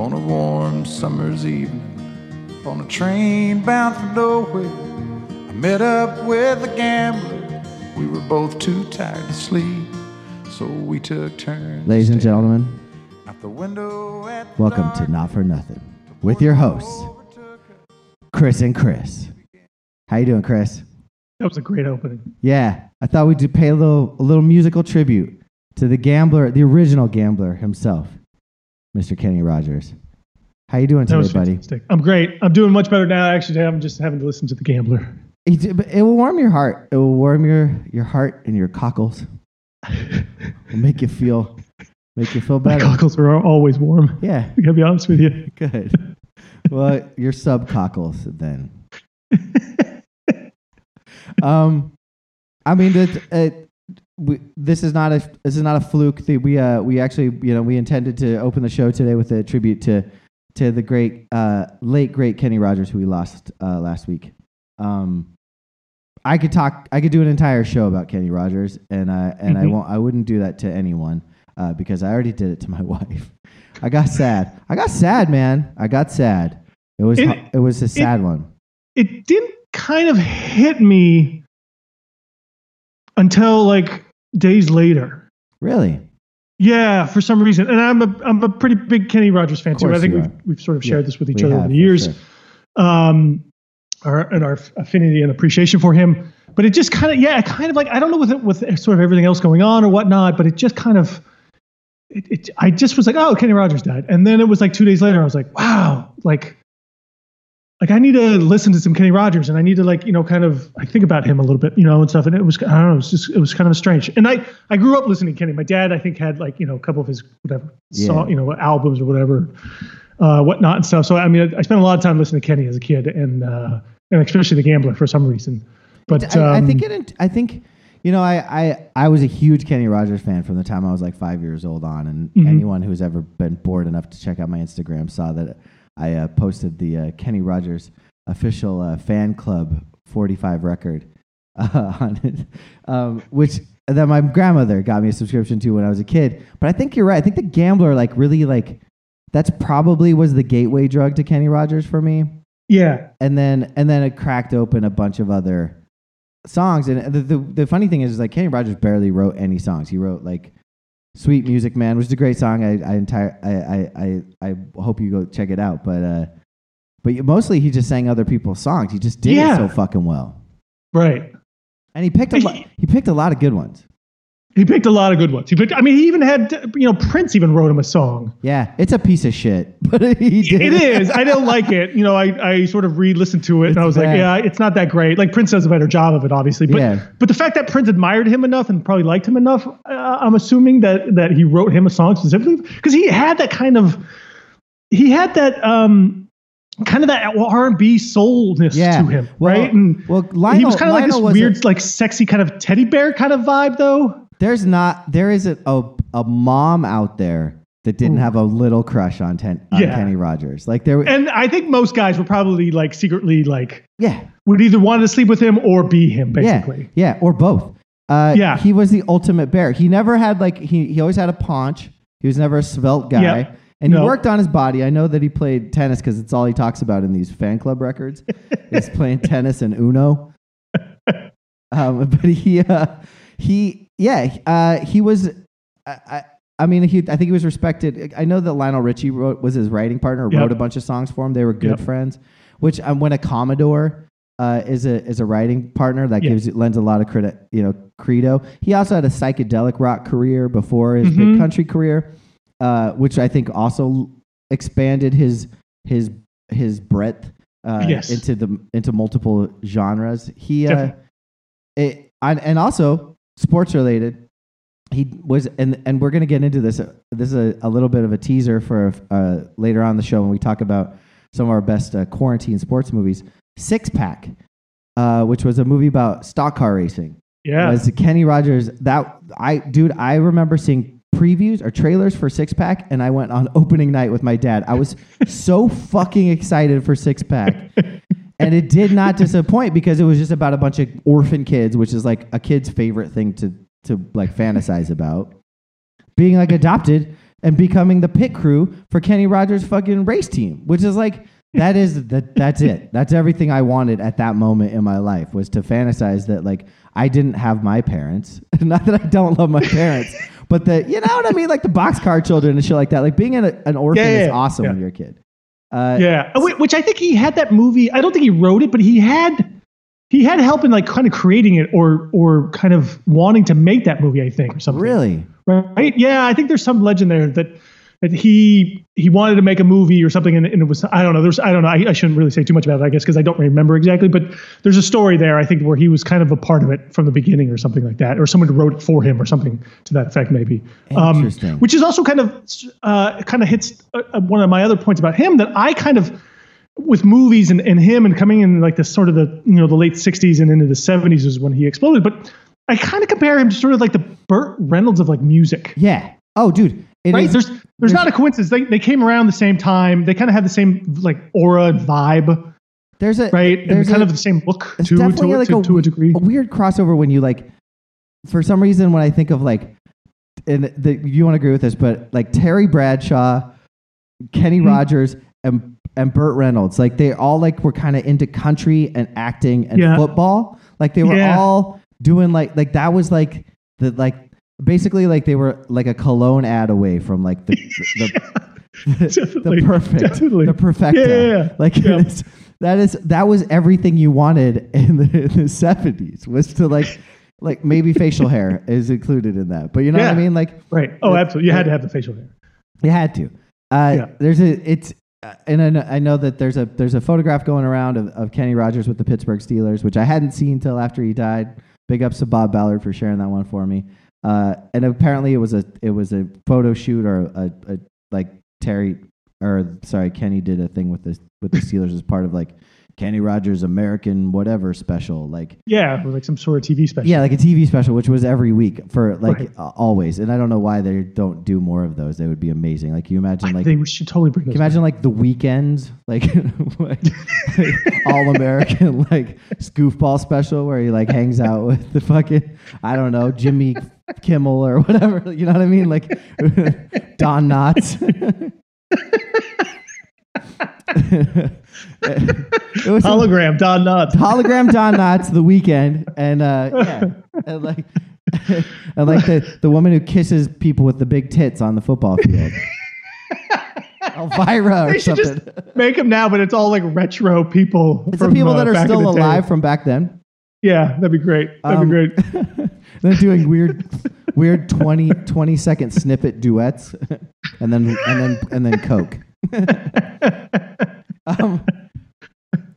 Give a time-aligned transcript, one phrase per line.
[0.00, 1.86] on a warm summer's evening.
[2.64, 7.62] On a train bound for nowhere, I met up with a gambler.
[7.98, 9.86] We were both too tired to sleep,
[10.50, 11.86] so we took turns.
[11.86, 12.66] Ladies and gentlemen,
[13.26, 15.82] out the window at the welcome to Not for Nothing
[16.22, 17.04] with your hosts.
[18.32, 19.28] Chris and Chris.
[20.08, 20.82] How you doing, Chris?
[21.40, 22.22] That was a great opening.
[22.40, 25.42] Yeah, I thought we'd do pay a little a little musical tribute
[25.74, 28.08] to the gambler, the original gambler himself,
[28.96, 29.16] Mr.
[29.16, 29.94] Kenny Rogers.
[30.68, 31.50] How you doing today, buddy?
[31.52, 31.82] fantastic.
[31.90, 32.38] I'm great.
[32.42, 33.30] I'm doing much better now.
[33.30, 35.16] Actually, I'm just having to listen to The Gambler.
[35.46, 36.88] It, will warm your heart.
[36.92, 39.26] It will warm your your heart and your cockles.
[39.88, 41.58] It'll make you feel
[42.14, 42.84] make you feel My better.
[42.84, 44.18] cockles are always warm.
[44.22, 45.50] Yeah, I gotta be honest with you.
[45.56, 46.16] good.
[46.70, 48.70] well, your sub cockles then.
[51.42, 51.92] um,
[52.66, 53.69] I mean, that it,
[54.20, 56.24] we, this is not a this is not a fluke.
[56.26, 59.32] That we uh we actually you know we intended to open the show today with
[59.32, 60.04] a tribute to
[60.56, 64.32] to the great uh late great Kenny Rogers who we lost uh last week.
[64.78, 65.32] Um,
[66.24, 66.86] I could talk.
[66.92, 69.70] I could do an entire show about Kenny Rogers, and I and I Mhm.
[69.72, 69.88] won't.
[69.88, 71.22] I wouldn't do that to anyone
[71.56, 73.30] uh, because I already did it to my wife.
[73.82, 74.60] I got sad.
[74.68, 75.72] I got sad, man.
[75.78, 76.58] I got sad.
[76.98, 78.52] It was It- it was a sad one.
[78.96, 81.44] It didn't kind of hit me
[83.16, 84.04] until like
[84.36, 85.28] days later.
[85.60, 86.00] Really?
[86.58, 87.68] Yeah, for some reason.
[87.68, 89.92] And I'm a I'm a pretty big Kenny Rogers fan too.
[89.94, 90.32] I think we've, are.
[90.46, 92.04] we've sort of Yeah, shared this with each other have, over the years.
[92.04, 92.14] sure.
[92.76, 93.44] um,
[94.02, 96.32] our, and our affinity and appreciation for him.
[96.54, 98.58] But it just kind of, yeah, kind of like I don't know with it, with
[98.78, 101.20] sort of everything else going on or whatnot, but it just kind of,
[102.10, 104.72] it, it, I just was like, oh, Kenny Rogers died, and then it was like
[104.72, 106.56] two days later, I was like, wow, like,
[107.80, 110.12] like I need to listen to some Kenny Rogers, and I need to like, you
[110.12, 112.34] know, kind of, I think about him a little bit, you know, and stuff, and
[112.36, 114.44] it was, I don't know, it was just, it was kind of strange, and I,
[114.68, 115.52] I grew up listening to Kenny.
[115.52, 118.06] My dad, I think, had like, you know, a couple of his whatever Yeah.
[118.08, 119.48] song, you know, albums or whatever
[120.20, 121.06] uh, whatnot and stuff.
[121.06, 122.80] So I mean, I, I spent a lot of time listening to Kenny as a
[122.80, 123.80] kid, and uh,
[124.10, 125.64] and especially the Gambler for some reason.
[126.06, 127.14] But I, I um, think it.
[127.18, 127.62] I think
[128.02, 128.20] you know.
[128.22, 131.16] I, I I was a huge Kenny Rogers fan from the time I was like
[131.16, 132.46] five years old on, and Mhm.
[132.46, 135.56] anyone who's ever been bored enough to check out my Instagram saw that
[136.00, 137.90] I uh, posted the uh, Kenny Rogers
[138.26, 141.08] official uh, fan club 45 record
[141.58, 142.46] uh, on it,
[142.88, 146.46] um, which that my grandmother got me a subscription to when I was a kid.
[146.60, 147.18] But I think you're right.
[147.18, 148.80] I think the Gambler like really like
[149.32, 152.40] that's probably was the gateway drug to Kenny Rogers for me
[152.70, 155.82] yeah, and then and then it cracked open a bunch of other
[156.46, 156.86] songs.
[156.86, 159.88] And the the, the funny thing is, like Kenny Rogers barely wrote any songs.
[159.88, 160.54] He wrote like
[161.14, 162.62] "Sweet Music Man," which is a great song.
[162.64, 165.84] I I entire I I I, I hope you go check it out.
[165.84, 166.26] But uh,
[167.02, 168.92] but mostly he just sang other people's songs.
[168.92, 169.54] He just did Yeah.
[169.54, 170.40] it so fucking well.
[170.92, 171.32] right.
[171.94, 172.54] And he picked a lot.
[172.78, 173.84] He picked a lot of good ones.
[174.60, 175.48] He picked a lot of good ones.
[175.48, 175.72] He picked.
[175.72, 178.30] I mean, he even had you know Prince even wrote him a song.
[178.42, 180.60] Yeah, it's a piece of shit, but he did.
[180.60, 181.10] It is.
[181.10, 181.92] I don't like it.
[181.92, 184.06] You know, I, I sort of re-listened to it It's and I was bad.
[184.08, 185.16] like, yeah, it's not that great.
[185.16, 186.66] Like Prince does a better job of it, obviously.
[186.66, 187.06] But Yeah.
[187.18, 190.34] but the fact that Prince admired him enough and probably liked him enough, uh, I'm
[190.34, 193.96] assuming that that he wrote him a song specifically because he had that kind of
[194.90, 196.28] he had that um
[196.86, 199.02] kind of that R&B soulness Yeah.
[199.02, 199.72] to him, Well- right?
[199.72, 200.22] And well,
[200.54, 203.12] he was kind of like this Lionel weird, a- like sexy kind of teddy bear
[203.12, 204.26] kind of vibe, though.
[204.40, 205.10] There's not.
[205.12, 205.56] There is a
[206.12, 209.94] a, mom out there that didn't have a little crush on, ten, on Yeah.
[209.94, 210.66] Kenny Rogers.
[210.66, 211.00] Like there.
[211.02, 214.28] And I think most guys were probably like secretly like yeah.
[214.46, 216.90] would either want to sleep with him or be him, basically.
[216.94, 217.74] Yeah, yeah, or both.
[218.08, 218.58] Uh, Yeah.
[218.58, 219.72] he was the ultimate bear.
[219.72, 221.90] He never had like he he always had a paunch.
[222.20, 223.54] He was never a svelte guy, Yeah.
[223.80, 224.84] and he worked on his body.
[224.84, 227.58] I know that he played tennis because it's all he talks about in these fan
[227.58, 228.22] club records.
[228.70, 230.32] is playing tennis and Uno.
[231.72, 232.86] Um, but he uh,
[233.38, 235.28] he yeah uh, he was.
[235.86, 236.24] I, I,
[236.58, 238.12] I mean, he, I think he was respected.
[238.16, 240.40] I know that Lionel Richie wrote, was his writing partner, Yep.
[240.40, 241.32] wrote a bunch of songs for him.
[241.32, 241.80] They were good Yep.
[241.80, 242.18] friends.
[242.58, 244.04] Which um, when a Commodore
[244.38, 246.30] uh, is a is a writing partner that Yeah.
[246.30, 248.42] gives lends a lot of credit, you know, credo.
[248.60, 251.16] He also had a psychedelic rock career before his Mhm.
[251.16, 252.12] big country career,
[252.60, 254.10] uh, which I think also
[254.50, 255.46] expanded his
[255.84, 256.10] his
[256.50, 257.32] his breadth
[257.64, 258.10] uh, Yes.
[258.10, 260.30] into the into multiple genres.
[260.36, 260.92] He uh,
[261.76, 264.28] it, and also sports related.
[264.92, 266.80] He was, and and we're gonna get into this.
[267.12, 270.20] This is a, a little bit of a teaser for uh, later on the show
[270.20, 270.96] when we talk about
[271.32, 273.22] some of our best uh, quarantine sports movies.
[273.56, 274.28] Six Pack,
[274.96, 277.16] uh, which was a movie about stock car racing.
[277.44, 277.70] Yeah.
[277.70, 279.92] Was Kenny Rogers that I dude?
[279.96, 284.10] I remember seeing previews or trailers for Six Pack, and I went on opening night
[284.10, 284.64] with my dad.
[284.66, 284.96] I was
[285.26, 287.54] so fucking excited for Six Pack.
[288.40, 291.76] and it did not disappoint because it was just about a bunch of orphan kids,
[291.76, 293.54] which is like a kid's favorite thing to
[293.84, 295.34] to like fantasize about.
[296.16, 300.82] Being like adopted and becoming the pit crew for Kenny Rogers' fucking race team, which
[300.84, 302.92] is like that is that that's it.
[302.92, 306.66] That's everything I wanted at that moment in my life was to fantasize that like
[306.94, 308.40] I didn't have my parents.
[308.60, 310.14] Not that I don't love my parents,
[310.48, 313.00] but that you know what I mean, like the boxcar children and shit like that.
[313.00, 314.70] Like being an, an orphan Yeah, yeah, is awesome Yeah.
[314.72, 315.18] when you're a kid.
[315.72, 317.90] Uh, Yeah, Uh, which I think he had that movie.
[317.90, 319.46] I don't think he wrote it, but he had
[320.08, 323.54] he had help in like kind of creating it or or kind of wanting to
[323.54, 324.22] make that movie.
[324.22, 324.82] I think or something.
[324.82, 325.26] Really?
[325.46, 325.96] Right?
[325.96, 327.46] Yeah, I think there's some legend there that
[328.08, 331.12] he he wanted to make a movie or something, and, and it was I don't
[331.12, 331.20] know.
[331.20, 331.68] There's I don't know.
[331.68, 333.76] I, I shouldn't really say too much about it, I guess, because I don't remember
[333.76, 334.08] exactly.
[334.08, 334.22] But
[334.62, 336.94] there's a story there, I think, where he was kind of a part of it
[336.94, 339.62] from the beginning or something like that, or someone wrote it for him or something
[339.84, 340.62] to that effect, maybe.
[340.96, 341.58] Um, Interesting.
[341.58, 342.44] which is also kind of
[342.82, 345.74] uh, kind of hits uh, uh, one of my other points about him that I
[345.74, 346.22] kind of
[346.78, 349.66] with movies and, and him and coming in like the sort of the you know
[349.66, 352.32] the late 60s and into the 70s is when he exploded but
[352.68, 355.74] i kind of compare him to sort of like the burt reynolds of like music
[355.76, 356.14] Yeah.
[356.36, 356.86] Oh, dude.
[357.04, 360.04] It right is- there's there's not a coincidence they, they came around the same time
[360.04, 362.52] they kind of had the same like aura and vibe
[362.98, 365.48] there's a right and There's kind a, of the same look to, definitely to, like
[365.48, 367.50] to, a, to a degree a weird crossover when you like
[368.28, 369.74] for some reason when I think of like
[370.46, 373.50] and the, you won't agree with this, but like Terry Bradshaw,
[374.32, 374.66] Kenny Mhm.
[374.66, 379.08] Rogers, and and Burt Reynolds, like they all like were kind of into country and
[379.16, 379.96] acting and Yeah.
[379.96, 380.58] football.
[380.78, 381.38] Like they were Yeah.
[381.38, 383.46] all doing like like that was like
[383.78, 384.29] the like
[384.62, 388.20] basically like they were like a cologne ad away from like the the,
[388.86, 390.46] the, the perfect definitely.
[390.46, 391.00] the perfecta.
[391.00, 391.56] Yeah, yeah, yeah.
[391.58, 391.74] Like
[392.60, 397.00] that is that was everything you wanted in the, in the 70s was to like
[397.40, 399.72] like maybe facial hair is included in that.
[399.72, 400.34] But you know what I mean?
[400.34, 402.28] Like right oh absolutely you had to have the facial hair
[402.82, 403.30] you had to.
[403.70, 404.06] Uh, Yeah.
[404.18, 404.92] There's a it's
[405.22, 408.08] uh, and I know, I know that there's a there's a photograph going around of,
[408.08, 411.62] of Kenny Rogers with the Pittsburgh Steelers, which I hadn't seen until after he died.
[411.88, 413.84] Big ups to Bob Ballard for sharing that one for me.
[414.22, 417.78] Uh, and apparently it was a it was a photo shoot or a, a
[418.10, 418.28] like
[418.60, 418.98] Terry
[419.40, 422.50] or sorry Kenny did a thing with the with the Steelers as part of like
[423.00, 427.32] Kenny Rogers American whatever special like yeah like some sort of tv special yeah, like
[427.32, 429.50] a TV special, which was every week for like Right.
[429.56, 430.18] uh, always.
[430.18, 432.18] And I don't know why they don't do more of those.
[432.18, 432.92] They would be amazing.
[432.92, 436.24] Like, you imagine like they should totally bring can you imagine like the Weeknd, like,
[436.78, 437.02] like
[438.06, 439.38] all American like
[439.72, 443.76] goofball special where he like hangs out with the fucking I don't know Jimmy
[444.20, 445.32] Kimmel or whatever.
[445.32, 445.88] You know what I mean?
[445.88, 446.06] Like
[447.16, 447.96] Don Knotts.
[450.96, 457.04] It was hologram don knotts hologram Don Knotts the Weeknd, and uh, yeah,
[457.46, 457.84] and like,
[458.96, 462.16] and like the the woman who kisses people with the big tits on the football
[462.16, 462.52] field,
[464.16, 465.24] Elvira or something.
[465.24, 468.04] just make them now, but it's all like retro people.
[468.08, 469.20] it's the people uh, that are still the day.
[469.20, 470.20] alive from back then.
[470.62, 471.48] Yeah, that'd be great.
[471.62, 472.70] That'd Um, be great.
[473.02, 473.82] They're doing weird,
[474.34, 476.94] weird 20, 20 second snippet duets,
[477.60, 479.18] and then and then and then coke.
[481.26, 481.64] um,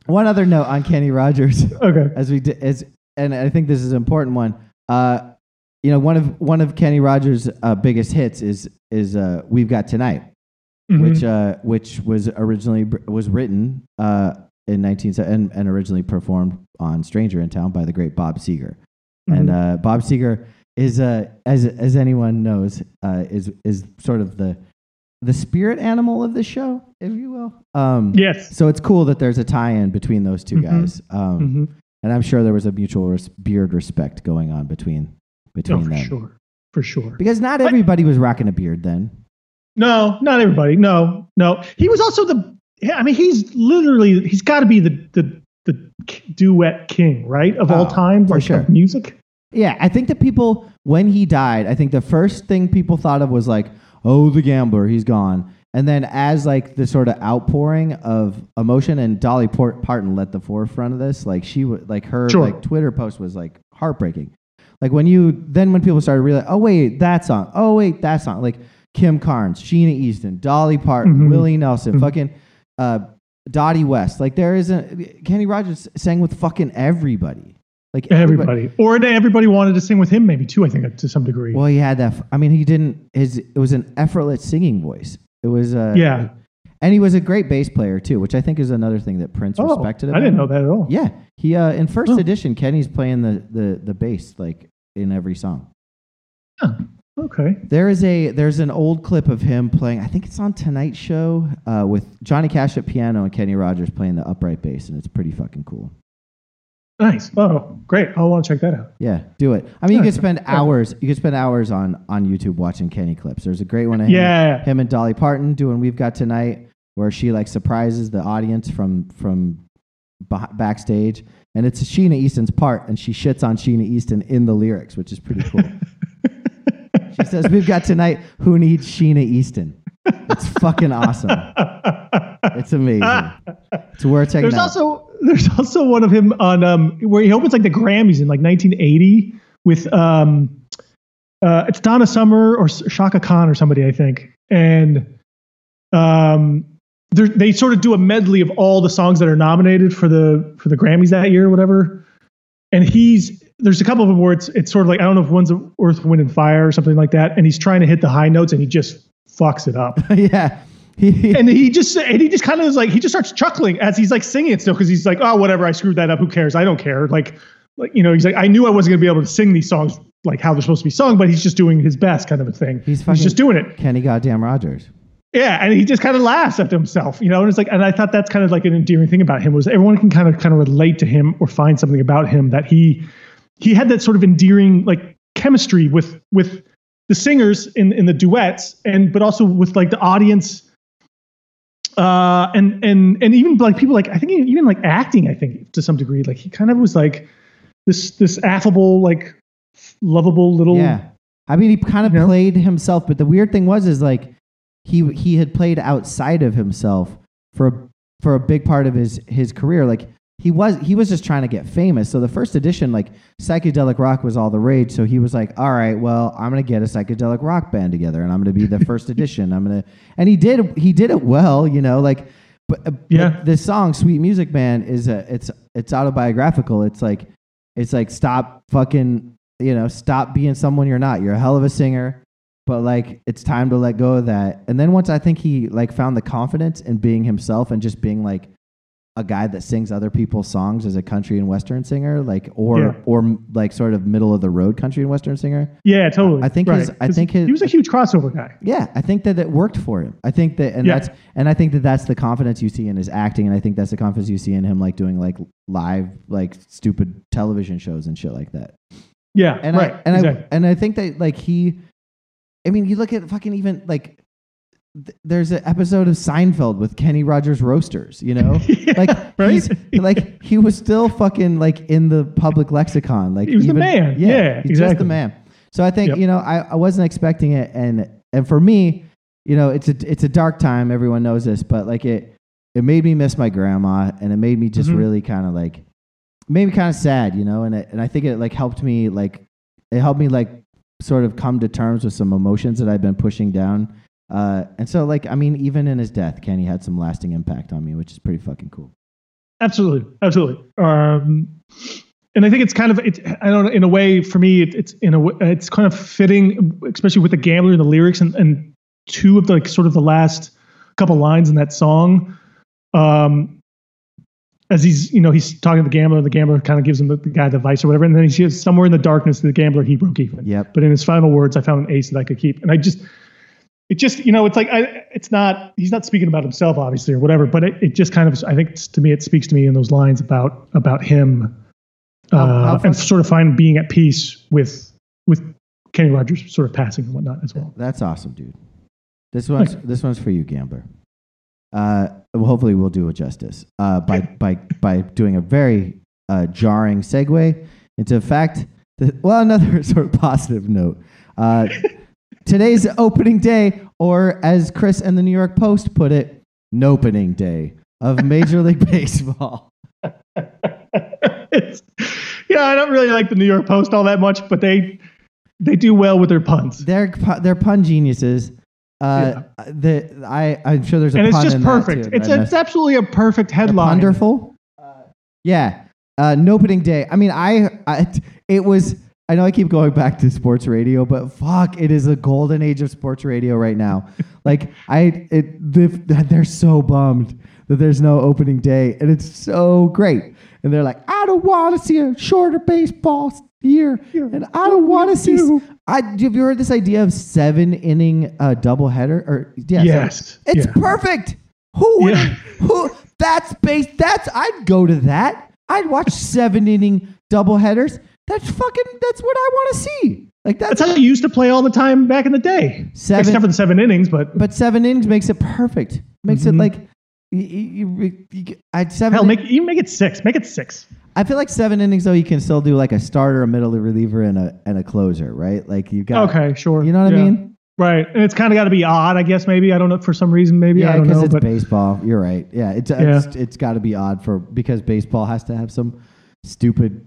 [0.06, 1.64] one other note on Kenny Rogers.
[1.72, 2.12] Okay.
[2.16, 2.84] as we did as
[3.16, 4.54] and I think this is an important one.
[4.88, 5.30] Uh,
[5.82, 9.68] you know, one of one of Kenny Rogers' uh, biggest hits is is uh, "We've
[9.68, 10.22] Got Tonight,"
[10.90, 11.00] Mhm.
[11.02, 14.34] which uh, which was originally was written uh,
[14.66, 18.76] in nineteen and, and originally performed on "Stranger in Town" by the great Bob Seger.
[19.28, 19.74] And Mhm.
[19.74, 20.44] uh, Bob Seger
[20.76, 24.56] is uh, as as anyone knows uh, is is sort of the
[25.24, 27.52] the spirit animal of the show, if you will.
[27.74, 28.54] Um, yes.
[28.56, 30.62] So it's cool that there's a tie-in between those 2 Mhm.
[30.62, 31.02] guys.
[31.10, 31.68] Um, Mhm.
[32.02, 35.08] and I'm sure there was a mutual res- beard respect going on between
[35.54, 35.98] between for them.
[35.98, 36.36] sure.
[36.72, 37.14] For sure.
[37.18, 39.10] Because not But- everybody was rocking a beard then.
[39.76, 40.76] No, not everybody.
[40.76, 41.60] No, no.
[41.76, 42.54] He was also the.
[42.94, 44.26] I mean, he's literally.
[44.26, 45.90] He's got to be the the the
[46.34, 47.56] duet king, right?
[47.56, 48.60] Of all Oh, time, for like sure.
[48.60, 49.18] of music.
[49.52, 53.22] Yeah, I think that people when he died, I think the first thing people thought
[53.22, 53.66] of was like,
[54.04, 58.98] "Oh, the gambler, he's gone." And then as like the sort of outpouring of emotion,
[59.00, 61.26] and Dolly Port- Parton led the forefront of this.
[61.26, 62.42] Like she would, like her Sure.
[62.42, 64.30] like Twitter post was like heartbreaking.
[64.80, 68.18] Like when you then when people started realizing, oh wait, that song, oh wait, that
[68.18, 68.56] song, like
[68.92, 71.30] Kim Carnes, Sheena Easton, Dolly Parton, Mhm.
[71.30, 72.00] Willie Nelson, Mhm.
[72.00, 72.30] fucking
[72.78, 72.98] uh,
[73.50, 74.20] Dottie West.
[74.20, 77.56] Like there isn't Kenny Rogers sang with fucking everybody.
[77.94, 80.64] Like Everybody, or everybody wanted to sing with him, maybe too.
[80.64, 81.54] I think to some degree.
[81.54, 82.26] Well, he had that.
[82.32, 83.08] I mean, he didn't.
[83.12, 85.16] His it was an effortless singing voice.
[85.44, 85.76] It was.
[85.76, 86.30] Uh, Yeah.
[86.82, 89.32] and he was a great bass player too, which I think is another thing that
[89.32, 90.10] Prince oh, respected.
[90.10, 90.88] I didn't know that at all.
[90.90, 92.18] Yeah, he uh, in first Oh.
[92.18, 95.70] edition, Kenny's playing the the the bass like in every song.
[97.16, 97.56] Okay.
[97.62, 100.00] There is a there's an old clip of him playing.
[100.00, 103.88] I think it's on Tonight Show uh, with Johnny Cash at piano and Kenny Rogers
[103.90, 105.92] playing the upright bass, and it's pretty fucking cool.
[107.00, 107.30] Nice.
[107.36, 108.10] Oh, great.
[108.16, 108.92] I want to check that out.
[109.00, 109.66] Yeah, do it.
[109.82, 110.94] I mean, you Yeah, could spend hours.
[111.00, 113.42] You could spend hours on on YouTube watching Kenny clips.
[113.44, 114.62] There's a great one of him, Yeah.
[114.64, 119.08] him and Dolly Parton doing "We've Got Tonight," where she like surprises the audience from
[119.08, 119.58] from
[120.30, 121.24] beh- backstage,
[121.56, 125.10] and it's Sheena Easton's part, and she shits on Sheena Easton in the lyrics, which
[125.10, 125.62] is pretty cool.
[127.18, 128.20] she says, "We've got tonight.
[128.42, 129.74] Who needs Sheena Easton?"
[130.06, 131.30] It's fucking awesome.
[132.56, 133.02] It's amazing.
[133.94, 134.76] It's worth checking There's out.
[134.76, 138.28] also there's also one of him on um where he opens like the Grammys in
[138.28, 140.48] like 1980 with um
[141.42, 144.32] uh it's Donna Summer or Chaka Khan or somebody I think.
[144.50, 145.18] And
[145.92, 146.64] um
[147.12, 150.54] they sort of do a medley of all the songs that are nominated for the
[150.58, 152.04] for the Grammys that year or whatever.
[152.72, 155.14] And he's there's a couple of them where it's it's sort of like I don't
[155.14, 157.86] know if one's Earth Wind and Fire or something like that and he's trying to
[157.86, 159.98] hit the high notes and he just fucks it up.
[160.16, 160.58] Yeah.
[160.96, 163.80] He, and he just and he just kind of is like he just starts chuckling
[163.80, 166.18] as he's like singing it still because he's like oh whatever I screwed that up
[166.18, 166.54] who cares?
[166.54, 167.08] I don't care.
[167.08, 167.34] Like
[167.76, 169.68] like you know he's like I knew I wasn't gonna be able to sing these
[169.68, 172.40] songs like how they're supposed to be sung but he's just doing his best kind
[172.40, 172.80] of a thing.
[172.86, 173.76] He's fucking- just doing it.
[173.76, 174.88] Kenny Goddamn Rogers.
[175.32, 177.84] yeah and he just kind of laughs at himself you know and it's like and
[177.84, 180.28] I thought that's kind of like an endearing thing about him was everyone can kind
[180.28, 183.02] of kind of relate to him or find something about him that he
[183.58, 186.62] he had that sort of endearing like chemistry with with
[187.08, 190.62] the singers in in the duets and but also with like the audience
[191.96, 195.70] uh and and and even like people like i think even like acting i think
[195.72, 197.28] to some degree like he kind of was like
[197.86, 199.34] this this affable like
[200.02, 201.10] lovable little Yeah.
[201.46, 202.26] I mean, he kind of You know?
[202.26, 204.34] played himself, but the weird thing was, is like
[204.84, 207.18] he he had played outside of himself
[207.52, 207.88] for a,
[208.22, 209.84] for a big part of his his career.
[209.84, 210.08] Like
[210.44, 212.10] he was he was just trying to get famous.
[212.10, 213.08] So the first edition, like
[213.40, 214.92] psychedelic rock, was all the rage.
[214.92, 218.20] So he was like, all right, well, I'm gonna get a psychedelic rock band together,
[218.22, 219.54] and I'm gonna be the first edition.
[219.54, 219.84] I'm gonna,
[220.18, 222.28] and he did he did it well, you know, like.
[222.68, 223.40] But, uh, but Yeah.
[223.42, 226.82] this song, "Sweet Music Man," is a it's it's autobiographical.
[226.82, 227.26] It's like
[227.74, 231.22] it's like stop fucking you know stop being someone you're not.
[231.22, 232.22] You're a hell of a singer,
[232.66, 234.62] but like it's time to let go of that.
[234.68, 238.02] And then once I think he like found the confidence in being himself and just
[238.02, 238.48] being like
[239.16, 242.78] a guy that sings other people's songs as a country and western singer, like or
[242.80, 242.94] Yeah.
[243.06, 245.70] or like sort of middle of the road country and western singer.
[245.84, 246.80] yeah totally I think right.
[246.80, 249.48] his- I think his- he was a huge crossover guy Yeah, I think that it
[249.50, 250.16] worked for him.
[250.24, 250.98] I think that, and Yeah.
[250.98, 253.60] that's, and I think that that's the confidence you see in his acting, and I
[253.60, 255.36] think that's the confidence you see in him like doing like
[255.68, 258.74] live, like stupid television shows and shit like that.
[259.36, 260.42] yeah And right I, and exactly.
[260.42, 261.78] I, and I think that like he,
[262.66, 264.18] I mean, you look at fucking even like,
[264.94, 269.50] th- there's an episode of Seinfeld with Kenny Rogers roasters, you know, Yeah, like right?
[269.50, 273.74] he's like he was still fucking like in the public lexicon, like He was the
[273.74, 274.16] man.
[274.18, 275.32] Yeah, he's just the man.
[275.72, 276.18] So I think Yep.
[276.18, 279.04] you know I, I wasn't expecting it, and and for me,
[279.44, 280.90] you know, it's a it's a dark time.
[280.90, 282.34] Everyone knows this, but like it
[282.74, 284.96] it made me miss my grandma, and it made me just Mhm.
[284.98, 285.84] really kind of like
[286.48, 288.82] made me kind of sad, you know, and it, and I think it like helped
[288.82, 289.42] me like
[289.90, 290.48] it helped me like
[291.02, 293.92] sort of come to terms with some emotions that I've been pushing down.
[294.34, 297.72] Uh, and so like I mean, even in his death, Kenny had some lasting impact
[297.72, 298.92] on me, which is pretty fucking cool.
[299.60, 300.64] Absolutely, absolutely.
[300.76, 301.48] Um,
[302.34, 304.62] and I think it's kind of it's I don't know in a way for me
[304.62, 308.20] it, it's in a it's kind of fitting, especially with the gambler and the lyrics
[308.20, 308.74] and, and
[309.06, 310.50] two of the like sort of the last
[310.96, 312.36] couple lines in that song.
[312.92, 313.60] Um,
[314.68, 317.00] as he's you know he's talking to the gambler, and the gambler kind of gives
[317.00, 318.98] him the, the guy the vice or whatever, and then he says somewhere in the
[318.98, 320.44] darkness the gambler he broke even.
[320.44, 320.74] Yep.
[320.74, 322.76] But in his final words, I found an ace that I could keep, and I
[322.76, 322.98] just
[323.94, 327.14] it just you know it's like I it's not he's not speaking about himself obviously
[327.14, 329.54] or whatever but it, it just kind of I think to me it speaks to
[329.54, 331.64] me in those lines about about him
[332.32, 334.90] uh, and sort of find being at peace with
[335.28, 335.54] with
[335.92, 337.72] Kenny Rogers sort of passing and whatnot as well.
[337.76, 338.52] That's awesome, dude.
[339.32, 340.84] This one's this one's for you, gambler.
[341.72, 345.94] Uh, well, hopefully, we'll do it justice uh, by by by doing a very
[346.28, 347.64] uh, jarring segue
[347.96, 348.66] into a fact.
[348.98, 350.98] That, well, another sort of positive note.
[352.46, 357.32] Uh, today's opening day, or as Chris and the New York Post put it, "nopening
[357.32, 359.70] day" of Major League Baseball.
[360.04, 360.10] yeah,
[362.62, 364.98] I don't really like the New York Post all that much, but they
[365.60, 366.84] they do well with their puns.
[366.84, 368.52] They're they're pun geniuses.
[369.00, 372.04] Uh, the, I I'm sure there's a And it's pun just perfect.
[372.04, 373.88] too, It's it's absolutely a perfect headline.
[373.88, 374.54] Wonderful.
[375.44, 375.80] yeah.
[376.16, 377.08] Uh, no opening day.
[377.10, 378.06] I mean, I, I,
[378.46, 378.94] it was.
[379.28, 382.60] I know I keep going back to sports radio, but fuck, it is a golden
[382.60, 384.06] age of sports radio right now.
[384.44, 385.86] like I, it, the,
[386.28, 387.38] they're so bummed
[387.68, 390.34] that there's no opening day, and it's so great.
[390.62, 394.86] And they're like, I don't want to see a shorter baseball year, and I don't
[394.86, 395.58] want to see.
[395.86, 399.26] I have you heard this idea of seven inning uh, doubleheader?
[399.26, 400.38] Or yeah, seven- Yes.
[400.46, 400.72] it's Yeah.
[400.74, 401.36] perfect.
[401.76, 402.24] Who would Yeah.
[402.60, 405.52] who that's base that's I'd go to that.
[405.70, 407.98] I'd watch seven inning double headers.
[408.26, 408.84] That's fucking.
[409.00, 410.28] That's what I want to see.
[410.44, 412.90] Like that's, That's how you used to play all the time back in the day.
[412.94, 416.02] Seven- Except for the seven innings, but but seven innings makes it perfect.
[416.24, 416.58] Makes it Mhm.
[416.58, 416.74] like.
[417.32, 419.14] You, you, you, I'd seven.
[419.14, 420.24] hell, make even make it six.
[420.24, 420.86] Make it six.
[421.16, 422.12] I feel like seven innings though.
[422.12, 425.34] You can still do like a starter, a middle reliever, and a and a closer,
[425.34, 425.68] right?
[425.68, 426.30] Like you got.
[426.30, 426.84] Okay, sure.
[426.84, 427.56] You know what I mean?
[427.76, 429.48] Right, and it's kind of got to be odd, I guess.
[429.48, 430.60] Maybe I don't know for some reason.
[430.60, 431.24] Maybe I Yeah, don't because know.
[431.24, 432.00] it's But baseball.
[432.04, 432.46] You're right.
[432.52, 436.00] Yeah, it's it's, it's got to be odd for because baseball has to have some
[436.44, 437.04] stupid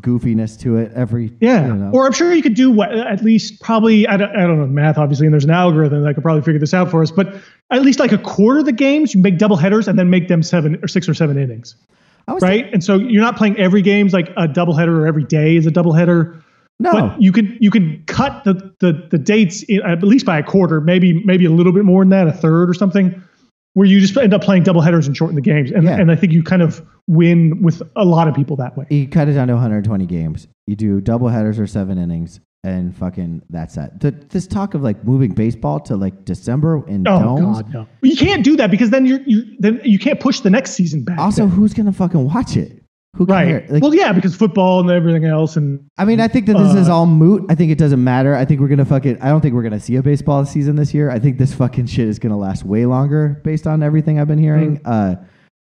[0.00, 1.32] goofiness to it every.
[1.40, 1.90] yeah, you know.
[1.92, 4.66] or I'm sure you could do what at least probably I don't, I don't know
[4.66, 7.10] math obviously, and there's an algorithm that could probably figure this out for us.
[7.10, 7.34] But
[7.70, 10.28] at least like a quarter of the games, you make double headers and then make
[10.28, 11.76] them seven or six or seven innings,
[12.40, 12.72] right?
[12.72, 15.66] And so you're not playing every game's like a double header or every day is
[15.66, 16.42] a double header.
[16.78, 20.38] no, But you could you could cut the the, the dates in, at least by
[20.38, 23.22] a quarter, maybe maybe a little bit more than that, a third or something,
[23.74, 25.70] where you just end up playing double headers and shorten the games.
[25.70, 25.98] And Yeah.
[25.98, 28.86] and I think you kind of win with a lot of people that way.
[28.90, 30.46] you cut it down to 120 games.
[30.66, 34.00] You do double headers or seven innings, and fucking that's that.
[34.00, 37.62] The, this talk of like moving baseball to like December in Oh domes.
[37.62, 37.86] God, no!
[38.02, 41.02] You can't do that because then you're you then you can't push the next season
[41.02, 41.18] back.
[41.18, 41.50] Also, then.
[41.56, 42.81] who's gonna fucking watch it?
[43.16, 43.70] Who right?
[43.70, 46.74] Like, well, yeah, because football and everything else, and I mean, I think that this
[46.74, 47.44] is Uh, all moot.
[47.50, 48.34] I think it doesn't matter.
[48.34, 49.20] I think we're gonna fucking.
[49.20, 51.10] I don't think we're gonna see a baseball season this year.
[51.10, 54.38] I think this fucking shit is gonna last way longer based on everything I've been
[54.38, 54.78] hearing.
[54.78, 54.82] Mm.
[54.86, 55.16] Uh,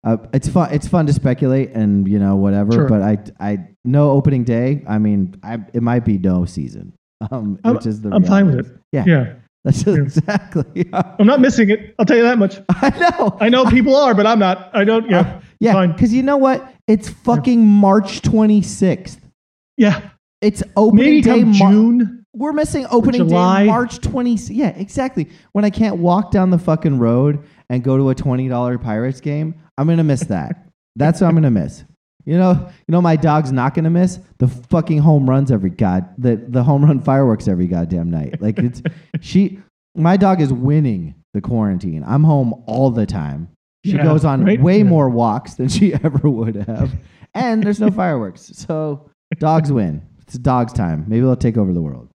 [0.04, 0.72] uh, it's fun.
[0.72, 2.72] It's fun to speculate and you know whatever.
[2.72, 2.88] Sure.
[2.88, 4.84] But I, I no opening day.
[4.86, 6.92] I mean, I, it might be no season.
[7.30, 8.10] Um, I'm, which is the.
[8.10, 8.66] I'm fine with it.
[8.92, 9.04] Yeah.
[9.06, 9.32] yeah.
[9.64, 9.94] That's Yeah.
[9.96, 10.88] exactly.
[10.92, 11.94] I'm not missing it.
[11.98, 12.58] I'll tell you that much.
[12.70, 13.36] I know.
[13.40, 14.70] I know people are, but I'm not.
[14.74, 15.08] I don't.
[15.10, 16.72] Yeah, uh, yeah, because you know what?
[16.86, 19.20] It's fucking March 26th.
[19.76, 20.10] yeah.
[20.40, 21.44] It's opening Maybe day.
[21.44, 22.24] Mar- June.
[22.32, 24.34] We're missing opening day March 20.
[24.54, 25.28] Yeah, exactly.
[25.52, 29.54] When I can't walk down the fucking road and go to a $20 Pirates game,
[29.76, 30.66] I'm going to miss that.
[30.96, 31.84] That's what I'm going to miss.
[32.24, 32.52] You know,
[32.86, 36.36] you know my dog's not going to miss the fucking home runs every god the
[36.36, 38.40] the home run fireworks every goddamn night.
[38.40, 38.82] Like it's
[39.20, 39.58] she
[39.96, 42.04] my dog is winning the quarantine.
[42.06, 43.48] I'm home all the time.
[43.84, 44.60] She Yeah, goes on right?
[44.60, 44.84] way Yeah.
[44.84, 46.92] more walks than she ever would have.
[47.34, 48.50] And there's no fireworks.
[48.54, 50.02] So dogs win.
[50.22, 51.04] It's dog's time.
[51.08, 52.08] Maybe they'll take over the world.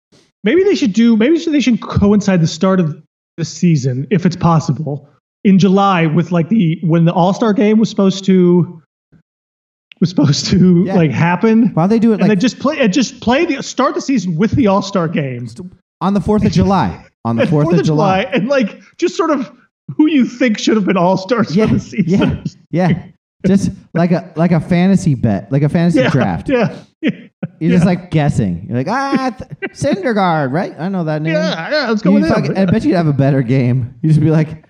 [0.42, 1.16] Maybe they should do.
[1.16, 3.02] Maybe they should coincide the start of
[3.38, 5.08] the season, if it's possible,
[5.42, 8.82] in July with like the when the All Star game was supposed to
[10.04, 10.94] was supposed to Yeah.
[10.94, 11.68] like happen.
[11.74, 14.00] Why don't they do it and they just play and just play the start the
[14.00, 15.48] season with the All Star game.
[16.00, 17.04] on the 4th of July?
[17.26, 18.20] On the 4th, of, July.
[18.34, 19.50] and like just sort of
[19.96, 22.44] who you think should have been All Stars Yeah, for the season.
[22.70, 22.88] yeah.
[22.88, 23.06] Yeah.
[23.46, 26.48] Just like a like a fantasy bet, like a fantasy yeah, draft.
[26.48, 27.10] yeah, yeah,
[27.60, 28.64] You're just like guessing.
[28.68, 30.74] You're like, ah, th- Syndergaard, right?
[30.78, 31.34] I know that name.
[31.34, 31.88] yeah, yeah.
[31.90, 32.56] Let's go with him.
[32.56, 33.94] I bet you'd have a better game.
[34.02, 34.64] You just be like,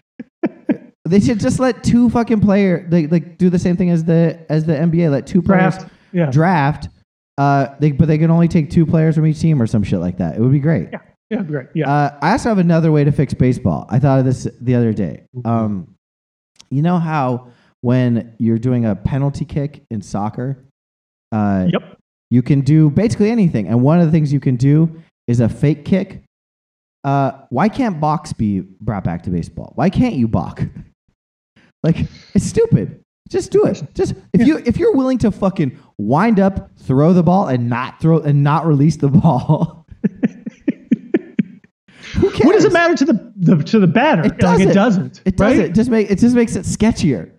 [1.05, 4.45] they should just let two fucking player like like do the same thing as the
[4.49, 5.11] as the NBA.
[5.11, 5.93] Let two players Draft.
[6.13, 6.89] Yeah, draft.
[7.37, 9.99] Uh, they but they can only take two players from each team or some shit
[9.99, 10.37] like that.
[10.37, 10.89] It would be great.
[10.93, 10.99] yeah,
[11.31, 11.67] yeah, great.
[11.75, 13.87] Yeah, Uh, I also have another way to fix baseball.
[13.91, 15.25] I thought of this the other day.
[15.45, 15.95] Um,
[16.71, 17.49] you know how
[17.81, 20.65] when you're doing a penalty kick in soccer,
[21.33, 21.99] uh, yep.
[22.31, 23.69] you can do basically anything.
[23.69, 26.23] And one of the things you can do is a fake kick.
[27.03, 29.73] Uh, why can't balks be brought back to baseball?
[29.75, 30.63] Why can't you balk?
[31.85, 31.97] like
[32.35, 33.01] it's stupid.
[33.29, 33.83] Just do it.
[33.95, 38.01] Just if you if you're willing to fucking wind up, throw the ball, and not
[38.01, 39.87] throw and not release the ball.
[42.15, 42.45] Who cares?
[42.47, 44.25] What does it matter to the, the to the batter?
[44.27, 44.69] It doesn't.
[44.71, 45.23] it doesn't.
[45.25, 45.75] It doesn't.
[45.75, 47.33] Just make it just makes it sketchier.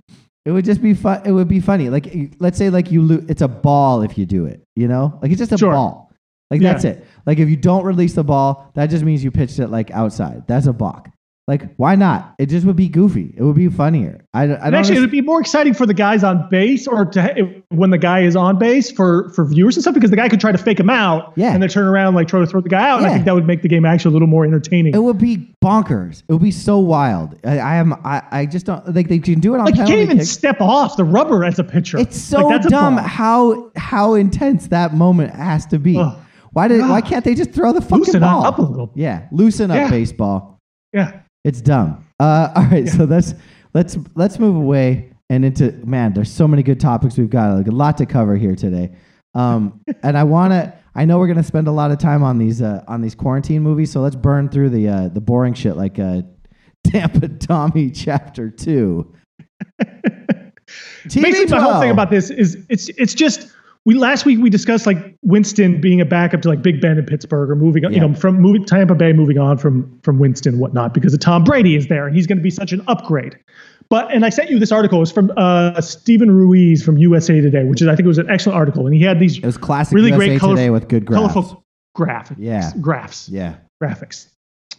[0.46, 1.22] It would just be fun.
[1.26, 1.90] It would be funny.
[1.90, 4.64] Like let's say like you lo- it's a ball if you do it.
[4.76, 5.72] You know, like it's just a Sure.
[5.72, 6.12] ball.
[6.52, 6.74] Like Yeah.
[6.74, 7.06] that's it.
[7.26, 10.44] Like if you don't release the ball, that just means you pitched it like outside.
[10.48, 11.10] That's a balk.
[11.48, 12.34] Like why not?
[12.40, 13.32] It just would be goofy.
[13.38, 14.26] It would be funnier.
[14.34, 14.74] I, I don't.
[14.74, 18.00] actually, it would be more exciting for the guys on base, or to when the
[18.00, 20.58] guy is on base for for viewers and stuff, because the guy could try to
[20.58, 21.54] fake him out, Yeah.
[21.54, 22.98] and then turn around like try to throw the guy out.
[22.98, 24.96] And I think that would make the game actually a little more entertaining.
[24.96, 26.24] it would be bonkers.
[26.28, 27.40] It would be so wild.
[27.46, 27.94] I, I am.
[28.04, 30.32] I, I just don't like they can do it on like you can't even kicks.
[30.32, 32.00] step off the rubber as a pitcher.
[32.00, 36.00] It's so Like, that's dumb how how intense that moment has to be.
[36.00, 36.18] Ugh.
[36.54, 38.48] Why did why can't they just throw the fucking Loosen ball?
[38.48, 38.92] up a little.
[38.96, 39.90] Yeah, loosen up Yeah.
[39.92, 40.60] baseball.
[40.94, 42.04] Yeah, It's dumb.
[42.20, 43.36] Uh, all right, so let's
[43.74, 46.14] let's let's move away and into man.
[46.14, 47.56] There's so many good topics we've got.
[47.56, 48.92] Like a lot to cover here today.
[49.36, 50.74] Um, and I want to.
[50.96, 53.62] I know we're gonna spend a lot of time on these uh, on these quarantine
[53.62, 53.92] movies.
[53.92, 56.24] So let's burn through the uh, the boring shit like uh,
[56.84, 59.14] Tampa Tommy Chapter Two.
[61.08, 63.54] TV basically my whole thing about this is it's it's just
[63.86, 67.06] we last week we discussed like Winston being a backup to like Big Ben in
[67.06, 70.54] Pittsburgh or moving on, you know, from moving Tampa Bay moving on from from Winston
[70.56, 72.82] and whatnot because of Tom Brady is there and he's going to be such an
[72.88, 73.38] upgrade.
[73.90, 75.02] But and I sent you this article.
[75.04, 78.30] It's from uh, Steven Ruiz from USA Today, which is I think it was an
[78.30, 80.88] excellent article, and he had these It was classic really USA great colorful, Today with
[80.88, 81.34] good graphs.
[81.34, 81.64] colorful
[81.96, 82.36] graphics.
[82.40, 82.72] Yeah.
[82.82, 83.56] graphs, Yeah.
[83.82, 84.28] graphics.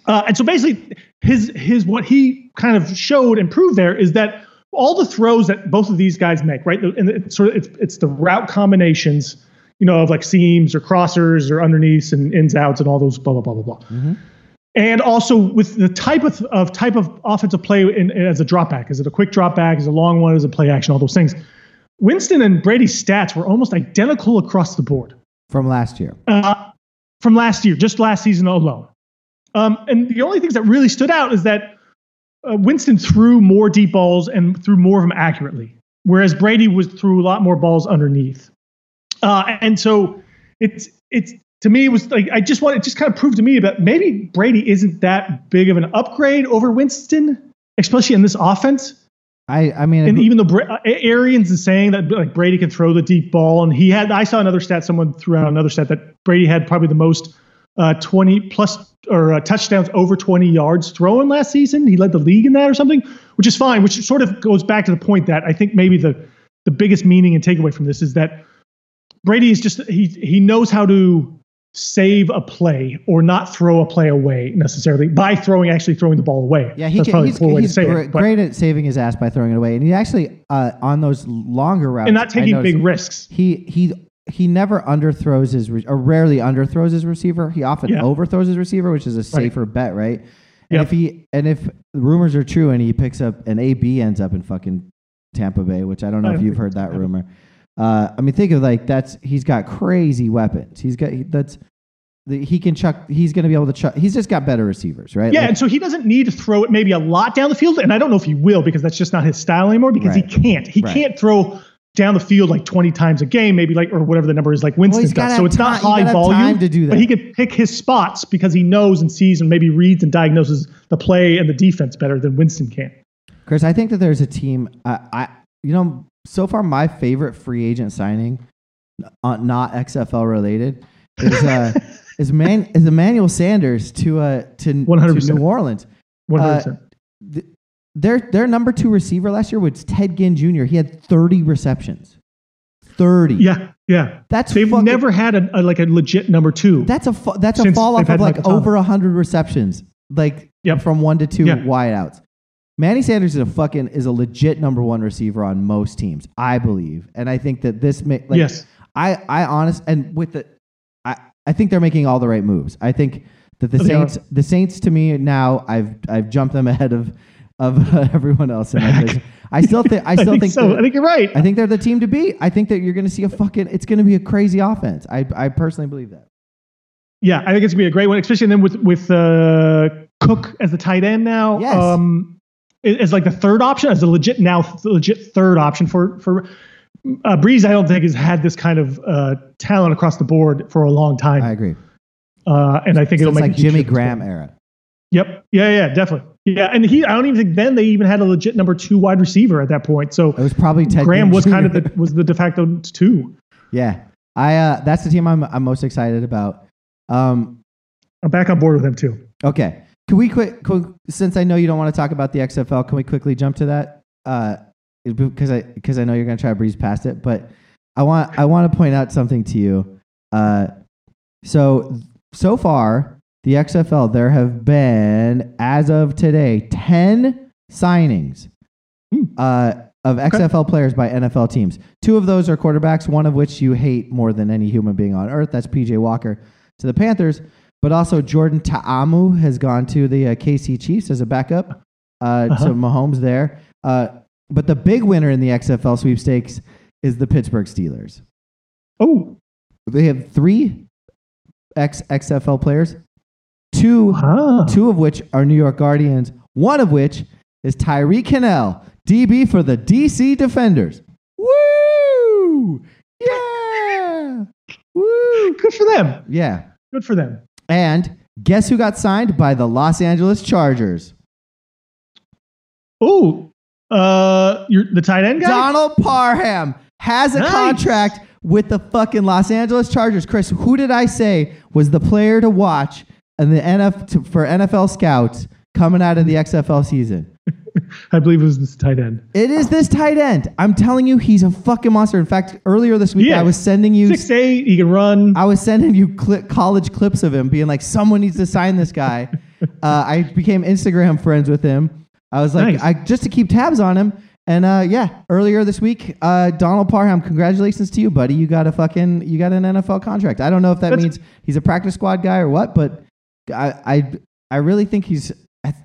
[0.06, 4.12] Uh, and so basically, his his what he kind of showed and proved there is
[4.12, 4.44] that
[4.76, 6.82] all the throws that both of these guys make, right?
[6.82, 9.36] And it's sort of it's, it's the route combinations,
[9.80, 13.18] you know, of like seams or crossers or underneath and ins outs and all those
[13.18, 14.14] blah blah blah blah blah.
[14.76, 18.68] And also with the type of, of type of offensive play in, as a drop
[18.68, 20.68] back, is it a quick drop back, is it a long one, is it play
[20.68, 21.34] action, all those things.
[21.98, 25.14] Winston and Brady's stats were almost identical across the board
[25.48, 26.14] From last year.
[26.28, 26.70] uh,
[27.22, 28.86] from last year, just last season alone.
[29.54, 31.75] Um, and the only things that really stood out is that
[32.48, 36.86] uh, Winston threw more deep balls and threw more of them accurately, whereas Brady was
[36.86, 38.50] threw a lot more balls underneath.
[39.22, 40.22] Uh, and so
[40.60, 41.32] it's it's
[41.62, 43.58] to me it was like I just want it just kind of proved to me
[43.60, 49.02] that maybe Brady isn't that big of an upgrade over Winston, especially in this offense.
[49.48, 52.68] I, I mean, And even though Bra- uh, Arians is saying that like Brady can
[52.68, 54.84] throw the deep ball, and he had, I saw another stat.
[54.84, 57.32] Someone threw out another stat that Brady had probably the most
[57.78, 61.86] uh, 20 plus or uh, touchdowns over 20 yards throwing last season.
[61.86, 63.02] He led the league in that or something,
[63.36, 63.82] which is fine.
[63.82, 66.16] Which sort of goes back to the point that I think maybe the
[66.64, 68.44] the biggest meaning and takeaway from this is that
[69.24, 71.32] Brady is just he he knows how to
[71.76, 76.22] save a play or not throw a play away necessarily by throwing actually throwing the
[76.22, 76.72] ball away.
[76.76, 78.54] Yeah, he That's can, probably he's, a poor way to he's great, it, great at
[78.56, 82.08] saving his ass by throwing it away, and he actually uh, on those longer routes
[82.08, 83.28] and not taking big risks.
[83.30, 83.92] He he
[84.28, 87.50] he never underthrows his re- or rarely underthrows his receiver.
[87.50, 88.02] He often Yeah.
[88.02, 90.20] overthrows his receiver, which is a safer bet, right?
[90.70, 90.82] And Yep.
[90.82, 94.32] if he and if rumors are true, and he picks up an AB ends up
[94.34, 94.82] in fucking
[95.34, 97.24] Tampa Bay, which I don't know I if you've heard that rumor.
[97.78, 100.80] Uh, I mean, think of like that's he's got crazy weapons.
[100.80, 101.58] He's got he- that's
[102.28, 103.08] he can chuck.
[103.08, 103.94] He's going to be able to chuck.
[103.94, 105.32] He's just got better receivers, right?
[105.32, 107.54] Yeah, Like, and so he doesn't need to throw it maybe a lot down the
[107.54, 109.92] field, and I don't know if he will because that's just not his style anymore.
[109.92, 110.28] Because Right.
[110.28, 110.66] he can't.
[110.66, 110.92] He Right.
[110.92, 111.60] can't throw
[111.96, 114.62] down the field like 20 times a game, maybe like or whatever the number is,
[114.62, 115.36] like Winston gotta does.
[115.38, 118.24] So it's not time- high volume time to do But he can pick his spots
[118.24, 121.96] because he knows and sees and maybe reads and diagnoses the play and the defense
[121.96, 122.92] better than Winston can.
[123.46, 124.68] Chris, I think that there's a team.
[124.84, 125.28] Uh, I
[125.62, 128.38] you know so far my favorite free agent signing,
[129.24, 130.84] uh, not XFL related,
[131.18, 131.72] is uh,
[132.18, 135.34] is man is Emmanuel Sanders to uh to, to 100%.
[135.34, 135.86] New Orleans.
[136.30, 136.64] 100%.
[136.64, 136.76] Th-
[137.98, 140.64] Their their number two receiver last year was Ted Ginn Jr.
[140.64, 142.18] He had 30 receptions.
[142.84, 143.34] 30.
[143.36, 144.20] yeah, yeah.
[144.28, 146.84] That's They've fucking, never had a, a like a legit number two.
[146.84, 150.82] That's a that's a fall off of like Michael over 100 receptions, like Yep.
[150.82, 151.56] from one to two Yeah.
[151.58, 152.20] wideouts.
[152.78, 156.58] Manny Sanders is a fucking is a legit number one receiver on most teams, I
[156.58, 158.66] believe, and I think that this ma- like, yes.
[158.94, 160.44] I I honest and with the
[161.04, 162.76] I I think they're making all the right moves.
[162.80, 163.24] I think
[163.60, 164.08] that the They are.
[164.08, 167.16] Saints the Saints to me now I've I've jumped them ahead of
[167.58, 169.22] of everyone else in my business.
[169.52, 170.76] I still think I still think, so.
[170.76, 171.30] I think you're right.
[171.36, 172.36] I think they're the team to beat.
[172.40, 174.58] I think that you're going to see a fucking it's going to be a crazy
[174.58, 175.06] offense.
[175.10, 176.26] I I personally believe that.
[177.22, 179.88] Yeah, I think it's gonna be a great one, especially then with with uh,
[180.20, 181.58] Cook as the tight end now.
[181.60, 181.74] Yes.
[181.76, 182.38] Um,
[182.84, 186.44] i- as like the third option, as a legit now legit third option for for
[187.24, 187.64] uh, Brees.
[187.64, 190.90] I don't think has had this kind of uh, talent across the board for a
[190.90, 191.74] long time, I agree.
[192.46, 194.52] uh, and I think it'll It's make like Jimmy Graham era.
[195.12, 195.46] Yep.
[195.52, 195.70] Yeah.
[195.70, 195.94] Yeah.
[195.94, 196.28] Definitely.
[196.46, 196.70] Yeah.
[196.72, 199.20] And he, I don't even think then they even had a legit number two wide
[199.20, 200.14] receiver at that point.
[200.14, 203.36] So It was probably Ted Graham was kind of the was the de facto two.
[203.72, 204.00] yeah.
[204.36, 206.66] I uh, that's the team I'm I'm most excited about.
[207.08, 207.60] Um,
[208.22, 209.28] I'm back on board with him too.
[209.44, 212.40] okay, can we quick, quick since I know you don't want to talk about the
[212.40, 214.02] XFL, can we quickly jump to that?
[214.26, 214.56] Uh,
[215.04, 217.48] because I because I know you're gonna try to breeze past it, but
[217.96, 220.00] I want I want to point out something to you.
[220.32, 220.66] Uh,
[221.44, 221.98] so
[222.34, 223.15] so far
[223.46, 228.48] the XFL there have been as of today ten signings
[229.14, 229.22] Hmm.
[229.38, 229.72] uh,
[230.04, 231.78] of XFL players by NFL teams.
[232.02, 235.14] Two of those are quarterbacks, one of which you hate more than any human being
[235.14, 235.50] on earth.
[235.52, 236.42] That's PJ Walker
[236.80, 237.40] to the Panthers.
[237.82, 241.82] But also Jordan Ta'amu has gone to the uh, KC Chiefs as a backup
[242.20, 242.66] uh, Uh-huh.
[242.68, 243.60] to Mahomes there.
[243.84, 244.08] Uh,
[244.50, 246.60] but the big winner in the XFL sweepstakes
[247.04, 248.22] is the Pittsburgh Steelers.
[248.98, 249.36] Oh,
[249.88, 250.86] They have three
[251.76, 252.96] ex XFL players,
[253.80, 254.64] two ah.
[254.64, 257.24] two of which are New York Guardians, one of which
[257.64, 261.02] is Tyree Kinnel, DB for the DC Defenders.
[261.38, 262.82] Woo!
[263.20, 264.44] Yeah!
[264.94, 265.54] Woo!
[265.54, 266.24] good for them.
[266.28, 266.64] Yeah.
[266.92, 267.40] Good for them.
[267.68, 271.14] And guess who got signed by the Los Angeles Chargers?
[273.00, 273.50] Oh,
[273.90, 275.48] uh, you're the tight end guy.
[275.48, 277.50] Donald Parham has a Nice.
[277.52, 280.24] contract with the fucking Los Angeles Chargers.
[280.24, 283.04] Chris, who did I say was the player to watch
[283.38, 287.32] in the NF for NFL scouts coming out of the XFL season?
[288.12, 289.22] I believe it was this tight end.
[289.34, 290.48] It is this tight end.
[290.58, 292.18] I'm telling you, he's a fucking monster.
[292.18, 293.38] In fact, earlier this week, Yeah.
[293.40, 295.36] I was sending you Six eight, he can run.
[295.36, 298.76] I was sending you cli college clips of him being like, someone needs to sign
[298.76, 299.28] this guy.
[299.82, 302.06] uh, I became Instagram friends with him.
[302.32, 302.82] I was like, Nice.
[302.82, 304.12] I just to keep tabs on him.
[304.48, 308.32] And uh, yeah, earlier this week, uh, Donald Parham, congratulations to you, buddy.
[308.32, 310.40] You got a fucking, you got an NFL contract.
[310.40, 313.02] I don't know if that That's- means he's a practice squad guy or what, but
[313.52, 314.12] I, I,
[314.50, 315.32] I really think he's,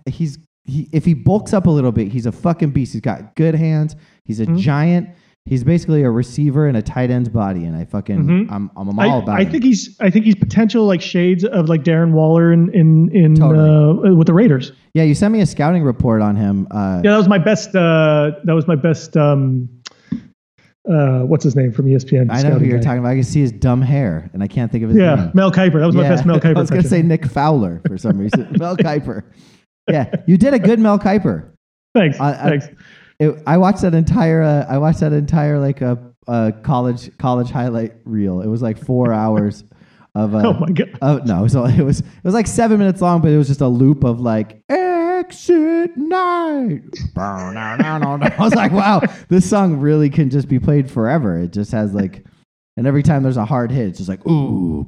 [0.09, 2.93] he's, he, if he bulks up a little bit, he's a fucking beast.
[2.93, 3.95] He's got good hands.
[4.25, 4.57] He's a Mhm.
[4.59, 5.09] giant.
[5.45, 8.51] He's basically a receiver in a tight end's body, and I fucking, Mhm.
[8.51, 9.51] I'm, I'm all I, about I him.
[9.51, 13.33] think he's I think he's potential like shades of like Darren Waller in in, in
[13.35, 14.11] Totally.
[14.11, 14.71] uh, with the Raiders.
[14.93, 16.67] Yeah, you sent me a scouting report on him.
[16.69, 17.75] Uh, Yeah, that was my best.
[17.75, 19.17] Uh, that was my best.
[19.17, 19.67] Um,
[20.89, 22.27] uh, what's his name from ESPN?
[22.31, 22.83] I know who you're guy.
[22.83, 23.09] talking about.
[23.09, 25.05] I can see his dumb hair, and I can't think of his name.
[25.05, 25.31] Yeah, name.
[25.33, 25.79] Mel Kiper.
[25.79, 26.57] That was my Yeah, best Mel Kiper.
[26.57, 27.01] I was going to say.
[27.01, 28.47] Nick Fowler for some reason.
[28.59, 29.23] Mel Kiper.
[29.89, 31.51] Yeah, you did a good Mel Kiper.
[31.93, 32.19] Thanks.
[32.19, 32.67] I- I- thanks.
[33.19, 34.41] It, I watched that entire.
[34.41, 38.41] Uh, I watched that entire like a uh, uh, college college highlight reel.
[38.41, 39.63] It was like four hours
[40.15, 40.33] of.
[40.33, 40.97] Uh, oh my god.
[41.03, 41.39] Oh no!
[41.39, 43.67] It was, it was it was like seven minutes long, but it was just a
[43.67, 44.63] loop of like
[45.35, 46.81] exit night.
[47.17, 51.39] I was like, wow, this song really can just be played forever.
[51.39, 52.25] It just has like,
[52.77, 54.85] and every time there's a hard hit, it's just like ooh.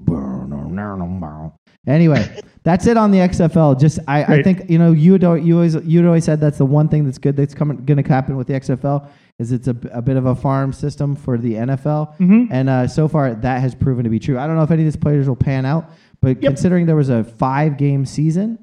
[1.85, 3.77] Anyway, that's it on the XFL.
[3.79, 6.65] Just I, I think you know you al- you always you always said that's the
[6.65, 9.73] one thing that's good that's coming going to happen with the XFL is it's a
[9.73, 12.17] bit of a farm system for the NFL.
[12.19, 12.47] Mhm.
[12.51, 14.37] And uh, so far, that has proven to be true.
[14.39, 15.89] I don't know if any of these players will pan out,
[16.21, 16.51] but Yep.
[16.51, 18.59] considering there was a five game season,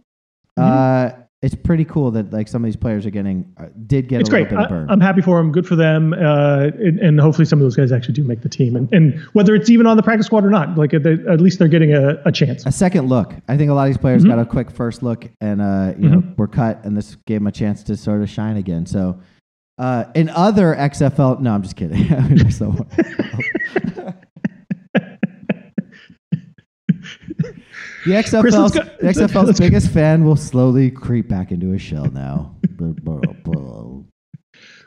[0.59, 1.19] Mm-hmm.
[1.21, 4.21] uh, it's pretty cool that like some of these players are getting uh, did get
[4.21, 4.91] It's a little bit I, of burn.
[4.91, 5.51] I'm happy for them.
[5.53, 6.13] Good for them.
[6.13, 8.77] Uh, and, and hopefully some of those guys actually do make the team.
[8.77, 11.41] And, and whether it's even on the practice squad or not, like at, the, at
[11.41, 12.67] least they're getting a, a chance.
[12.67, 13.33] a second look.
[13.49, 14.33] I think a lot of these players Mm-hmm.
[14.33, 17.47] got a quick first look, and uh, you know were cut, and this gave them
[17.47, 18.85] a chance to sort of shine again.
[18.85, 19.19] So,
[19.79, 22.51] uh, in other XFL, no, I'm just kidding.
[22.51, 22.87] So-
[28.07, 28.87] The XFL's, Chris,
[29.17, 29.65] the XFL's go.
[29.65, 32.57] biggest fan will slowly creep back into his shell now.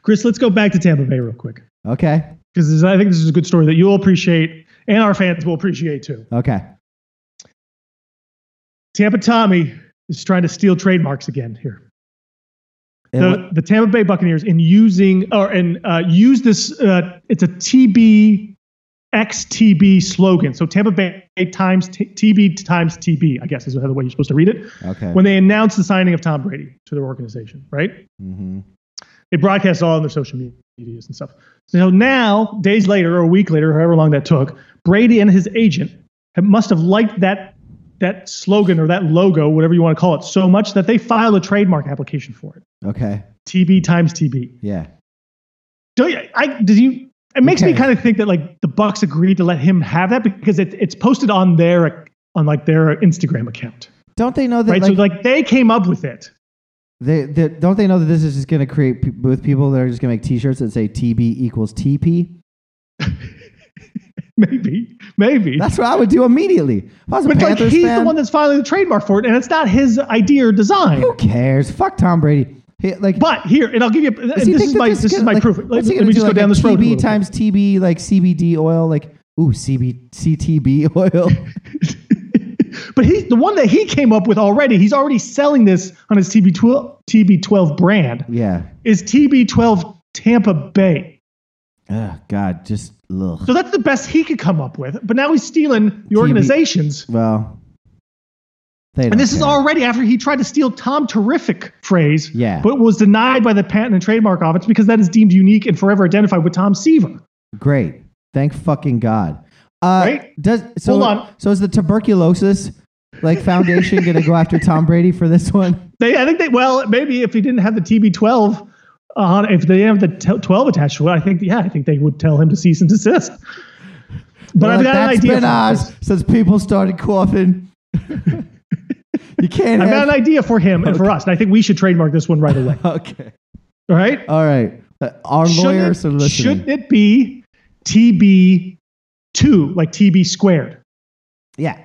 [0.01, 1.61] Chris, let's go back to Tampa Bay real quick.
[1.87, 2.29] okay.
[2.53, 5.53] Because I think this is a good story that you'll appreciate and our fans will
[5.53, 6.25] appreciate too.
[6.31, 6.61] Okay.
[8.93, 9.73] Tampa Tommy
[10.09, 11.89] is trying to steal trademarks again here.
[13.11, 16.79] The, the Tampa Bay Buccaneers in using or and uh, use this.
[16.79, 18.52] Uh, it's a TB
[19.13, 20.53] XTB slogan.
[20.53, 24.29] So Tampa Bay times t- TB times TB, I guess is the way you're supposed
[24.29, 24.65] to read it.
[24.83, 25.11] okay.
[25.13, 27.91] When they announced the signing of Tom Brady to their organization, right?
[28.19, 28.59] hmm
[29.31, 30.39] They broadcast all on their social
[30.77, 31.31] medias and stuff.
[31.67, 35.47] So now, days later or a week later, however long that took, Brady and his
[35.55, 35.91] agent
[36.35, 37.55] have, must have liked that
[37.99, 40.97] that slogan or that logo, whatever you want to call it, so much that they
[40.97, 42.63] filed a trademark application for it.
[42.85, 43.23] Okay.
[43.47, 44.57] TB times TB.
[44.61, 44.87] Yeah.
[45.95, 47.09] Do you, I did you?
[47.35, 50.09] It makes me kind of think that like the Bucs agreed to let him have
[50.11, 54.61] that because it, it's posted on their on like their Instagram account, Don't they know
[54.63, 54.81] that right?
[54.81, 56.29] like, so like they came up with it.
[57.01, 59.71] they, they don't they know that this is just going to create pe- with people
[59.71, 62.35] that are just going to make T-shirts that say TB equals TP?
[64.35, 65.59] Maybe, maybe.
[65.59, 66.77] That's what I would do immediately.
[66.79, 69.19] If I was a but like he's fan, the one that's filing the trademark for
[69.19, 71.01] it, and it's not his idea or design.
[71.01, 71.69] who cares?
[71.69, 72.62] Fuck Tom Brady.
[72.83, 74.09] He, like, But here, and I'll give you.
[74.09, 75.55] And does this he is my this, is my like, proof.
[75.55, 76.79] He let me do, just go like down this road.
[76.79, 79.05] a TB times TB like CBD oil, like
[79.39, 81.29] ooh CB CTB oil.
[82.95, 84.77] but he's the one that he came up with already.
[84.77, 88.25] He's already selling this on his TB12 TB12 brand.
[88.27, 88.63] yeah.
[88.83, 91.21] Is TB12 Tampa Bay?
[91.89, 93.39] Oh God, just ugh.
[93.45, 94.99] So that's the best he could come up with.
[95.07, 97.07] But now he's stealing the TB organizations.
[97.07, 97.61] Well,
[98.95, 102.61] And this is already after he tried to steal Tom Terrific phrase, Yeah.
[102.61, 105.77] but was denied by the Patent and Trademark Office because that is deemed unique and
[105.79, 107.19] forever identified with Tom Seaver.
[107.57, 108.01] great.
[108.33, 109.37] Thank fucking God.
[109.81, 110.41] Uh, Right?
[110.41, 110.93] Does so?
[110.93, 111.27] Hold on.
[111.37, 112.71] So is the tuberculosis
[113.21, 115.91] like foundation going to go after Tom Brady for this one?
[115.99, 118.67] They, I think they, well, maybe if he didn't have the TB12
[119.15, 121.69] on, if they didn't have the t- 12 attached to it, I think, yeah, I
[121.69, 123.31] think they would tell him to cease and desist.
[124.55, 125.31] But I've Look, got an idea.
[125.35, 127.71] been ours since people started coughing.
[129.43, 131.61] you can't I've got an idea for him and for us, and I think we
[131.61, 132.77] should trademark this one right away.
[132.85, 133.31] Okay.
[133.89, 134.25] All right?
[134.29, 134.81] All right.
[135.01, 136.29] Uh, our Shouldn't lawyers it- are listening.
[136.29, 137.43] Shouldn't it be
[137.85, 140.81] TB2, like TB squared,
[141.57, 141.77] Yeah.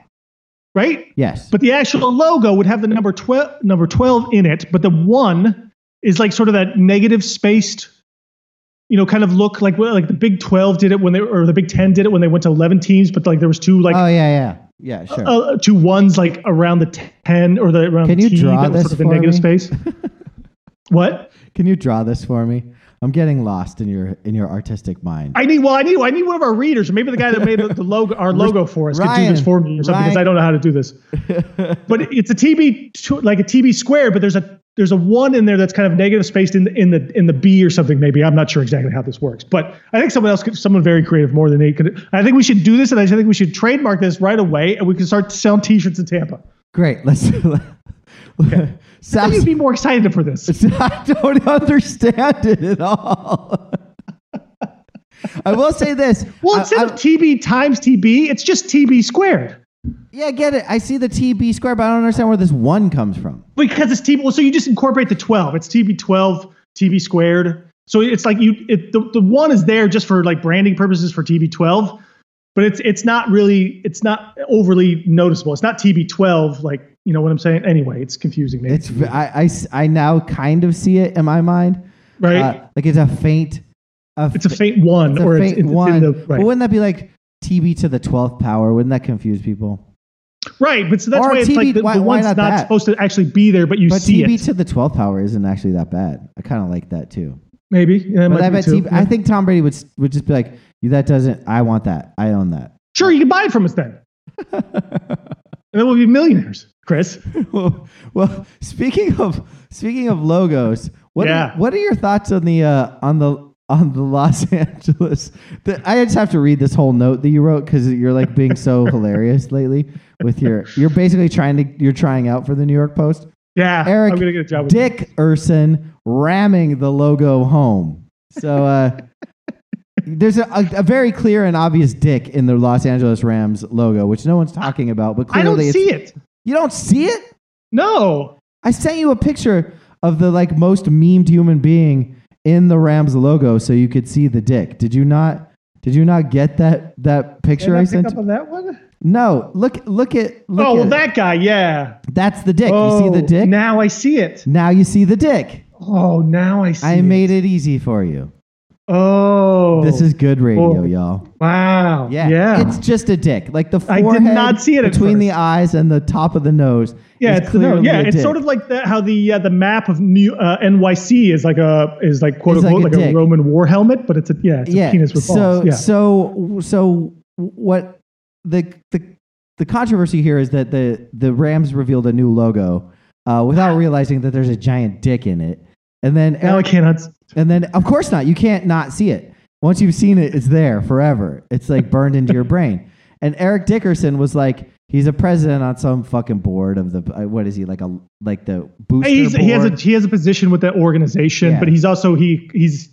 [0.74, 1.06] right?
[1.16, 1.50] Yes.
[1.50, 4.90] But the actual logo would have the number 12, number 12 in it, but the
[4.90, 7.88] one is like sort of that negative spaced,
[8.88, 11.44] you know, kind of look like like the Big 12 did it when they or
[11.46, 13.58] the Big 10 did it when they went to 11 teams, but like there was
[13.58, 15.04] two like oh yeah, yeah, yeah.
[15.04, 15.24] Sure.
[15.26, 18.68] uh, two ones like around the 10 or the around Can the you T draw
[18.68, 19.58] this sort of a for negative me?
[19.58, 19.70] space.
[20.90, 21.32] What?
[21.54, 22.64] Can you draw this for me?
[23.00, 25.34] I'm getting lost in your in your artistic mind.
[25.36, 27.30] I need well, I need I need one of our readers, or maybe the guy
[27.30, 29.84] that made the, the logo, our logo for us, could do this for me or
[29.84, 30.92] something because I don't know how to do this.
[31.86, 35.44] but it's a TB like a TB square, but there's a there's a one in
[35.44, 37.98] there that's kind of negative spaced in the, in the in the B or something.
[37.98, 40.82] Maybe I'm not sure exactly how this works, but I think someone else, could, someone
[40.84, 42.06] very creative more than me could.
[42.12, 44.76] I think we should do this, and I think we should trademark this right away,
[44.76, 46.40] and we can start selling T-shirts in Tampa.
[46.72, 47.04] Great.
[47.04, 47.26] Let's.
[48.40, 50.48] I think Sounds, you'd be more excited for this.
[50.64, 53.72] I don't understand it at all.
[55.44, 56.24] I will say this.
[56.42, 59.64] Well, I- instead I- of TB times TB, it's just TB squared.
[60.12, 60.64] Yeah, I get it.
[60.68, 63.44] I see the TB square, but I don't understand where this one comes from.
[63.56, 64.22] because it's TB.
[64.22, 65.54] Well, so you just incorporate the 12.
[65.54, 67.64] It's TB 12, TB squared.
[67.86, 71.12] So it's like you, it, the, the one is there just for like branding purposes
[71.12, 71.98] for TB 12,
[72.54, 75.52] but it's it's not really, it's not overly noticeable.
[75.52, 77.64] It's not TB 12, like you know what I'm saying.
[77.64, 78.60] Anyway, it's confusing.
[78.62, 78.74] Maybe.
[78.74, 81.82] It's I, I I now kind of see it in my mind.
[82.20, 82.36] right.
[82.36, 83.60] Uh, like it's a faint.
[84.18, 86.00] A it's a fa- faint one, it's a or faint it's, it's one.
[86.00, 87.10] the But wouldn't that be like
[87.44, 88.72] TB to the twelfth power?
[88.72, 89.84] Wouldn't that confuse people?
[90.60, 92.60] right, but so that's or why it's TB like the, why- the one's not not,
[92.60, 94.44] supposed to actually be there, but you But see TB it.
[94.44, 96.28] to the twelfth power isn't actually that bad.
[96.38, 97.38] I kind of like that too.
[97.70, 97.98] Maybe.
[97.98, 98.64] Yeah, But I bet.
[98.64, 101.46] TB, I think Tom Brady would would just be like, "That doesn't.
[101.46, 102.14] I want that.
[102.16, 103.98] I own that." sure, you can buy it from us then,
[104.52, 104.64] and
[105.72, 107.18] then we'll be millionaires, Chris.
[107.52, 111.52] well, well, speaking of speaking of logos, what Yeah.
[111.52, 115.32] are, what are your thoughts on the uh, on the on the Los Angeles?
[115.64, 118.34] The, I just have to read this whole note that you wrote because you're like
[118.34, 119.88] being so hilarious lately
[120.22, 120.66] with your.
[120.76, 123.26] You're basically trying to you're trying out for the New York Post.
[123.54, 124.64] Yeah, Eric I'm gonna get a job.
[124.64, 128.06] With Dickerson ramming the logo home.
[128.30, 128.98] So uh,
[130.04, 134.06] there's a, a, a very clear and obvious dick in the Los Angeles Rams logo,
[134.06, 135.16] which no one's talking about.
[135.16, 136.14] But I clearly, don't see it.
[136.44, 137.34] You don't see it.
[137.72, 138.38] No.
[138.62, 143.14] I sent you a picture of the like most memed human being in the Rams
[143.14, 144.78] logo, so you could see the dick.
[144.78, 145.50] Did you not?
[145.82, 148.06] Did you not get that that picture I I pick sent?
[148.06, 148.78] up on that one?
[149.00, 151.98] No, look look at look oh, at well, that guy, yeah.
[152.12, 152.72] That's the dick.
[152.72, 153.48] oh, you see the oh, dick?
[153.48, 154.46] Now I see it.
[154.46, 155.64] now you see the dick.
[155.80, 157.02] Oh, now I see I it.
[157.02, 158.32] made it easy for you.
[158.88, 159.82] Oh.
[159.84, 160.84] This is good radio, Oh.
[160.84, 161.28] y'all.
[161.40, 162.08] Wow.
[162.10, 162.66] Yeah, Yeah.
[162.66, 165.30] It's just a dick, like the I did forehead not see it at between the
[165.32, 166.94] eyes and the top of the nose.
[167.20, 168.22] yeah, is it's the, clearly yeah, a it's dick.
[168.22, 171.58] sort of like that, how the uh, the map of New uh, NYC is like
[171.58, 173.16] a is like quote It's like unquote a like a, dick.
[173.16, 175.64] Roman war helmet, but it's a yeah, it's a penis with so balls.
[175.66, 175.72] Yeah.
[175.72, 178.00] so so what
[178.44, 179.02] the the
[179.58, 182.90] the controversy here is that the the Rams revealed a new logo
[183.26, 185.62] uh, without realizing that there's a giant dick in it,
[186.02, 187.00] and then now I cannot.
[187.36, 188.26] And then of course not.
[188.26, 189.32] You can't not see it.
[189.62, 191.42] Once you've seen it, it's there forever.
[191.50, 192.90] It's like burned into your brain.
[193.20, 197.22] And Eric Dickerson was like, he's a president on some fucking board of the uh,
[197.26, 199.42] what is he like a like the booster He's, board?
[199.42, 201.58] he has a he has a position with that organization, Yeah.
[201.58, 202.88] but he's also he he's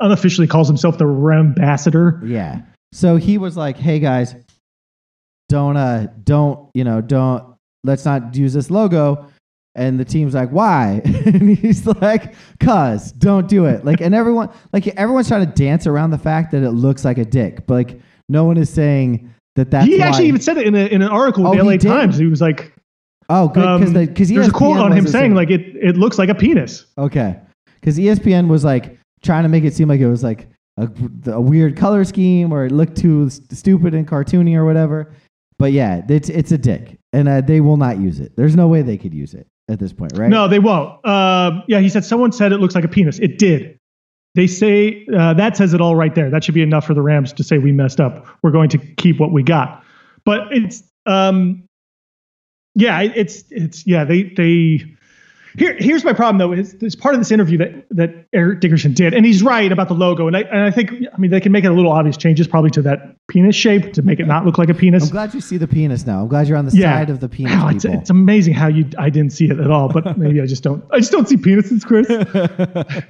[0.00, 2.20] unofficially calls himself the ambassador.
[2.24, 2.60] Yeah.
[2.92, 4.34] So he was like, "Hey guys,
[5.48, 9.26] don't uh don't, you know, don't let's not use this logo."
[9.76, 14.48] And the team's like, "Why?" and he's like, "Cuz, don't do it." Like and everyone
[14.72, 17.74] like everyone's trying to dance around the fact that it looks like a dick, but
[17.74, 20.06] like no one is saying that that's he why.
[20.06, 21.82] actually even said it in, a, in an article Oh, with the LA did?
[21.82, 22.16] Times.
[22.16, 22.72] He was like,
[23.28, 26.18] Oh, good cuz um, the there's a quote on him saying like it it looks
[26.18, 26.86] like a penis.
[26.96, 27.36] Okay.
[27.78, 30.88] Because ESPN was like trying to make it seem like it was like a,
[31.26, 35.12] a weird color scheme or it looked too st- stupid and cartoony or whatever.
[35.58, 38.36] But yeah, it's it's a dick, and uh, they will not use it.
[38.36, 40.28] There's no way they could use it at this point, right?
[40.28, 41.04] No, they won't.
[41.06, 43.18] Um, yeah, he said someone said it looks like a penis.
[43.18, 43.78] It did.
[44.34, 46.30] They say uh, that says it all right there.
[46.30, 48.26] That should be enough for the Rams to say we messed up.
[48.42, 49.82] We're going to keep what we got.
[50.24, 51.66] But it's um,
[52.74, 54.04] yeah, it's it's yeah.
[54.04, 54.84] They they
[55.58, 56.52] here here's my problem though.
[56.52, 59.88] Is it's part of this interview that that Eric Dickerson did, and he's right about
[59.88, 60.26] the logo.
[60.26, 62.46] And I and I think I mean they can make it a little obvious changes
[62.46, 65.04] probably to that penis shape to make it not look like a penis.
[65.04, 66.22] I'm glad you see the penis now.
[66.22, 66.96] I'm glad you're on the Yeah.
[66.98, 69.70] side of the penis Wow, it's, it's amazing how you I didn't see it at
[69.70, 72.06] all, but maybe I just don't I just don't see penises, Chris.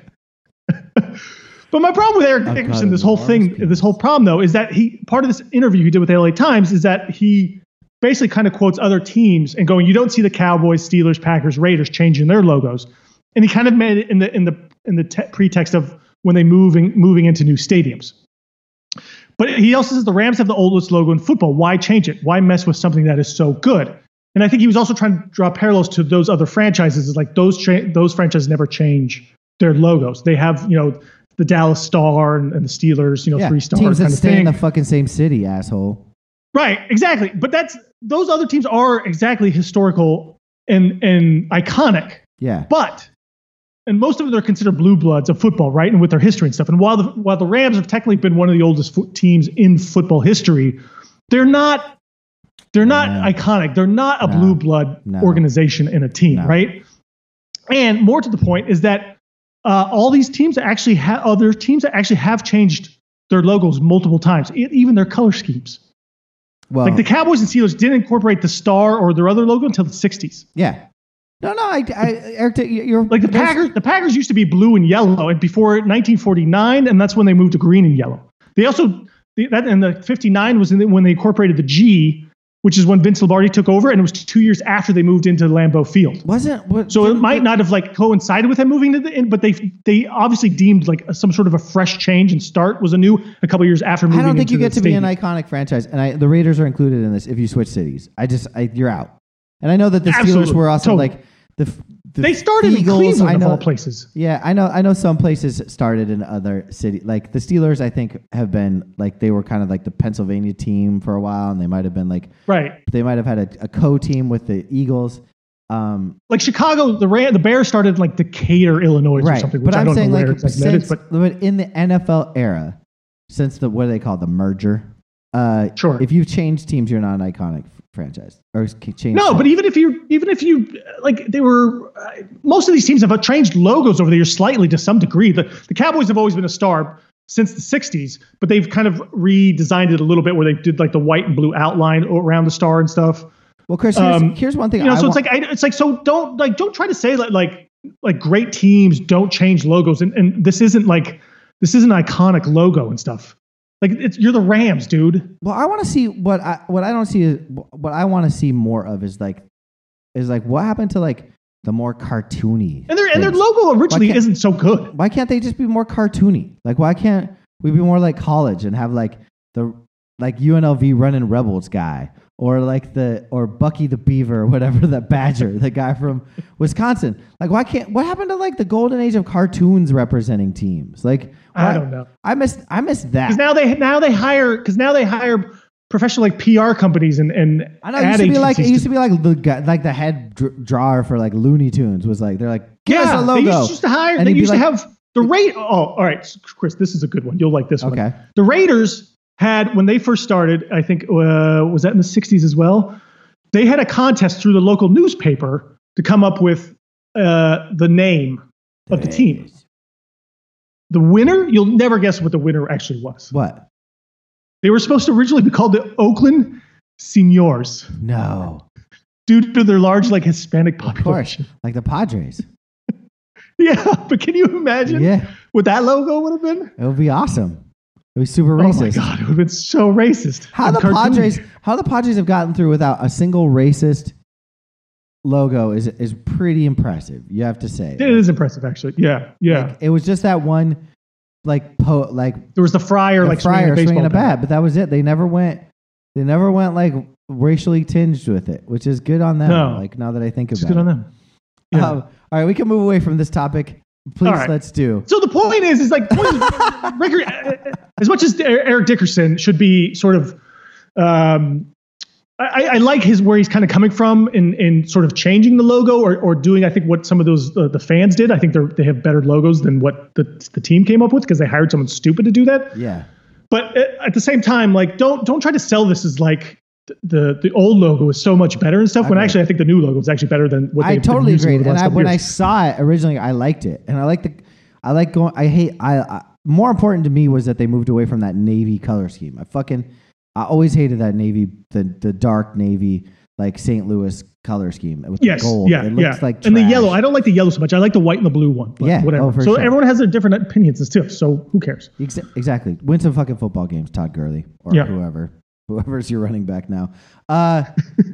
[1.71, 3.69] but my problem with Eric Dickerson, this whole thing, penis.
[3.69, 6.19] this whole problem though, is that he part of this interview he did with the
[6.19, 7.61] LA Times is that he
[8.01, 11.59] basically kind of quotes other teams and going, you don't see the Cowboys, Steelers, Packers,
[11.59, 12.87] Raiders changing their logos,
[13.35, 15.95] and he kind of made it in the in the in the te- pretext of
[16.23, 18.13] when they moving moving into new stadiums.
[19.39, 21.53] But he also says the Rams have the oldest logo in football.
[21.53, 22.19] Why change it?
[22.23, 23.95] Why mess with something that is so good?
[24.35, 27.09] And I think he was also trying to draw parallels to those other franchises.
[27.09, 30.23] It's like those cha- those franchises never change their logos.
[30.23, 31.01] They have you know
[31.37, 34.13] the Dallas Star and, and the Steelers, you know, yeah, three star teams that kind
[34.13, 34.39] of stay thing.
[34.41, 36.05] in the fucking same city, asshole.
[36.57, 37.31] Right, exactly.
[37.35, 42.15] But that's those other teams are exactly historical and and iconic.
[42.39, 43.09] Yeah, But
[43.87, 45.93] and most of them are considered blue bloods of football, right?
[45.93, 46.69] And with their history and stuff.
[46.71, 49.49] And while the while the Rams have technically been one of the oldest fo- teams
[49.49, 50.81] in football history,
[51.29, 51.99] they're not
[52.73, 53.21] they're not No.
[53.33, 53.75] iconic.
[53.75, 54.39] They're not a No.
[54.39, 55.21] blue blood No.
[55.21, 56.83] organization in a team, right?
[57.71, 59.17] And more to the point is that
[59.65, 62.97] uh, all these teams actually have other teams that actually have changed
[63.31, 65.81] their logos multiple times, even their color schemes.
[66.71, 69.85] Well, Like the Cowboys and Steelers didn't incorporate the star or their other logo until
[69.85, 70.47] the 60s.
[70.55, 70.87] yeah.
[71.43, 74.75] No, no, I, I Eric, you're Like the Packers, the Packers used to be blue
[74.75, 78.19] and yellow, and before 1949, and that's when they moved to green and yellow.
[78.55, 79.05] They also
[79.51, 82.26] that and the 59 was when they incorporated the G,
[82.67, 85.25] which is when Vince Lombardi took over, and it was two years after they moved
[85.25, 86.27] into Lambeau Field.
[86.27, 89.29] wasn't what, So it might not have like coincided with him moving to the in,
[89.29, 89.53] but they
[89.85, 93.23] they obviously deemed like some sort of a fresh change and start was a new
[93.45, 94.25] a couple years after moving.
[94.25, 96.67] I don't think you get to be an iconic franchise, and I, the Raiders are
[96.67, 97.29] included in this.
[97.29, 99.17] If you switch cities, I just I, you're out.
[99.63, 100.55] And I know that the Steelers Absolutely.
[100.55, 101.09] were also Totally.
[101.11, 101.25] like
[101.59, 101.73] the,
[102.17, 104.09] the They started Eagles, in Cleveland I of all places.
[104.15, 104.67] Yeah, I know.
[104.67, 107.01] I know some places started in other city.
[107.05, 110.53] Like the Steelers, I think have been like they were kind of like the Pennsylvania
[110.53, 112.73] team for a while, and they might have been like Right.
[112.91, 115.21] they might have had a, a co-team with the Eagles.
[115.71, 119.61] Um, Like Chicago, the Ram, the Bears started like Decatur, Illinois, or right, something.
[119.61, 122.33] but Which I I'm don't saying know like exactly since is, but in the NFL
[122.37, 122.79] era,
[123.31, 124.83] since the what do they call the merger?
[125.35, 126.01] Uh, Sure.
[126.01, 127.65] If you've changed teams, you're not an iconic
[127.97, 129.17] franchise or c- changed.
[129.17, 130.69] No, but even if you, even if you,
[131.03, 134.69] like, they were, uh, most of these teams have changed logos over the years slightly
[134.69, 135.33] to some degree.
[135.33, 138.95] The, the Cowboys have always been a star since the 60s, but they've kind of
[139.11, 142.45] redesigned it a little bit where they did like the white and blue outline around
[142.45, 143.25] the star and stuff.
[143.67, 144.81] well, Chris, here's, um, here's one thing.
[144.83, 146.95] You know, I so it's like, I, it's like, so don't, like, don't try to
[146.95, 147.69] say that, like,
[148.03, 150.01] like great teams don't change logos.
[150.01, 151.21] And, and this isn't like,
[151.61, 153.37] this isn't an iconic logo and stuff.
[153.83, 155.37] Like, it's, you're the Rams, dude.
[155.43, 158.25] Well, I want to see what I what I don't see is what I want
[158.25, 159.45] to see more of is like
[160.15, 161.31] is like what happened to like
[161.65, 164.97] the more cartoony And their, and their logo originally isn't so good.
[164.97, 166.57] Why can't they just be more cartoony?
[166.65, 169.19] Like why can't we be more like college and have like
[169.55, 169.75] the
[170.19, 175.01] like UNLV running Rebels guy or like the or Bucky the Beaver or whatever the
[175.01, 176.27] Badger the guy from
[176.59, 177.23] Wisconsin?
[177.41, 181.05] Like why can't what happened to like the golden age of cartoons representing teams?
[181.05, 182.07] Like I don't know.
[182.25, 183.29] I missed I missed that.
[183.29, 185.59] because now they now they hire because now they hire
[185.89, 188.85] professional like PR companies and and I know it used to be like it used
[188.85, 192.39] to be like the guy, like the head drawer for like Looney Tunes was like
[192.39, 193.43] they're like give us yeah, a logo.
[193.51, 194.17] They used, used to hire.
[194.19, 195.55] And they used to like- have the rate.
[195.57, 197.39] Oh, all right, Chris, this is a good one.
[197.39, 197.99] You'll like this one.
[197.99, 200.65] okay, The Raiders had when they first started.
[200.73, 203.01] I think uh, was that in the '60s as well.
[203.53, 206.75] They had a contest through the local newspaper to come up with
[207.15, 208.43] uh, the name
[208.91, 209.51] of the team.
[210.91, 213.33] The winner, you'll never guess what the winner actually was.
[213.33, 213.69] What?
[214.63, 216.61] They were supposed to originally be called the Oakland
[217.01, 218.67] Señores No,
[219.27, 221.47] due to their large like Hispanic of course, population.
[221.63, 222.41] like the Padres.
[223.59, 226.71] Yeah, but can you imagine Yeah, what that logo would have been?
[226.79, 227.65] it would be awesome.
[228.17, 228.97] It was super racist.
[228.97, 230.49] Oh my god, it would have been so racist.
[230.51, 231.11] How the cartoony.
[231.11, 231.41] Padres?
[231.61, 234.15] How the Padres have gotten through without a single racist
[235.23, 237.25] logo is is pretty impressive.
[237.29, 237.93] You have to say.
[237.93, 238.95] It is impressive, actually.
[238.97, 239.67] Yeah, yeah.
[239.67, 240.89] Like, it was just that one,
[241.45, 244.41] like po like there was the Friar the like Friar swinging a, swinging a bat,
[244.41, 244.89] but that was it.
[244.89, 245.61] They never went.
[246.15, 246.95] They never went like
[247.29, 249.51] racially tinged with it, which is good on them.
[249.51, 249.77] No.
[249.79, 250.75] Like now that I think about It's good it.
[250.75, 251.13] Good on them.
[251.71, 251.91] Yeah.
[251.91, 252.03] Um,
[252.33, 253.83] all right, we can move away from this topic.
[254.15, 254.49] Please, right.
[254.49, 255.03] let's do.
[255.07, 256.41] So the point is, is like, point is,
[256.99, 260.41] Ricker, uh, as much as Eric Dickerson should be sort of,
[260.97, 261.73] um,
[262.39, 265.57] I, I like his where he's kind of coming from in in sort of changing
[265.57, 268.31] the logo or, or doing I think what some of those uh, the fans did.
[268.31, 271.23] I think they they have better logos than what the the team came up with
[271.23, 272.77] because they hired someone stupid to do that.
[272.77, 273.05] Yeah,
[273.49, 276.63] But uh, at the same time, like don't don't try to sell this as like
[277.03, 279.05] the the old logo was so much better and stuff.
[279.09, 279.25] When Agree.
[279.25, 281.67] actually I think the new logo is actually better than what I totally using agreed.
[281.69, 284.23] over the And I, when I saw it originally, I liked it, and I like
[284.23, 284.33] the,
[284.85, 285.33] I like going.
[285.37, 285.75] I hate.
[285.81, 289.09] I, I more important to me was that they moved away from that navy color
[289.09, 289.37] scheme.
[289.41, 289.85] I fucking,
[290.37, 293.09] I always hated that navy, the the dark navy
[293.39, 293.87] like St.
[293.87, 295.69] Louis color scheme with Yes, the gold.
[295.71, 296.19] yeah, it looks yeah.
[296.23, 296.89] like and the yellow.
[296.89, 297.73] I don't like the yellow so much.
[297.75, 298.71] I like the white and the blue one.
[298.79, 299.25] But Yeah, oh, whatever.
[299.25, 299.61] oh, so sure.
[299.61, 301.09] everyone has their different opinions as too.
[301.11, 301.91] So who cares?
[302.01, 302.79] Ex- exactly.
[302.83, 304.87] Win some fucking football games, Todd Gurley or Yeah.
[304.87, 305.33] whoever,
[305.69, 306.93] whoever's your running back now.
[307.29, 307.65] Uh,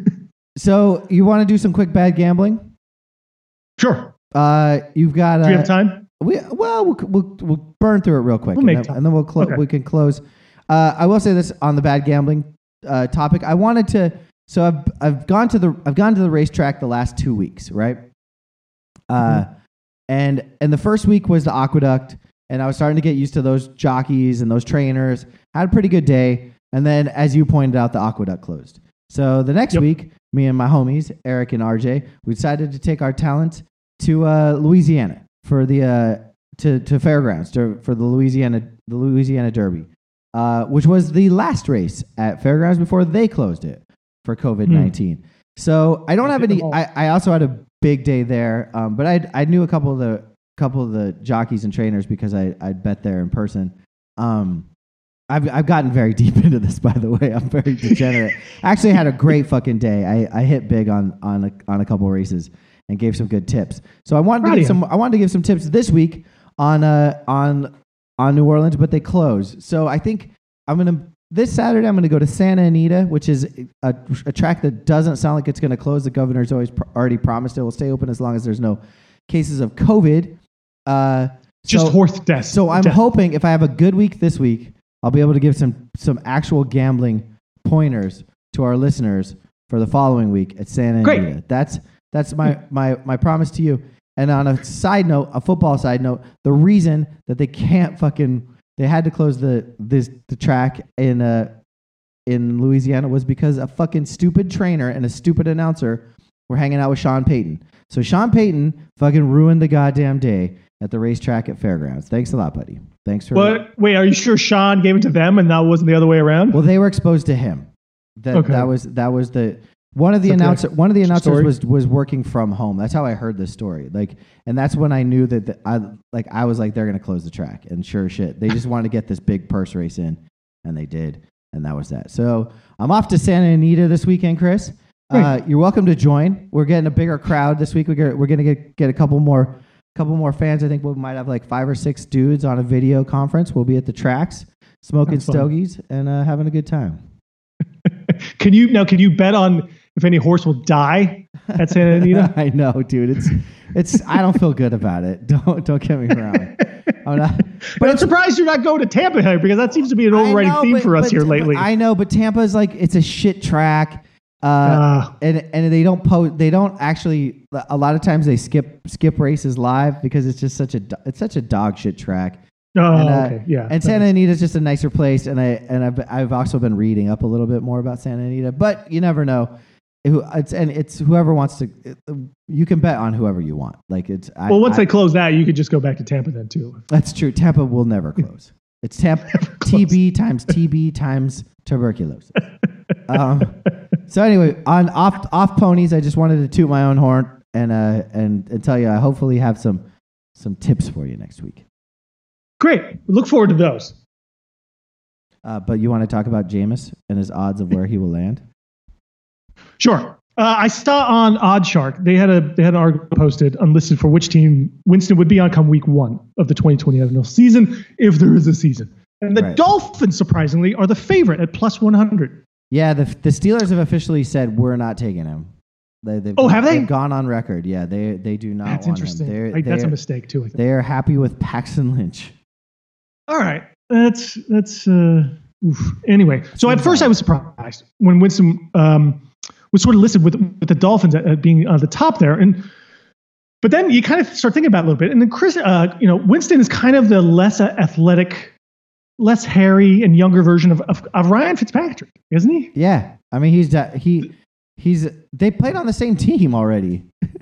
[0.57, 2.75] so you want to do some quick bad gambling?
[3.79, 4.15] Sure.
[4.35, 5.41] Uh, you've got.
[5.41, 6.09] Uh, Do we have time?
[6.23, 8.97] We well, we'll, we'll, we'll burn through it real quick, We'll and, make then, time.
[8.99, 9.57] and then we'll clo- Okay.
[9.57, 10.21] we can close.
[10.69, 12.45] Uh, I will say this on the bad gambling
[12.87, 13.43] uh, topic.
[13.43, 14.13] I wanted to.
[14.49, 17.71] So I've I've gone to the I've gone to the racetrack the last two weeks,
[17.71, 17.99] right?
[19.09, 19.53] Uh, Mm-hmm.
[20.09, 22.17] and and the first week was the aqueduct,
[22.51, 25.27] and I was starting to get used to those jockeys and those trainers.
[25.55, 28.81] Had a pretty good day, and then as you pointed out, the aqueduct closed.
[29.11, 29.83] So the next Yep.
[29.83, 33.63] week, me and my homies Eric and RJ, we decided to take our talent
[34.01, 36.19] to uh, Louisiana for the uh,
[36.59, 39.87] to to fairgrounds to, for the Louisiana the Louisiana Derby,
[40.35, 43.83] uh, which was the last race at fairgrounds before they closed it
[44.25, 45.25] for COVID nineteen.
[45.59, 46.63] So I don't have any.
[46.63, 49.93] I, I also had a big day there, um, but I I knew a couple
[49.93, 50.25] of the
[50.57, 53.75] couple of the jockeys and trainers because I I'd bet there in person.
[54.17, 54.71] Um,
[55.33, 57.33] I've I've gotten very deep into this, by the way.
[57.33, 58.35] I'm very degenerate.
[58.63, 60.05] I actually had a great fucking day.
[60.05, 62.51] I, I hit big on on a, on a couple races
[62.89, 63.81] and gave some good tips.
[64.05, 66.25] So I wanted to give some I wanted to give some tips this week
[66.59, 67.75] on uh on
[68.19, 69.63] on New Orleans, but they closed.
[69.63, 70.31] So I think
[70.69, 73.45] I'm gonna this Saturday I'm gonna go to Santa Anita, which is
[73.83, 73.95] a,
[74.27, 76.05] a track that doesn't sound like it's gonna close.
[76.05, 78.79] The governor's always pr- already promised it will stay open as long as there's no
[79.29, 80.37] cases of COVID.
[80.85, 81.29] Uh,
[81.65, 82.45] Just so- horse death.
[82.45, 82.93] so I'm death.
[82.93, 85.91] hoping if I have a good week this week, I'll be able to give some
[85.97, 88.25] some actual gambling pointers
[88.55, 89.37] to our listeners
[89.69, 91.21] for the following week at Santa Great.
[91.21, 91.45] Anita.
[91.49, 91.79] That's
[92.13, 93.83] that's my my my promise to you.
[94.17, 98.47] And on a side note, a football side note, the reason that they can't fucking
[98.79, 101.55] they had to close the this the track in uh
[102.27, 106.15] in Louisiana was because a fucking stupid trainer and a stupid announcer
[106.49, 107.63] were hanging out with Sean Payton.
[107.91, 112.09] So Sean Payton fucking ruined the goddamn day at the racetrack at Fairgrounds.
[112.09, 112.81] Thanks a lot, buddy.
[113.07, 115.89] Thanks for But wait, are you sure Sean gave it to them and that wasn't
[115.89, 116.53] the other way around?
[116.53, 117.69] Well, they were exposed to him.
[118.17, 118.53] That Okay.
[118.53, 119.59] that was that was the
[119.95, 121.45] one of the Is that the announcer one of the announcers story?
[121.45, 122.77] was was working from home.
[122.77, 123.91] That's how I heard this story.
[123.93, 124.17] Like,
[124.47, 125.81] and that's when I knew that the, I
[126.13, 127.67] like I was like they're gonna close the track.
[127.71, 130.19] And sure shit, they just wanted to get this big purse race in,
[130.65, 131.23] and they did,
[131.53, 132.11] and that was that.
[132.11, 134.73] So I'm off to Santa Anita this weekend, Chris.
[135.11, 136.49] Uh, you're welcome to join.
[136.53, 137.87] We're getting a bigger crowd this week.
[137.87, 139.61] We're gonna, we're gonna get get a couple more
[139.95, 140.65] couple more fans.
[140.65, 143.53] I think we might have like five or six dudes on a video conference.
[143.53, 144.47] We'll be at the tracks,
[144.83, 145.35] smoking That's fun.
[145.37, 147.09] stogies and uh, having a good time.
[148.39, 148.85] can you now?
[148.85, 152.33] Can you bet on if any horse will die at Santa Anita?
[152.37, 153.11] I know, dude.
[153.17, 153.29] It's
[153.75, 154.07] it's.
[154.07, 155.27] I don't feel good about it.
[155.27, 156.57] Don't don't get me wrong.
[157.07, 157.41] I'm not.
[157.79, 160.15] But I'm surprised you're not going to Tampa here because that seems to be an
[160.15, 161.57] overriding know, theme but- for us but- here lately.
[161.57, 164.05] I know, but Tampa is like it's a shit track.
[164.43, 166.37] Uh, and and they don't post.
[166.39, 167.45] They don't actually.
[167.71, 171.19] A lot of times they skip skip races live because it's just such a it's
[171.19, 172.43] such a dog shit track.
[172.77, 173.69] oh, and, uh, okay, yeah.
[173.71, 177.09] And Santa Anita's just a nicer place, and I and I've I've also been reading
[177.09, 179.59] up a little bit more about Santa Anita, but you never know.
[180.05, 181.71] Who it's and it's whoever wants to.
[182.49, 183.77] You can bet on whoever you want.
[183.89, 184.29] Like it's.
[184.37, 186.49] I- well, once I- they close that, you could just go back to Tampa then
[186.49, 186.83] too.
[186.89, 187.31] That's true.
[187.31, 188.51] Tampa will never close.
[188.83, 189.25] It's Tampa.
[189.67, 192.33] TB times TB times tuberculosis.
[193.09, 193.43] um,
[194.13, 197.73] so anyway, on off off ponies, I just wanted to toot my own horn and
[197.73, 199.91] uh and, and tell you I hopefully have some
[200.35, 201.65] some tips for you next week.
[202.61, 202.83] Great.
[203.07, 203.95] Look forward to those.
[205.45, 208.11] Uh, but you want to talk about Jameis and his odds of where he will
[208.11, 208.43] land?
[209.79, 210.19] Sure.
[210.39, 214.09] Uh, I saw on OddsShark they had a they had an article posted unlisted for
[214.09, 218.17] which team Winston would be on come week one of the 2020 NFL season if
[218.17, 218.95] there is a season.
[219.23, 219.57] And the Right.
[219.57, 222.45] Dolphins, surprisingly, are the favorite at plus 100.
[222.73, 225.47] Yeah, the the Steelers have officially said we're not taking him.
[226.05, 226.79] They, they've Oh, have they?
[226.79, 227.67] They've gone on record.
[227.67, 229.27] Yeah, they they do not That's want interesting.
[229.27, 229.33] him.
[229.35, 230.49] They're, Like, that's a mistake too.
[230.55, 232.33] They are happy with Paxton Lynch.
[233.29, 233.63] All right.
[233.91, 235.25] That's that's uh
[235.67, 235.79] oof.
[236.09, 236.45] anyway.
[236.55, 239.21] So at first I was surprised when Winston um
[239.71, 242.33] was sort of listed with with the Dolphins at, at being on the top there
[242.33, 242.65] and
[243.61, 245.59] but then you kind of start thinking about it a little bit and then Chris
[245.59, 248.52] uh you know Winston is kind of the less athletic
[249.23, 252.71] less hairy and younger version of, of, of Ryan Fitzpatrick, isn't he?
[252.75, 254.33] Yeah, I mean he's da- he
[254.77, 257.05] he's they played on the same team already.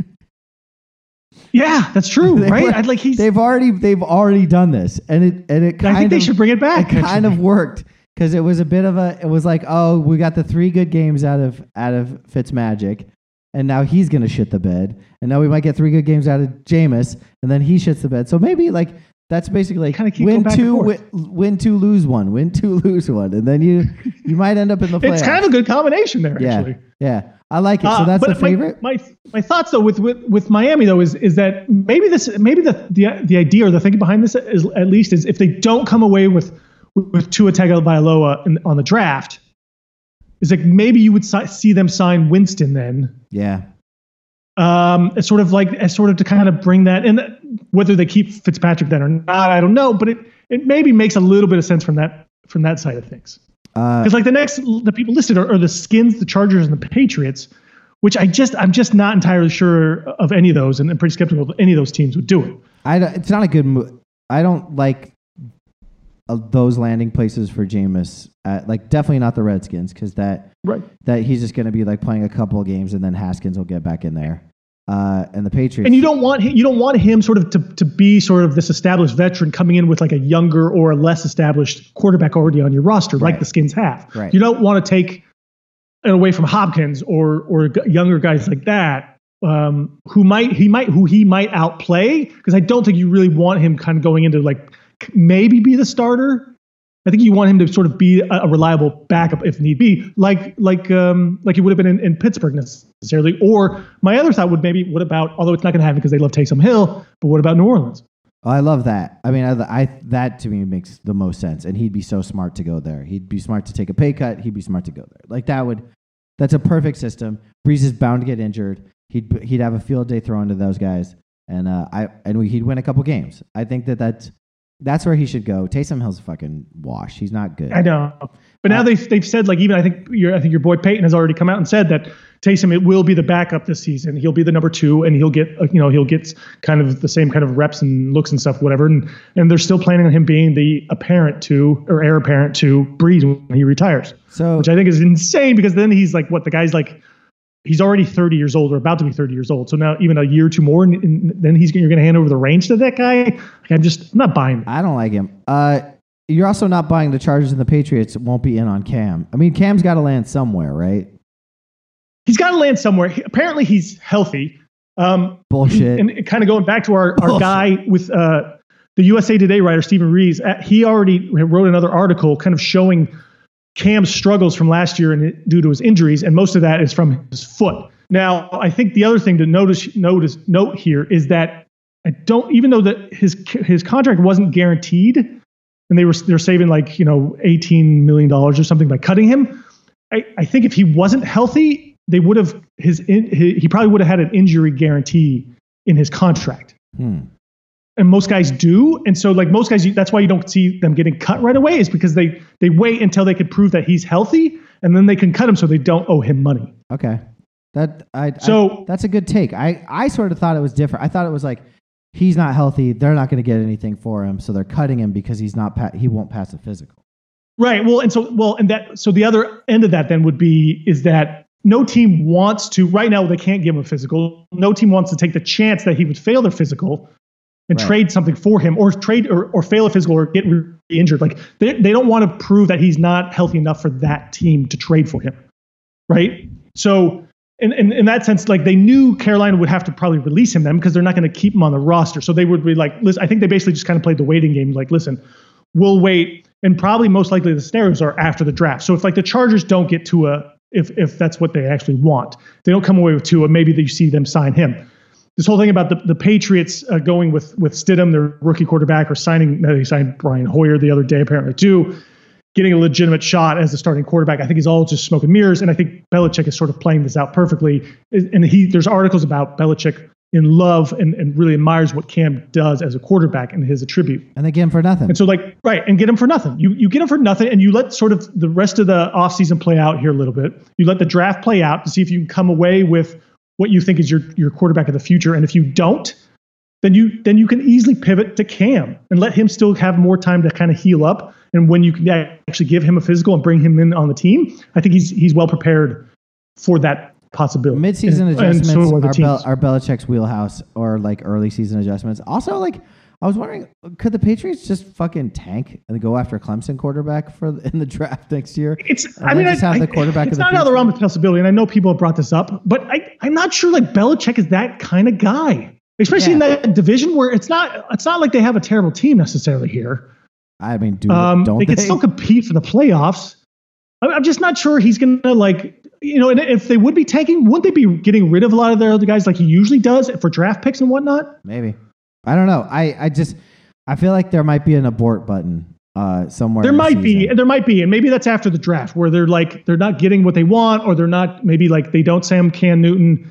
[1.52, 2.64] Yeah, that's true, right?
[2.64, 5.96] were- I'd like he's They've already they've already done this, and it and it kind
[5.96, 6.92] I think of they should bring it back.
[6.92, 9.98] it kind of worked because it was a bit of a it was like oh
[10.00, 13.06] we got the three good games out of out of Fitzmagic,
[13.54, 16.28] and now he's gonna shit the bed, and now we might get three good games
[16.28, 18.28] out of Jameis, and then he shits the bed.
[18.28, 18.90] So maybe like
[19.30, 23.48] that's basically like win two, win, win two, lose one, win two, lose one, and
[23.48, 23.84] then you
[24.26, 25.12] you might end up in the playoffs.
[25.14, 26.76] It's kind of a good combination there, yeah, actually.
[26.98, 27.22] yeah.
[27.52, 27.86] I like it.
[27.86, 28.80] So Uh, that's the favorite.
[28.80, 32.28] My, my my thoughts though with, with with Miami though is is that maybe this
[32.38, 35.38] maybe the the the idea or the thinking behind this is at least is if
[35.38, 36.52] they don't come away with
[36.94, 39.40] with Tua Tagovailoa in, on the draft,
[40.40, 43.14] is like maybe you would si- see them sign Winston then.
[43.30, 43.62] yeah,
[44.56, 47.20] Um, as sort of like as sort of to kind of bring that and
[47.70, 50.18] whether they keep Fitzpatrick then or not, I don't know, but it
[50.50, 53.38] it maybe makes a little bit of sense from that from that side of things.
[53.76, 56.80] uh, Because like the next the people listed are, are the Skins, the Chargers, and
[56.80, 57.48] the Patriots,
[58.00, 61.12] which I just I'm just not entirely sure of any of those, and I'm pretty
[61.12, 62.56] skeptical that any of those teams would do it.
[62.84, 63.92] I it's not a good move.
[64.28, 65.12] I don't like
[66.28, 68.28] uh, those landing places for Jameis.
[68.44, 70.82] Uh, like definitely not the Redskins because that Right.
[71.04, 73.58] that he's just going to be like playing a couple of games and then Haskins
[73.58, 74.49] will get back in there.
[74.90, 75.86] Uh, and the Patriots.
[75.86, 78.44] And you don't want him, you don't want him sort of to, to be sort
[78.44, 82.36] of this established veteran coming in with like a younger or a less established quarterback
[82.36, 83.30] already on your roster, Right.
[83.32, 84.10] like the Skins have.
[84.14, 84.34] Right.
[84.34, 85.22] You don't want to take
[86.04, 89.16] it away from Hopkins or or younger guys like that.
[89.42, 93.28] Um, who might he might who he might outplay because I don't think you really
[93.28, 94.72] want him kind of going into like
[95.14, 96.54] maybe be the starter.
[97.06, 100.12] I think you want him to sort of be a, reliable backup if need be,
[100.16, 103.38] like like um, like he would have been in, in Pittsburgh necessarily.
[103.40, 106.10] Or my other thought would maybe what about although it's not going to happen because
[106.10, 108.02] they love Taysom Hill, but what about New Orleans?
[108.42, 109.20] I love that.
[109.22, 112.22] I mean, I, I that to me makes the most sense, and he'd be so
[112.22, 113.02] smart to go there.
[113.02, 114.40] He'd be smart to take a pay cut.
[114.40, 115.22] He'd be smart to go there.
[115.28, 115.82] Like that would,
[116.38, 117.38] that's a perfect system.
[117.66, 118.82] Brees is bound to get injured.
[119.10, 121.16] He'd he'd have a field day throwing to those guys,
[121.48, 123.42] and uh, I and we, he'd win a couple games.
[123.54, 124.30] I think that that's
[124.82, 125.66] that's where he should go.
[125.66, 127.18] Taysom Hill's a fucking wash.
[127.18, 127.72] He's not good.
[127.72, 128.12] I know,
[128.62, 130.76] but now Uh, they've they've said like even I think your I think your boy
[130.76, 132.08] Payton has already come out and said that
[132.42, 134.16] Taysom it will be the backup this season.
[134.16, 137.02] He'll be the number two, and he'll get uh, you know he'll get kind of
[137.02, 138.86] the same kind of reps and looks and stuff, whatever.
[138.86, 142.86] And and they're still planning on him being the apparent to or heir apparent to
[142.96, 146.44] Brees when he retires, So which I think is insane because then he's like what
[146.44, 147.02] the guy's like.
[147.64, 149.68] He's already 30 years old or about to be 30 years old.
[149.68, 152.04] So now even a year or two more, and, and then he's you're going to
[152.04, 153.24] hand over the reins to that guy.
[153.24, 154.62] Like I'm just I'm not buying.
[154.62, 154.68] it.
[154.68, 155.42] I don't like him.
[155.46, 155.80] Uh,
[156.28, 159.26] you're also not buying the Chargers and the Patriots won't be in on Cam.
[159.32, 161.08] I mean, Cam's got to land somewhere, right?
[162.26, 163.08] He's got to land somewhere.
[163.08, 164.58] He- apparently, he's healthy.
[164.96, 165.98] Um, Bullshit.
[165.98, 168.52] and kind of going back to our, our guy with uh,
[168.96, 173.08] the USA Today writer Steven Ruiz, uh, he already wrote another article kind of showing
[173.76, 176.92] Cam's struggles from last year and due to his injuries, and most of that is
[176.92, 177.90] from his foot.
[178.10, 181.66] Now, I think the other thing to notice notice note here is that
[182.06, 186.68] I don't even though that his his contract wasn't guaranteed, and they were they're saving
[186.68, 189.64] like you know eighteen million dollars or something by cutting him.
[190.12, 193.88] I, I think if he wasn't healthy, they would have his, in, he he probably
[193.88, 195.46] would have had an injury guarantee
[195.86, 196.74] in his contract.
[196.96, 197.20] Hmm.
[198.00, 200.94] And most guys do, and so like most guys, that's why you don't see them
[200.94, 204.02] getting cut right away, is because they they wait until they can prove that he's
[204.02, 206.72] healthy, and then they can cut him so they don't owe him money.
[206.92, 207.20] Okay.
[207.74, 209.52] That I So- I- that's a good take.
[209.52, 211.04] I I sort of thought it was different.
[211.04, 211.60] I thought it was like
[212.14, 212.92] he's not healthy.
[212.92, 215.76] They're not going to get anything for him, so they're cutting him because he's not
[215.76, 216.96] pa- he won't pass a physical.
[217.58, 217.84] Right.
[217.84, 220.82] Well, and so well, and that so the other end of that then would be
[220.86, 224.46] is that no team wants to right now they can't give him a physical.
[224.52, 227.10] No team wants to take the chance that he would fail their physical
[227.70, 227.86] and Right.
[227.86, 231.20] trade something for him or trade or, or fail a physical or get re- injured.
[231.20, 234.66] Like they, they don't want to prove that he's not healthy enough for that team
[234.68, 235.34] to trade for him.
[236.08, 236.48] Right.
[236.74, 237.24] So
[237.60, 240.64] in, in, in that sense, like they knew Carolina would have to probably release him
[240.64, 242.20] then because they're not going to keep him on the roster.
[242.20, 244.24] So they would be like, listen, I think they basically just kind of played the
[244.24, 244.72] waiting game.
[244.72, 245.22] Like, listen,
[245.74, 246.48] we'll wait.
[246.62, 248.82] And probably most likely the scenarios are after the draft.
[248.82, 252.36] So if like the Chargers don't get Tua, if if that's what they actually want,
[252.64, 253.48] they don't come away with Tua.
[253.48, 254.90] Maybe you see them sign him.
[255.36, 259.10] This whole thing about the, the Patriots uh, going with with Stidham, their rookie quarterback,
[259.10, 261.96] or signing they signed Brian Hoyer the other day apparently too,
[262.54, 264.40] getting a legitimate shot as the starting quarterback.
[264.40, 266.78] I think is all just smoke and mirrors, and I think Belichick is sort of
[266.78, 267.86] playing this out perfectly.
[268.12, 272.82] And he there's articles about Belichick in love and, and really admires what Cam does
[272.82, 274.24] as a quarterback and his attribute.
[274.36, 275.08] And they get him for nothing.
[275.08, 276.58] And so like right, and get him for nothing.
[276.58, 279.10] You you get him for nothing and you let sort of the rest of the
[279.14, 280.52] offseason play out here a little bit.
[280.76, 283.20] You let the draft play out to see if you can come away with
[283.60, 285.34] what you think is your your quarterback of the future.
[285.34, 286.14] And if you don't,
[286.80, 290.16] then you then you can easily pivot to Cam and let him still have more
[290.16, 291.34] time to kind of heal up.
[291.52, 292.08] And when you can
[292.48, 295.10] actually give him a physical and bring him in on the team, I think he's
[295.10, 296.08] he's well prepared
[296.56, 297.82] for that possibility.
[297.82, 299.12] Mid-season And- and adjustments so are the are.
[299.12, 302.22] Bel- are Belichick's wheelhouse, or like early season adjustments.
[302.26, 302.80] Also, like
[303.22, 303.68] I was wondering,
[303.98, 307.84] could the Patriots just fucking tank and go after a Clemson quarterback for in the
[307.86, 308.78] draft next year?
[308.86, 309.06] It's.
[309.22, 310.98] I mean, I, have the quarterback It's of the not out of the realm of
[310.98, 313.70] possibility, and I know people have brought this up, but I, I'm not sure.
[313.70, 317.84] Like Belichick is that kind of guy, especially in that division where it's not.
[317.90, 320.16] It's not like they have a terrible team necessarily here.
[320.58, 321.74] I mean, do Um, don't they they?
[321.74, 323.36] can still compete for the playoffs.
[324.00, 325.76] I'm I'm just not sure he's gonna like.
[326.00, 328.56] You know, and if they would be tanking, wouldn't they be getting rid of a
[328.56, 331.26] lot of their other guys like he usually does for draft picks and whatnot?
[331.44, 331.74] Maybe.
[332.24, 332.66] I don't know.
[332.70, 333.36] I, I just
[333.86, 336.62] I feel like there might be an abort button uh, somewhere.
[336.62, 338.94] There in the might be, and there might be, and maybe that's after the draft
[338.94, 342.02] where they're like they're not getting what they want, or they're not maybe like they
[342.02, 343.28] don't Sam Can Newton,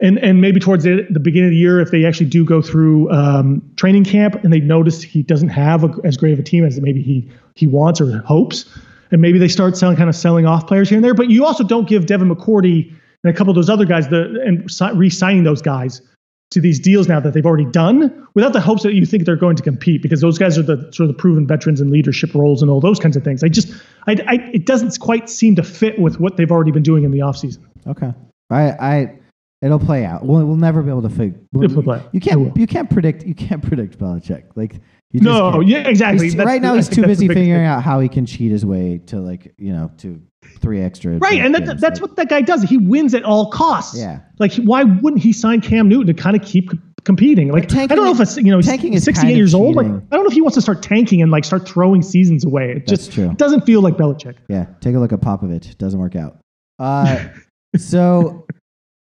[0.00, 2.60] and and maybe towards the, the beginning of the year if they actually do go
[2.60, 6.42] through um, training camp and they notice he doesn't have a, as great of a
[6.42, 8.66] team as maybe he he wants or hopes,
[9.10, 11.14] and maybe they start selling kind of selling off players here and there.
[11.14, 12.92] But you also don't give Devin McCourty
[13.24, 16.02] and a couple of those other guys the and re-signing those guys
[16.50, 19.36] to these deals now that they've already done without the hopes that you think they're
[19.36, 22.34] going to compete because those guys are the sort of the proven veterans in leadership
[22.34, 23.44] roles and all those kinds of things.
[23.44, 23.70] I just,
[24.06, 27.10] I, I it doesn't quite seem to fit with what they've already been doing in
[27.10, 27.64] the offseason.
[27.86, 28.12] Okay.
[28.50, 29.18] I I
[29.60, 30.24] It'll play out.
[30.24, 31.38] We'll, we'll never be able to figure.
[31.60, 32.08] It'll play out.
[32.14, 32.56] You can't.
[32.56, 33.24] You can't predict.
[33.24, 34.44] You can't predict Belichick.
[34.54, 34.76] Like
[35.12, 36.30] you No, yeah, exactly.
[36.36, 39.54] Right now, he's too busy figuring out how he can cheat his way to like
[39.56, 40.20] you know to
[40.60, 41.18] three extra.
[41.18, 41.80] Right, and that, games.
[41.80, 42.62] that's Like, what that guy does.
[42.62, 43.98] He wins at all costs.
[43.98, 44.20] Yeah.
[44.38, 46.70] Like, why wouldn't he sign Cam Newton to kind of keep
[47.04, 47.50] competing?
[47.50, 49.54] Like, tanking I don't know if it's you know tanking he's 68 kind of years
[49.54, 49.76] old.
[49.76, 49.86] Like.
[49.86, 52.72] I don't know if he wants to start tanking and like start throwing seasons away.
[52.72, 53.30] It That's just true.
[53.30, 54.36] it doesn't feel like Belichick.
[54.48, 55.76] Yeah, take a look at Popovich.
[55.78, 56.38] Doesn't work out.
[56.78, 57.28] Uh,
[57.76, 58.46] so,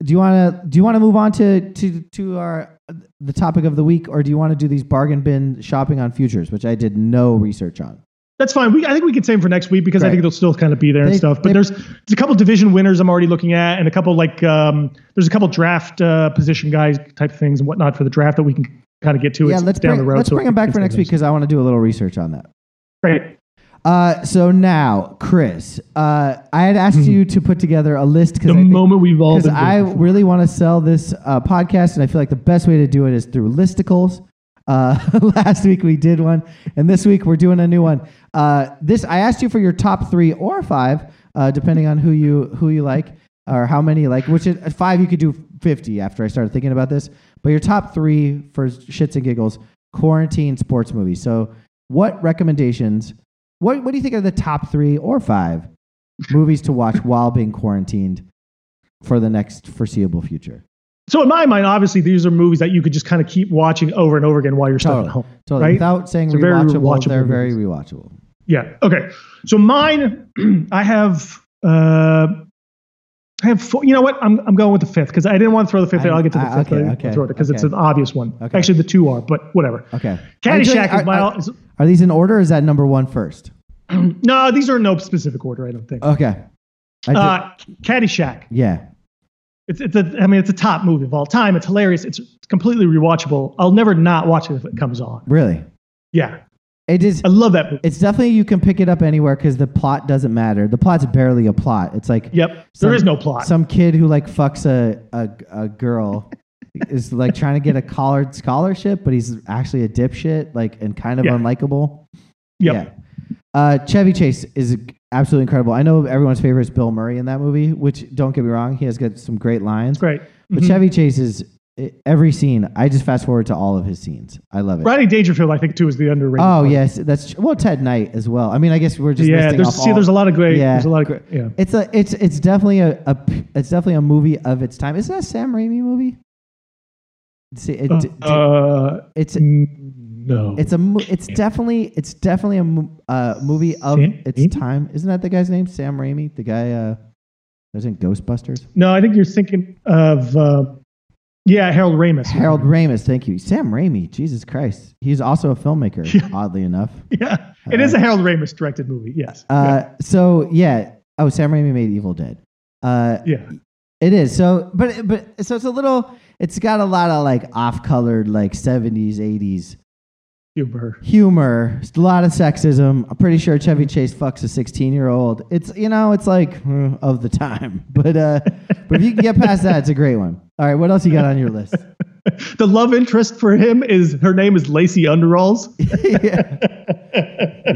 [0.03, 2.79] do you want to do you want to move on to to to our
[3.21, 6.01] the topic of the week, or do you want to do these bargain bin shopping
[6.01, 8.01] on futures, which I did no research on?
[8.39, 8.75] That's fine.
[8.75, 10.75] We, I think we can save for next week because I think they'll still kind
[10.75, 11.39] of be there and stuff.
[11.39, 14.15] But they- there's there's a couple division winners I'm already looking at, and a couple
[14.15, 18.11] like um, there's a couple draft uh, position guys type things and whatnot for the
[18.11, 19.49] draft that we can kind of get to.
[19.49, 20.17] yeah, It's let's down bring, the road.
[20.19, 21.79] let's so bring them back for next week because I want to do a little
[21.81, 22.45] research on that.
[23.03, 23.36] Great.
[23.87, 28.51] Uh, so now, Chris, uh, I had asked you to put together a list because
[28.51, 28.65] Hmm.
[28.65, 32.03] The moment we've all because been I really want to sell this uh, podcast, and
[32.03, 34.27] I feel like the best way to do it is through listicles.
[34.67, 34.99] Uh,
[35.37, 36.43] last week we did one,
[36.75, 38.09] and this week we're doing a new one.
[38.35, 42.11] Uh, this I asked you for your top three or five, uh, depending on who
[42.11, 43.13] you who you like
[43.47, 44.27] or how many you like.
[44.27, 46.01] Which is, at five you could do fifty.
[46.01, 47.09] After I started thinking about this,
[47.45, 49.61] but your top three for shits and giggles
[49.93, 51.23] quarantine sports movies.
[51.23, 51.55] So,
[51.87, 53.15] what recommendations?
[53.59, 55.67] What what do you think are the top three or five
[56.31, 58.27] movies to watch while being quarantined
[59.03, 60.65] for the next foreseeable future?
[61.09, 63.51] So in my mind, obviously these are movies that you could just kind of keep
[63.51, 65.25] watching over and over again while you're stuck at home.
[65.47, 65.63] Totally.
[65.63, 65.73] Right?
[65.75, 67.67] Without saying So very rewatchable, rewatchable they're very movies.
[67.93, 68.13] rewatchable.
[68.47, 68.77] Yeah.
[68.83, 69.11] Okay.
[69.47, 70.29] So mine,
[70.73, 71.41] I have.
[71.65, 72.27] Uh,
[73.45, 73.85] I have four.
[73.85, 74.17] You know what?
[74.23, 76.05] I'm, I'm going with the fifth because I didn't want to throw the fifth.
[76.07, 76.11] in.
[76.11, 76.73] I'll get to the I- fifth.
[76.73, 78.33] okay, I okay, throw it because it's an obvious one.
[78.41, 78.57] Okay.
[78.57, 79.85] Actually, the two are, but whatever.
[79.93, 80.09] Okay.
[80.11, 80.21] Are you
[80.65, 81.19] Caddyshack doing- is my.
[81.21, 81.37] Are,
[81.79, 83.51] are, these in order or is that number one first?
[83.91, 85.67] no, these are in no specific order.
[85.69, 86.03] I don't think.
[86.05, 86.43] Okay.
[87.09, 87.51] Uh,
[87.83, 88.45] Caddyshack.
[88.51, 88.87] yeah.
[89.69, 90.15] It's it's a.
[90.21, 91.57] I mean, it's a top movie of all time.
[91.57, 92.05] It's hilarious.
[92.05, 93.55] It's completely rewatchable.
[93.59, 95.23] I'll never not watch it if it comes on.
[95.27, 95.63] Really?
[96.13, 96.39] Yeah,
[96.87, 97.21] It is.
[97.25, 97.81] I love that movie.
[97.83, 100.69] It's definitely you can pick it up anywhere because the plot doesn't matter.
[100.69, 101.95] The plot's barely a plot.
[101.95, 102.51] It's like Yep.
[102.75, 103.45] Some- there is no plot.
[103.45, 105.29] some kid who like fucks a a,
[105.65, 106.31] a girl
[106.89, 110.97] is like trying to get a collared scholarship, but he's actually a dipshit, like and
[110.97, 111.33] kind of Yeah.
[111.39, 112.07] unlikable.
[112.61, 112.75] Yep.
[112.75, 113.37] Yeah.
[113.55, 114.77] Uh, Chevy Chase is
[115.13, 115.73] absolutely incredible.
[115.73, 118.77] I know everyone's favorite is Bill Murray in that movie, which don't get me wrong,
[118.77, 119.99] he has got some great lines.
[119.99, 120.21] Great.
[120.51, 120.67] But Mhm.
[120.67, 121.45] Chevy Chase is
[122.07, 122.67] every scene.
[122.75, 124.41] I just fast forward to all of his scenes.
[124.51, 124.85] I love it.
[124.85, 126.45] Rodney Dangerfield, I think, too, is the underrated.
[126.47, 126.71] Oh one.
[126.71, 128.51] yes, that's well Ted Knight as well.
[128.51, 129.53] I mean, I guess we're just yeah.
[129.53, 130.57] There's see, all- there's a lot of great.
[130.57, 130.73] Yeah.
[130.75, 131.23] There's a lot of great.
[131.31, 131.49] Yeah.
[131.59, 133.17] It's a it's it's definitely a, a
[133.55, 134.97] it's definitely a movie of its time.
[134.97, 136.17] Is that a Sam Raimi movie?
[137.57, 140.55] See, it, d- d- Uh, it's no.
[140.59, 140.79] it's a
[141.13, 144.59] it's definitely it's definitely a uh, movie of Sam its Raimi?
[144.59, 144.91] time.
[144.93, 145.67] Isn't that the guy's name?
[145.67, 146.97] Sam Raimi, the guy uh,
[147.75, 148.67] was in Ghostbusters.
[148.75, 150.37] no, I think you're thinking of.
[150.37, 150.65] Uh,
[151.49, 152.27] yeah, Harold Ramis.
[152.27, 153.39] Harold Ramis, thank you.
[153.39, 156.05] Sam Raimi, Jesus Christ, he's also a filmmaker.
[156.13, 156.29] Yeah.
[156.37, 156.91] Oddly enough.
[157.11, 159.13] Yeah, it is a Harold Ramis directed movie.
[159.15, 159.45] Yes.
[159.49, 160.93] Uh, so yeah.
[161.19, 162.43] Oh, Sam Raimi made Evil Dead.
[162.83, 163.37] Uh, yeah.
[163.51, 163.59] yeah.
[164.01, 166.15] It is so, but but so it's a little.
[166.39, 169.77] It's got a lot of like off-colored like '70s, '80s
[170.55, 170.99] Humor.
[171.03, 171.79] humor.
[171.83, 173.05] It's a lot of sexism.
[173.11, 175.43] I'm pretty sure Chevy Chase fucks a 16-year-old.
[175.51, 176.55] It's you know, it's like
[177.03, 177.85] of the time.
[177.93, 178.41] But uh,
[178.89, 180.41] but if you can get past that, it's a great one.
[180.59, 181.75] All right, what else you got on your list?
[182.59, 185.73] The love interest for him is her name is Lacey Underalls.
[186.13, 186.59] yeah.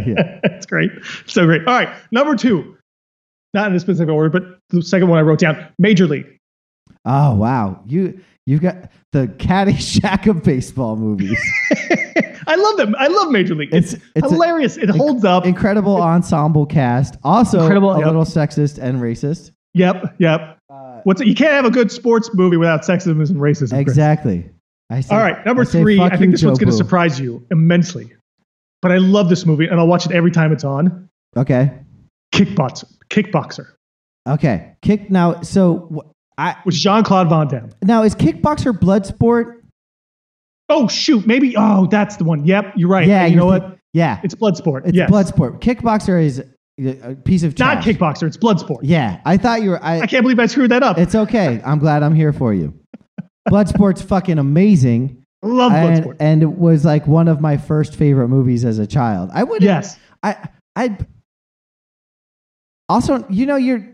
[0.04, 0.40] Yeah.
[0.42, 0.90] That's great.
[1.26, 1.60] So great.
[1.68, 2.76] All right, number two.
[3.54, 5.68] Not in a specific order, but the second one I wrote down.
[5.78, 6.26] Major League.
[7.04, 8.76] Oh wow, you you've got
[9.12, 11.38] the Caddyshack of baseball movies.
[12.46, 12.94] I love them.
[12.98, 13.72] I love Major League.
[13.72, 14.76] It's, It's it's a hilarious.
[14.76, 15.46] it holds up.
[15.46, 17.16] incredible ensemble cast.
[17.22, 18.06] Also Incredible, a yep.
[18.06, 19.52] little sexist and racist.
[19.74, 20.16] Yep.
[20.18, 20.58] Yep.
[20.68, 21.26] Uh, What's it?
[21.28, 23.70] You can't have a good sports movie without sexism and racism.
[23.70, 23.80] Chris.
[23.80, 24.50] exactly.
[24.90, 26.00] I say, All right, number I say, three.
[26.00, 28.12] I think you, this one's going to surprise you immensely.
[28.82, 31.08] But I love this movie, and I'll watch it every time it's on.
[31.36, 31.70] Okay.
[32.34, 32.90] Kickboxer.
[33.10, 33.66] Kickboxer.
[34.28, 34.72] Okay.
[34.82, 35.42] Kick now.
[35.42, 37.70] So I With Jean Claude Van Damme.
[37.82, 39.60] now is kickboxer Bloodsport?
[40.68, 41.54] Oh shoot, maybe.
[41.56, 42.44] Oh, that's the one.
[42.46, 43.06] Yep, you're right.
[43.06, 43.26] Yeah.
[43.26, 43.78] you know you're what?
[43.92, 44.20] Yeah.
[44.22, 44.86] It's Bloodsport.
[44.86, 45.10] It's yes.
[45.10, 45.60] Bloodsport.
[45.60, 46.42] Kickboxer is
[46.78, 48.26] a piece of Not kickboxer.
[48.26, 48.78] It's Bloodsport.
[48.82, 49.20] Yeah.
[49.24, 49.84] I thought you were.
[49.84, 50.96] I, I can't believe I screwed that up.
[50.96, 51.60] it's okay.
[51.64, 52.72] I'm glad I'm here for you.
[53.48, 55.24] Bloodsport's fucking amazing.
[55.42, 56.16] I love blood and, sport.
[56.20, 59.30] and it was like one of my first favorite movies as a child.
[59.32, 59.98] I would Yes.
[60.22, 60.96] I I
[62.88, 63.86] also you know you're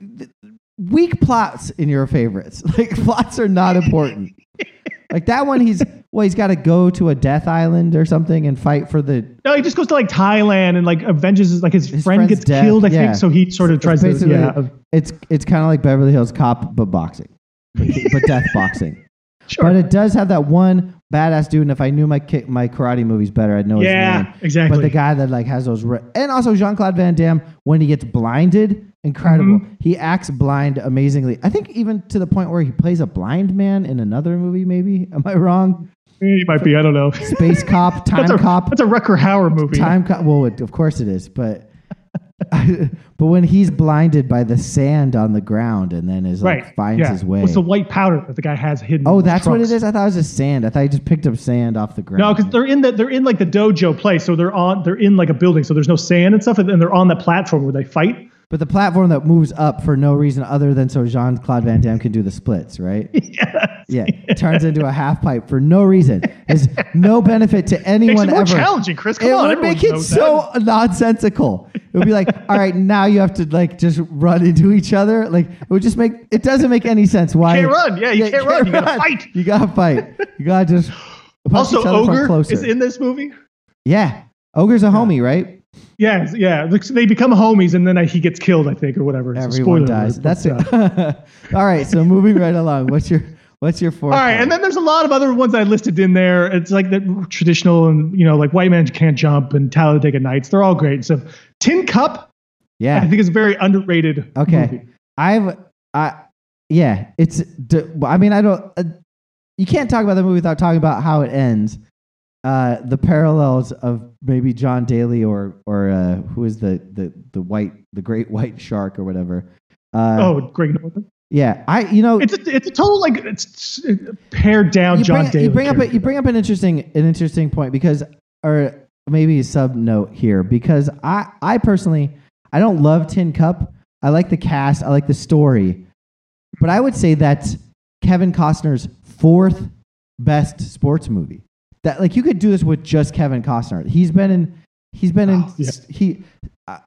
[0.79, 2.63] weak plots in your favorites.
[2.79, 4.33] Like plots are not important.
[5.13, 8.47] like that one he's well he's got to go to a death island or something
[8.47, 11.63] and fight for the No, he just goes to like Thailand and like avenges his
[11.63, 12.85] like his, His friend gets death, killed.
[12.85, 13.05] I yeah.
[13.07, 13.29] think so.
[13.29, 14.63] He sort of It's tries to yeah.
[14.93, 17.29] it's it's kind of like Beverly Hills Cop but boxing.
[17.75, 19.03] but death boxing.
[19.49, 19.63] Sure.
[19.63, 21.63] But it does have that one badass dude.
[21.63, 24.33] And if I knew my ki- my karate movies better, I'd know yeah, his name.
[24.41, 24.77] Yeah, exactly.
[24.79, 27.81] But the guy that like has those, re- and also Jean Claude Van Damme when
[27.81, 29.61] he gets blinded, incredible.
[29.61, 29.75] Mm-hmm.
[29.81, 31.39] He acts blind amazingly.
[31.43, 34.65] I think even to the point where he plays a blind man in another movie.
[34.65, 35.91] Maybe am I wrong?
[36.21, 36.77] he might be.
[36.77, 37.11] I don't know.
[37.11, 39.79] Space Cop, Time that's a, Cop, That's a Rutger Hauer movie.
[39.79, 40.25] Time Cop.
[40.25, 41.71] Well, it, of course it is, but.
[42.51, 46.77] but when he's blinded by the sand on the ground and then is like right.
[46.77, 47.11] finds yeah.
[47.11, 47.43] his way.
[47.43, 49.09] It's the white powder that the guy has hidden?
[49.09, 49.83] oh, that's what it is.
[49.83, 50.67] I thought it was just sand.
[50.67, 52.21] I thought he just picked up sand off the ground.
[52.21, 54.97] No, because they're in the they're in like the dojo place, so they're on they're
[54.97, 57.65] in like a building, so there's no sand and stuff, and they're on the platform
[57.65, 58.31] where they fight.
[58.49, 61.81] But the platform that moves up for no reason other than so Jean Claude Van
[61.81, 63.11] Damme can do the splits, right?
[63.13, 63.85] yes.
[63.89, 66.23] Yeah, turns into a half pipe for no reason.
[66.47, 68.53] There's no benefit to Makes anyone it more ever.
[68.53, 69.19] challenging, Chris.
[69.19, 71.71] Come it on, would make it so nonsensical.
[71.75, 74.93] It would be like, all right, now you have to like just run into each
[74.93, 75.29] other.
[75.29, 77.35] Like it would just make it doesn't make any sense.
[77.35, 77.97] Why can't run.
[77.97, 78.67] Yeah, you can't run.
[78.67, 79.27] You gotta fight.
[79.35, 80.21] You gotta fight.
[80.39, 80.91] You gotta just
[81.45, 81.55] that.
[81.55, 83.33] Also, each other from Ogre is in this movie.
[83.85, 84.23] yeah,
[84.55, 85.56] ogre's a homie, right?
[85.99, 86.67] Yeah, yeah.
[86.67, 89.33] They become homies, and then he gets killed, I think, or whatever.
[89.35, 90.19] It's a Everyone spoiler dies.
[90.19, 90.99] alert, That's but, it.
[90.99, 91.13] uh,
[91.59, 91.87] all right.
[91.87, 92.89] So moving right along.
[92.89, 93.23] What's your
[93.61, 94.15] what's your fourth?
[94.15, 94.43] All right, one?
[94.43, 96.47] and then there's a lot of other ones I listed in there.
[96.47, 100.51] It's like the traditional, and you know, like White Man Can't Jump and Talladega Nights.
[100.51, 101.21] They're all great So.
[101.61, 102.31] Tin Cup,
[102.79, 102.99] yeah.
[102.99, 104.31] I think, it's very underrated.
[104.37, 104.61] Okay.
[104.71, 104.83] movie.
[105.17, 105.57] I've
[105.95, 106.21] I
[106.69, 107.43] yeah, it's
[108.05, 108.85] I mean I don't uh,
[109.57, 111.79] you can't talk about the movie without talking about how it ends.
[112.47, 117.43] Uh, the parallels of maybe John Daly or or uh, who is the, the the
[117.43, 119.45] white the great white shark or whatever.
[119.93, 121.11] Uh, oh, Greg Norman.
[121.29, 125.23] yeah, I you know It's a, it's a total like it's uh, pared down John
[125.23, 125.45] bring, Daly.
[125.47, 128.05] you bring up a, you bring up an interesting an interesting point because
[128.45, 132.17] or maybe a sub note here because I I personally
[132.53, 133.75] I don't love Tin Cup.
[134.03, 134.85] I like the cast.
[134.85, 135.85] I like the story,
[136.61, 137.57] but I would say that's
[138.05, 139.69] Kevin Costner's fourth
[140.21, 141.43] best sports movie.
[141.87, 143.87] That like you could do this with just Kevin Costner.
[143.87, 144.59] He's been in
[144.93, 145.71] he's been in Oh, yeah.
[145.89, 146.25] he.
[146.67, 146.79] Uh,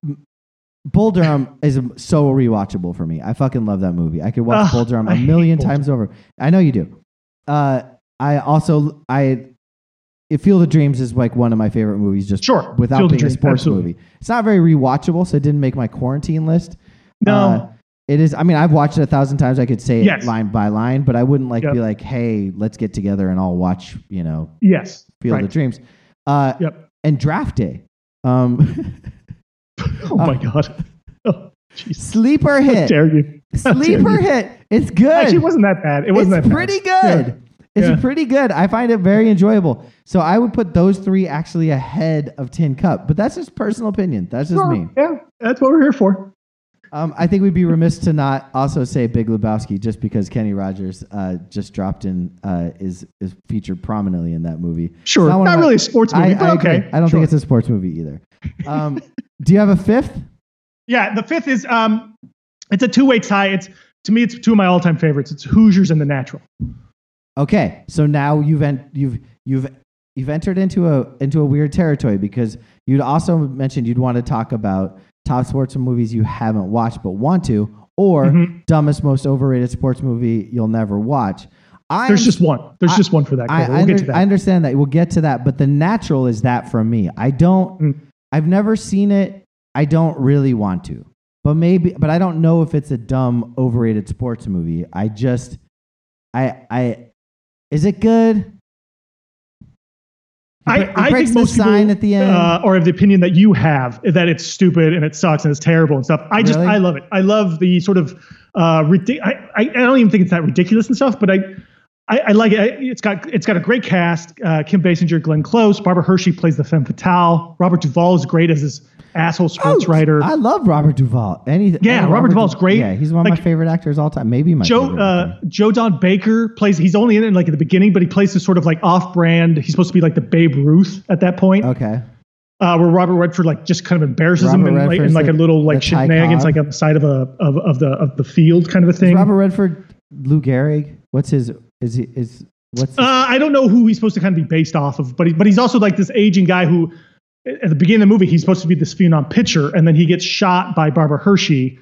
[0.86, 3.22] Bull Durham is so rewatchable for me.
[3.22, 4.22] I fucking love that movie.
[4.22, 6.10] I could watch Ugh, Bull Durham a million times over.
[6.38, 7.00] I know you do.
[7.47, 7.84] Uh,
[8.20, 9.45] I also I
[10.30, 13.12] it Field of Dreams is like one of my favorite movies just Sure, without Field
[13.12, 13.93] being a sports absolutely.
[13.93, 14.00] movie.
[14.20, 16.76] It's not very rewatchable, so it didn't make my quarantine list.
[17.22, 17.34] No.
[17.36, 17.70] Uh,
[18.10, 19.60] it is I mean I've watched it a thousand times.
[19.60, 20.24] I could say Yes.
[20.24, 21.74] it line by line, but I wouldn't like Yep.
[21.74, 25.05] be like, hey, let's get together and all watch, you know, yes.
[25.22, 25.43] Field right.
[25.45, 25.80] of Dreams.
[26.28, 26.89] Uh, Yep.
[27.03, 27.84] and Draft Day.
[28.24, 29.01] Um,
[30.12, 30.84] Oh my god.
[31.26, 31.51] Oh,
[31.93, 32.89] sleeper How hit.
[32.89, 33.41] dare you?
[33.64, 34.18] How dare Sleeper you.
[34.22, 34.51] hit.
[34.72, 35.12] It's good.
[35.12, 36.05] Actually, it wasn't that bad.
[36.07, 36.45] It wasn't that bad.
[36.45, 37.26] it's that pretty bad.
[37.26, 37.43] good.
[37.76, 37.95] It's Yeah.
[38.01, 38.51] pretty good.
[38.51, 39.86] I find it very enjoyable.
[40.05, 43.89] So I would put those three actually ahead of Tin Cup, but that's just personal
[43.89, 44.28] opinion.
[44.32, 44.88] That's just me.
[44.97, 46.34] Yeah, that's what we're here for.
[46.92, 50.54] Um, I think we'd be remiss to not also say Big Lebowski just because Kenny
[50.54, 54.92] Rogers uh, just dropped in uh, is is featured prominently in that movie.
[55.04, 55.30] Sure.
[55.30, 56.76] Not Not, one of my- really a sports movie, I, but I okay.
[56.78, 56.90] agree.
[56.94, 57.20] I don't Sure.
[57.20, 58.22] think it's a sports movie either.
[58.66, 59.02] Um,
[59.44, 60.18] do you have a fifth?
[60.88, 62.16] Yeah, the fifth is um,
[62.72, 63.48] it's a two-way tie.
[63.50, 63.70] It's
[64.06, 65.30] to me, it's two of my all-time favorites.
[65.32, 66.42] It's Hoosiers and The Natural.
[67.38, 69.68] Okay, so now you've en- you've you've
[70.16, 74.22] you've entered into a into a weird territory because you'd also mentioned you'd want to
[74.22, 78.65] talk about top sports movies you haven't watched but want to, or Mhm.
[78.65, 81.47] dumbest most overrated sports movie you'll never watch.
[81.91, 82.59] I There's just one.
[82.80, 83.49] There's I- just one for that.
[83.49, 84.15] I, We'll get under- to that.
[84.15, 84.76] I understand that.
[84.76, 87.09] We'll get to that, but the natural is that from me.
[87.17, 87.82] I don't.
[87.82, 87.95] Mm.
[88.32, 89.43] I've never seen it.
[89.74, 91.03] I don't really want to,
[91.43, 91.95] but maybe.
[91.97, 94.86] But I don't know if it's a dumb, overrated sports movie.
[94.93, 95.57] I just,
[96.34, 97.07] I, I,
[97.72, 98.51] is it good?
[100.70, 102.32] I, I think the most sign people at the end.
[102.32, 105.51] uh, are of the opinion that you have that it's stupid and it sucks and
[105.51, 106.26] it's terrible and stuff.
[106.32, 106.72] I just Really?
[106.72, 107.03] I love it.
[107.11, 108.13] I love the sort of
[108.55, 111.39] uh, ridic- I I don't even think it's that ridiculous and stuff, but I.
[112.10, 112.82] I, I like it.
[112.82, 114.34] It's got it's got a great cast.
[114.43, 117.55] Uh, Kim Basinger, Glenn Close, Barbara Hershey plays the femme fatale.
[117.60, 118.82] Robert Duvall is great as this
[119.16, 120.24] asshole sports Oh, writer.
[120.24, 121.43] I love Robert Duvall.
[121.47, 122.80] Any, Yeah, Robert, Robert Duvall's great.
[122.80, 124.30] Yeah, he's one of Like, my favorite actors all time.
[124.30, 125.34] Maybe my Joe favorite uh.
[125.47, 126.78] Joe Don Baker plays.
[126.78, 128.80] He's only in it like at the beginning, but he plays this sort of like
[128.84, 129.57] off-brand.
[129.57, 132.01] He's supposed to be like the Babe Ruth at that point, Okay.
[132.60, 135.14] uh, where Robert Redford like just kind of embarrasses him Robert in like, in Redford's
[135.16, 138.16] like a little like shenanigans, like on the side of a of, of the of
[138.18, 139.16] the field kind of a Is thing.
[139.16, 139.86] Robert Redford
[140.24, 140.97] Lou Gehrig?
[141.12, 141.51] What's his?
[141.82, 142.98] Is he is what's?
[142.98, 145.28] Uh, I don't know who he's supposed to kind of be based off of, but
[145.28, 146.92] he, but he's also like this aging guy who,
[147.46, 149.96] at the beginning of the movie, he's supposed to be this phenom pitcher, and then
[149.96, 151.80] he gets shot by Barbara Hershey,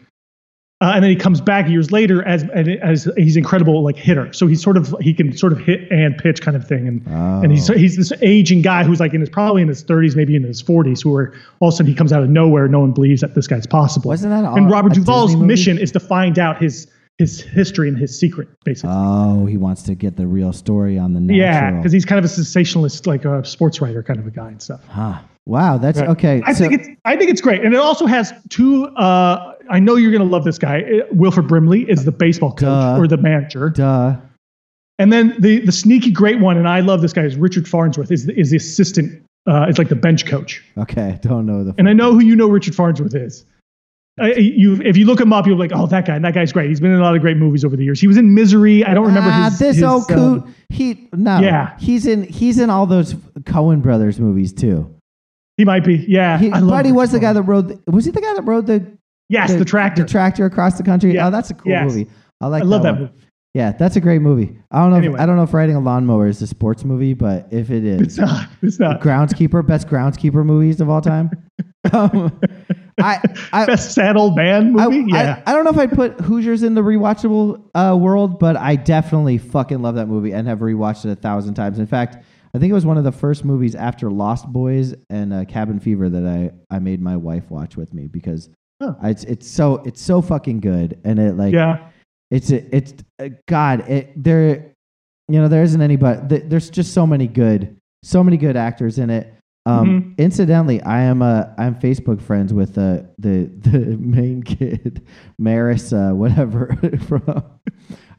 [0.80, 4.32] uh, and then he comes back years later as as he's incredible like hitter.
[4.34, 7.02] So he's sort of he can sort of hit and pitch kind of thing, and
[7.10, 7.42] Oh.
[7.42, 10.36] and he's he's this aging guy who's like in his probably in his 30s, maybe
[10.36, 12.68] in his 40s, who are all of a sudden he comes out of nowhere.
[12.68, 14.10] No one believes that this guy's possible.
[14.10, 16.86] Wasn't that and Robert Duvall's mission is to find out his
[17.18, 18.92] his history and his secret, basically.
[18.96, 21.40] Oh, he wants to get the real story on the natural.
[21.40, 24.50] yeah, because he's kind of a sensationalist, like a sports writer kind of a guy
[24.50, 24.86] and stuff.
[24.88, 25.20] Huh.
[25.48, 26.10] Wow, that's Right.
[26.10, 26.42] okay.
[26.46, 28.86] I so- think it's I think it's great, and it also has two.
[28.86, 30.82] Uh, I know you're going to love this guy.
[30.82, 32.98] Uh, Wilford Brimley is the baseball coach Duh.
[33.00, 34.18] or the manager, duh.
[35.00, 38.12] and then the the sneaky great one, and I love this guy is Richard Farnsworth
[38.12, 39.24] is the, is the assistant.
[39.48, 41.74] Uh, it's like the bench coach, Okay, I don't know the.
[41.78, 43.46] and I know who you know Richard Farnsworth is.
[44.20, 46.52] I, you if you look him up, you'll be like, oh, that guy, that guy's
[46.52, 46.70] great.
[46.70, 48.02] He's been in a lot of great movies over the years.
[48.02, 48.84] He was in Misery.
[48.84, 49.60] I don't remember ah, his.
[49.60, 50.44] this his, old coot.
[50.70, 51.40] He no.
[51.40, 51.78] Yeah.
[51.80, 52.24] He's in.
[52.24, 53.14] He's in all those
[53.44, 54.94] Coen brothers movies too.
[55.58, 55.98] he might be.
[56.08, 57.68] Yeah, He, but he was the guy that rode.
[57.68, 58.98] The, was he the guy that rode the
[59.30, 60.04] Yes, the, tractor.
[60.04, 61.14] The tractor across the country.
[61.14, 61.28] Yeah.
[61.28, 61.94] Oh, that's a cool Yes.
[61.94, 62.10] movie.
[62.42, 62.64] I like.
[62.64, 63.02] I love that one.
[63.02, 63.14] movie.
[63.54, 64.56] Yeah, that's a great movie.
[64.70, 64.98] I don't know.
[64.98, 65.16] Anyway.
[65.16, 67.84] If, I don't know if riding a lawnmower is a sports movie, but if it
[67.84, 68.48] It's not.
[68.62, 69.02] It's not.
[69.02, 71.32] groundskeeper, best groundskeeper movies of all time.
[71.94, 72.40] um,
[73.00, 73.22] I,
[73.54, 75.12] I, Best sad old man I, movie.
[75.12, 75.42] yeah.
[75.46, 78.76] I, I don't know if I'd put Hoosiers in the rewatchable uh, world, but I
[78.76, 81.78] definitely fucking love that movie and have rewatched it a thousand times.
[81.80, 82.18] In fact,
[82.56, 85.80] I think it was one of the first movies after Lost Boys and uh, Cabin
[85.80, 88.94] Fever that I, I made my wife watch with me because Huh.
[89.02, 91.90] I, it's it's so it's so fucking good and it like yeah.
[92.30, 94.72] it's it's uh, God it there
[95.28, 99.00] you know there isn't anybody th- there's just so many good so many good actors
[99.00, 99.34] in it.
[99.68, 105.06] Um, Incidentally, I am uh, I'm Facebook friends with uh, the the main kid,
[105.38, 106.76] Maris, uh, whatever.
[107.08, 107.44] from,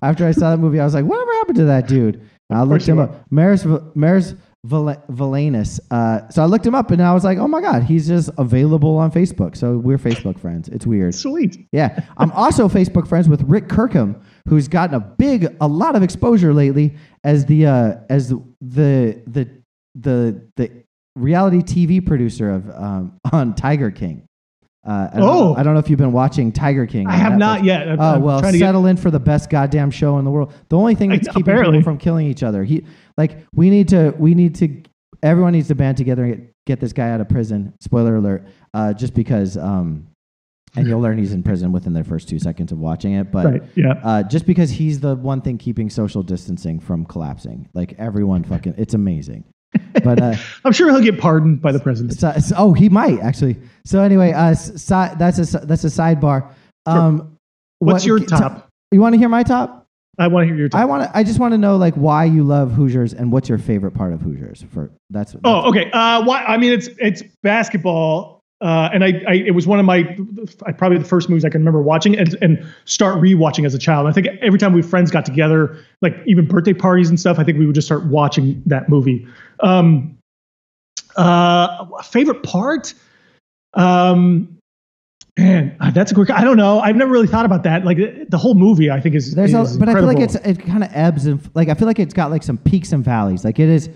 [0.02, 2.16] after I saw that movie, I was like, whatever happened to that dude?
[2.50, 3.24] And I looked him up.
[3.30, 4.34] Maris Maris
[4.64, 5.80] Val- Valainis.
[5.90, 8.30] Uh, so I looked him up, and I was like, oh my god, he's just
[8.36, 9.56] available on Facebook.
[9.56, 10.68] So we're Facebook friends.
[10.68, 11.14] It's weird.
[11.14, 11.66] Sweet.
[11.72, 16.02] Yeah, I'm also Facebook friends with Rick Kirkham, who's gotten a big, a lot of
[16.02, 19.62] exposure lately as the uh, as the the
[19.94, 20.84] the the
[21.18, 24.24] reality TV producer of um, on Tiger King.
[24.86, 25.20] Uh, I Oh.
[25.20, 27.08] know, I don't know if you've been watching Tiger King.
[27.08, 27.38] I have Netflix.
[27.38, 27.88] not yet.
[27.88, 30.30] I'm- Oh I'm well, to get- settle in for the best goddamn show in the
[30.30, 30.52] world.
[30.68, 31.78] The only thing I- that's keeping apparently.
[31.78, 32.64] people from killing each other.
[32.64, 32.84] He
[33.16, 34.82] like we need to we need to
[35.22, 37.74] everyone needs to band together and get, get this guy out of prison.
[37.80, 38.46] Spoiler alert.
[38.72, 40.06] Uh, just because um,
[40.76, 43.32] and you'll learn he's in prison within the first two seconds of watching it.
[43.32, 43.62] But Right.
[43.74, 44.00] Yeah.
[44.04, 48.74] uh, just because he's the one thing keeping social distancing from collapsing, like everyone fucking,
[48.78, 49.44] it's amazing.
[50.02, 52.18] But uh, I'm sure he'll get pardoned by the president.
[52.18, 53.56] so, so- oh, he might actually.
[53.84, 56.50] So anyway, uh, si- that's a that's a sidebar.
[56.86, 57.36] Um,
[57.80, 58.68] What's what- your t- top?
[58.90, 59.86] you want to hear my top?
[60.20, 60.80] I want to hear your top.
[60.80, 61.16] I want to.
[61.16, 64.12] I just want to know like why you love Hoosiers and what's your favorite part
[64.12, 64.64] of Hoosiers.
[64.72, 65.90] For that's Oh, okay.
[65.92, 66.42] Uh, why?
[66.42, 70.02] I mean, it's it's basketball, uh, and I, I it was one of my
[70.76, 74.08] probably the first movies I can remember watching and and start rewatching as a child.
[74.08, 77.44] I think every time we friends got together, like even birthday parties and stuff, I
[77.44, 79.26] think we would just start watching that movie.
[79.60, 80.18] Um,
[81.14, 82.94] uh, favorite part?
[83.74, 84.58] Um,
[85.36, 86.30] man, uh, that's a quick.
[86.30, 86.80] I don't know.
[86.80, 87.84] I've never really thought about that.
[87.84, 87.98] Like
[88.28, 89.36] the whole movie, I think is.
[89.36, 91.74] There's is a, but I feel like it's it kind of ebbs and like I
[91.74, 93.44] feel like it's got like some peaks and valleys.
[93.44, 93.88] Like it is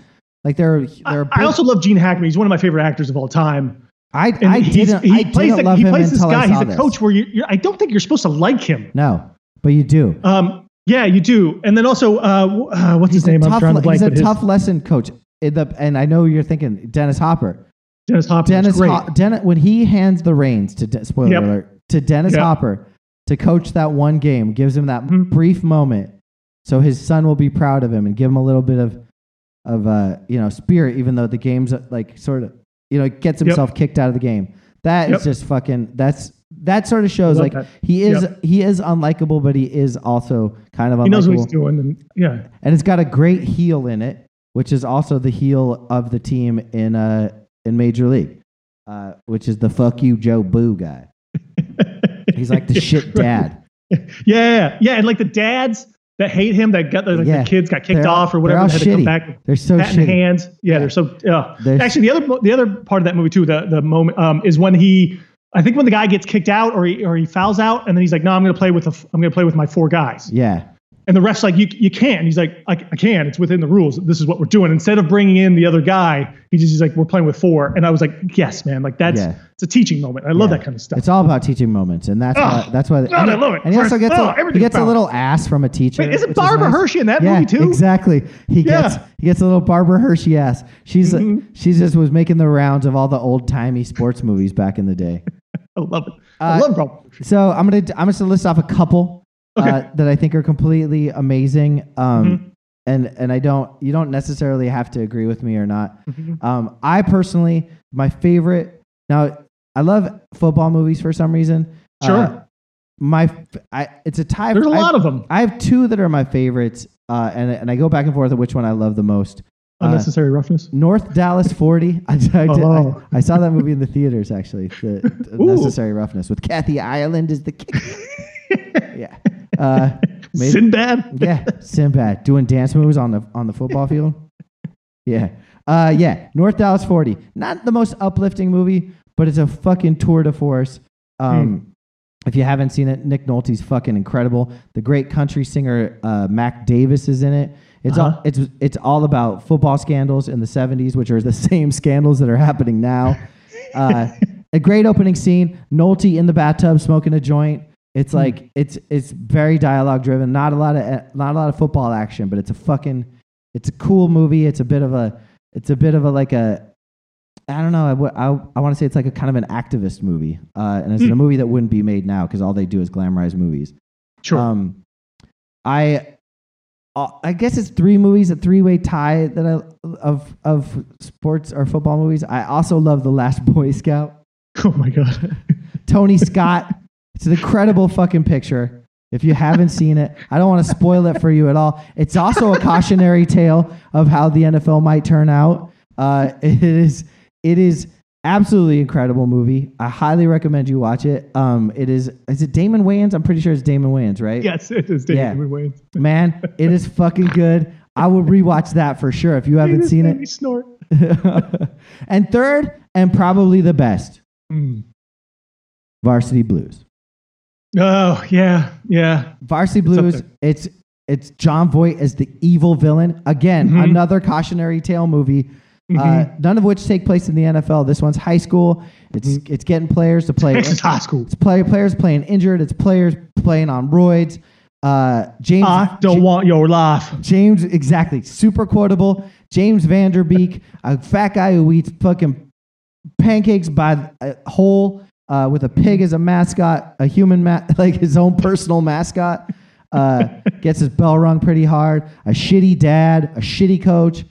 [0.45, 1.27] like there are there are.
[1.33, 2.23] I big- also love Gene Hackman.
[2.23, 3.82] He's one of my favorite actors of all time.
[4.13, 6.31] I And I didn't he I plays didn't the, love he him plays this until
[6.31, 6.43] guy.
[6.43, 6.75] I saw He's a this.
[6.75, 8.91] coach where you, you're, I don't think you're supposed to like him.
[8.93, 9.29] No,
[9.61, 10.19] but you do.
[10.23, 11.59] Um, yeah, you do.
[11.63, 13.43] And then also, uh, uh, what's his He's a name?
[13.43, 13.95] I'm tough, drawing a le- blank.
[13.95, 15.09] he's a but his- tough lesson coach.
[15.41, 17.65] The, and I know you're thinking Dennis Hopper.
[18.07, 18.47] Dennis Hopper.
[18.49, 18.89] Dennis, great.
[18.91, 21.43] Ho- when he hands the reins to De- spoiler Yep.
[21.43, 22.41] alert to Dennis Yep.
[22.41, 22.87] Hopper
[23.27, 25.29] to coach that one game, gives him that Mhm.
[25.29, 26.11] brief moment,
[26.65, 28.99] so his son will be proud of him and give him a little bit of
[29.65, 32.51] of uh, you know spirit, even though the game's uh, like sort of
[32.93, 33.47] you know gets Yep.
[33.47, 34.53] himself kicked out of the game.
[34.83, 35.21] That is Yep.
[35.23, 35.89] just fucking.
[35.95, 36.31] That's
[36.61, 37.65] that sort of shows like that.
[37.81, 38.39] he is Yep.
[38.43, 41.03] he is unlikable, but he is also kind of unlikable.
[41.05, 41.79] he knows what he's doing.
[41.79, 45.87] And yeah, and it's got a great heel in it, which is also the heel
[45.89, 47.29] of the team in uh
[47.65, 48.41] in Major League,
[48.87, 51.07] uh, which is the "fuck you, Jobu" guy.
[52.35, 53.63] He's like the shit dad.
[53.89, 54.93] yeah, yeah, yeah.
[54.95, 55.87] And like the dads
[56.19, 57.43] that hate him, that got like Yeah.
[57.43, 59.05] the kids got kicked They're off or whatever, all they had to come shitty.
[59.05, 59.39] back.
[59.45, 60.05] They're so hat shitty.
[60.05, 60.47] hands.
[60.61, 61.15] Yeah, they're so.
[61.27, 64.17] Uh, They're- actually, the other the other part of that movie too, the the moment
[64.19, 65.19] um, is when he,
[65.55, 67.97] I think when the guy gets kicked out or he or he fouls out, and
[67.97, 69.55] then he's like, "No, I'm going to play with the I'm going to play with
[69.55, 70.63] my four guys." Yeah,
[71.05, 73.27] And the ref's like, "You you can't." He's like, I, "I can.
[73.27, 73.97] It's within the rules.
[74.05, 76.79] This is what we're doing." Instead of bringing in the other guy, he just he's
[76.81, 77.73] like, "We're playing with four.
[77.75, 78.83] And I was like, "Yes, man.
[78.83, 79.35] Like that's Yeah.
[79.53, 80.25] it's a teaching moment.
[80.27, 80.57] I love Yeah.
[80.57, 83.01] that kind of stuff." it's all about teaching moments, and that's why that's why.
[83.07, 83.61] God, and, I love it.
[83.65, 85.69] And he also First- gets oh, a, he everything's gets a little ass from a
[85.69, 86.03] teacher.
[86.03, 86.69] Wait, isn't which Barbara.
[86.71, 87.63] Hershey in that yeah, movie too?
[87.67, 88.23] Exactly.
[88.47, 88.83] He Yeah.
[88.83, 90.63] gets he gets a little Barbara Hershey ass.
[90.85, 91.43] She's Mhm.
[91.53, 94.85] she just was making the rounds of all the old timey sports movies back in
[94.85, 95.21] the day.
[95.77, 96.13] I love it.
[96.39, 97.23] Uh, I love Barbara Hershey.
[97.25, 99.22] So I'm gonna I'm just gonna list off a couple
[99.57, 99.69] Okay.
[99.69, 101.83] uh, that I think are completely amazing.
[101.97, 102.51] Um, Mhm.
[102.87, 106.03] and and I don't you don't necessarily have to agree with me or not.
[106.07, 106.43] Mhm.
[106.43, 109.37] Um, I personally my favorite now
[109.75, 111.67] I love football movies for some reason.
[112.03, 112.15] Sure.
[112.17, 112.39] Uh,
[112.99, 113.29] my
[113.71, 114.53] I, it's a tie.
[114.53, 115.25] There's a lot of them.
[115.29, 118.31] I have two that are my favorites, uh, and and I go back and forth
[118.31, 119.41] on which one I love the most.
[119.81, 120.69] Uh, Unnecessary roughness.
[120.71, 122.01] North Dallas 40.
[122.07, 123.03] I, I, Oh.
[123.11, 124.67] I, I saw that movie in the theaters actually.
[124.67, 125.01] The,
[125.31, 127.79] the Necessary Roughness with Kathy Ireland is the kicker.
[128.95, 129.15] yeah.
[129.57, 129.91] Uh,
[130.33, 131.17] maybe- Sinbad.
[131.21, 134.13] yeah, Sinbad doing dance moves on the on the football field.
[135.05, 135.31] Yeah,
[135.67, 136.29] uh, yeah.
[136.33, 137.17] North Dallas 40.
[137.35, 140.79] Not the most uplifting movie, but it's a fucking tour de force.
[141.19, 141.73] Um,
[142.25, 144.49] If you haven't seen it, Nick Nolte's fucking incredible.
[144.75, 147.51] The great country singer uh, Mac Davis is in it.
[147.83, 148.21] It's all Uh-huh.
[148.23, 152.29] it's it's all about football scandals in the 70s, which are the same scandals that
[152.29, 153.17] are happening now.
[153.75, 154.07] Uh,
[154.53, 155.59] a great opening scene.
[155.69, 157.61] Nolte in the bathtub smoking a joint.
[157.95, 160.31] It's like it's it's very dialogue driven.
[160.31, 163.05] Not a lot of not a lot of football action, but it's a fucking
[163.53, 164.47] it's a cool movie.
[164.47, 165.21] It's a bit of a
[165.53, 166.73] it's a bit of a like a
[167.47, 168.11] I don't know.
[168.15, 170.81] I, I, I want to say it's like a kind of an activist movie, uh,
[170.83, 173.35] and it's a movie that wouldn't be made now because all they do is glamorize
[173.35, 173.73] movies.
[174.21, 174.39] Sure.
[174.39, 174.83] Um,
[175.65, 176.15] I
[176.95, 181.51] uh, I guess it's three movies, a three way tie that I of of sports
[181.51, 182.23] or football movies.
[182.23, 184.23] I also love The Last Boy Scout.
[184.63, 185.35] oh my god.
[185.85, 186.73] Tony Scott.
[187.15, 188.85] It's an incredible fucking picture.
[189.11, 191.83] If you haven't seen it, I don't want to spoil it for you at all.
[191.95, 195.71] It's also a cautionary tale of how the NFL might turn out.
[195.97, 197.03] Uh, it is
[197.43, 197.87] it is
[198.23, 199.69] absolutely incredible movie.
[199.79, 201.29] I highly recommend you watch it.
[201.35, 203.13] Um, it is is it Damon Wayans?
[203.13, 204.41] I'm pretty sure it's Damon Wayans, right?
[204.41, 205.35] yes, it is Yeah.
[205.35, 205.79] Wayans.
[205.93, 207.71] Man, it is fucking good.
[207.95, 210.27] I will rewatch that for sure if you haven't seen it.
[210.27, 210.65] Snort.
[212.07, 214.83] and third, and probably the best, Mm.
[216.03, 216.85] Varsity Blues.
[217.77, 219.33] Oh yeah, yeah.
[219.41, 220.21] Varsity Blues.
[220.41, 220.67] It's
[221.07, 223.21] it's Jon Voight as the evil villain.
[223.25, 223.83] Again, Mhm.
[223.83, 225.49] another cautionary tale movie.
[225.91, 226.39] Uh, Mhm.
[226.39, 227.83] none of which take place in the NFL.
[227.83, 228.83] This one's high school.
[229.13, 229.53] It's Mm-hmm.
[229.53, 230.53] it's getting players to play.
[230.55, 231.23] Texas high school.
[231.23, 232.61] It's play, players playing injured.
[232.61, 234.39] It's players playing on roids.
[234.81, 237.13] Uh, James I don't want your life.
[237.21, 239.23] James exactly super quotable.
[239.51, 242.35] James Van Der Beek, a fat guy who eats fucking
[243.19, 247.95] pancakes by a whole uh, with a pig as a mascot, a human ma- like
[247.95, 249.49] his own personal mascot.
[249.91, 250.23] Uh,
[250.61, 252.03] gets his bell rung pretty hard.
[252.25, 254.25] A shitty dad, a shitty coach.